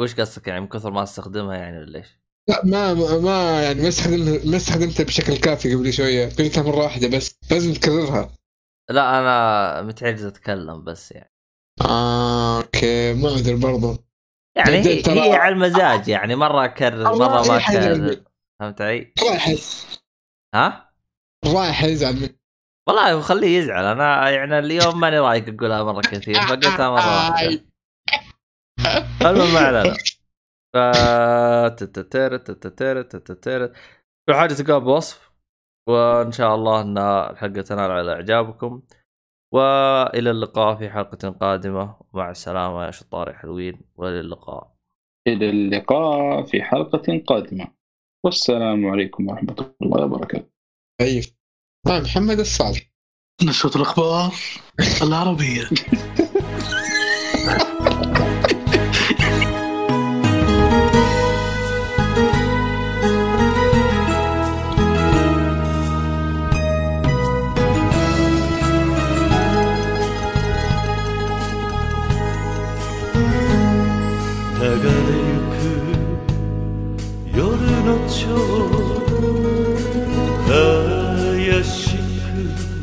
[0.00, 3.88] وش قصدك يعني من كثر ما استخدمها يعني ولا إيش؟ لا ما ما يعني ما
[3.88, 6.28] استخدمها ما استخدمتها بشكل كافي قبل شوية.
[6.28, 8.32] قلتها مرة واحدة بس لازم تكررها.
[8.90, 11.31] لا أنا متعجز أتكلم بس يعني.
[11.80, 14.04] آه أوكي ما ادري برضه
[14.56, 18.24] يعني هي, هي على المزاج يعني مره اكرر مره ما اكرر
[18.60, 19.54] فهمت علي؟ رايح
[20.54, 20.92] ها؟
[21.44, 22.36] رايح يزعل
[22.88, 27.64] والله خليه يزعل أنا يعني اليوم ماني رايق اقولها مره كثير فقلتها مره واحدة
[29.22, 29.94] المهم ما علينا
[30.74, 30.76] ف
[34.28, 35.32] كل حاجة تلقاها بوصف
[35.88, 38.82] وان شاء الله ان الحلقة تنال على اعجابكم
[39.52, 41.96] وإلى اللقاء في حلقة قادمة.
[42.12, 44.76] مع السلامة يا شطار حلوين وإلى اللقاء.
[45.28, 47.66] إلى اللقاء في حلقة قادمة.
[48.24, 50.48] والسلام عليكم ورحمة الله وبركاته.
[51.00, 51.24] أيوه
[51.86, 52.92] محمد الصالح.
[53.42, 54.34] نشرة الأخبار
[55.02, 55.62] العربية.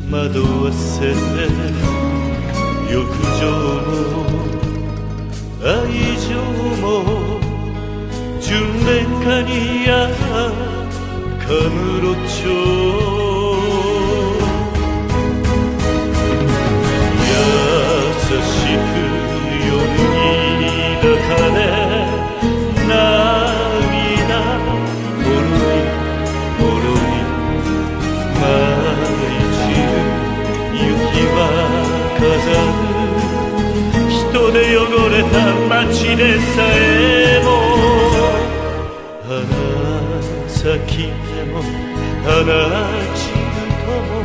[0.09, 1.15] 惑わせて
[2.91, 3.03] 浴
[3.41, 3.43] 場
[3.81, 3.95] も
[5.63, 5.67] 愛
[6.19, 6.29] 情
[6.81, 6.83] も
[8.39, 8.45] 純
[8.85, 9.51] 恋歌に
[9.85, 9.91] や
[11.39, 13.18] カムロ町優
[35.80, 37.48] た街でさえも
[39.26, 39.38] 花
[40.48, 41.62] 咲きでも
[42.22, 42.36] 花
[43.16, 44.20] 散るとも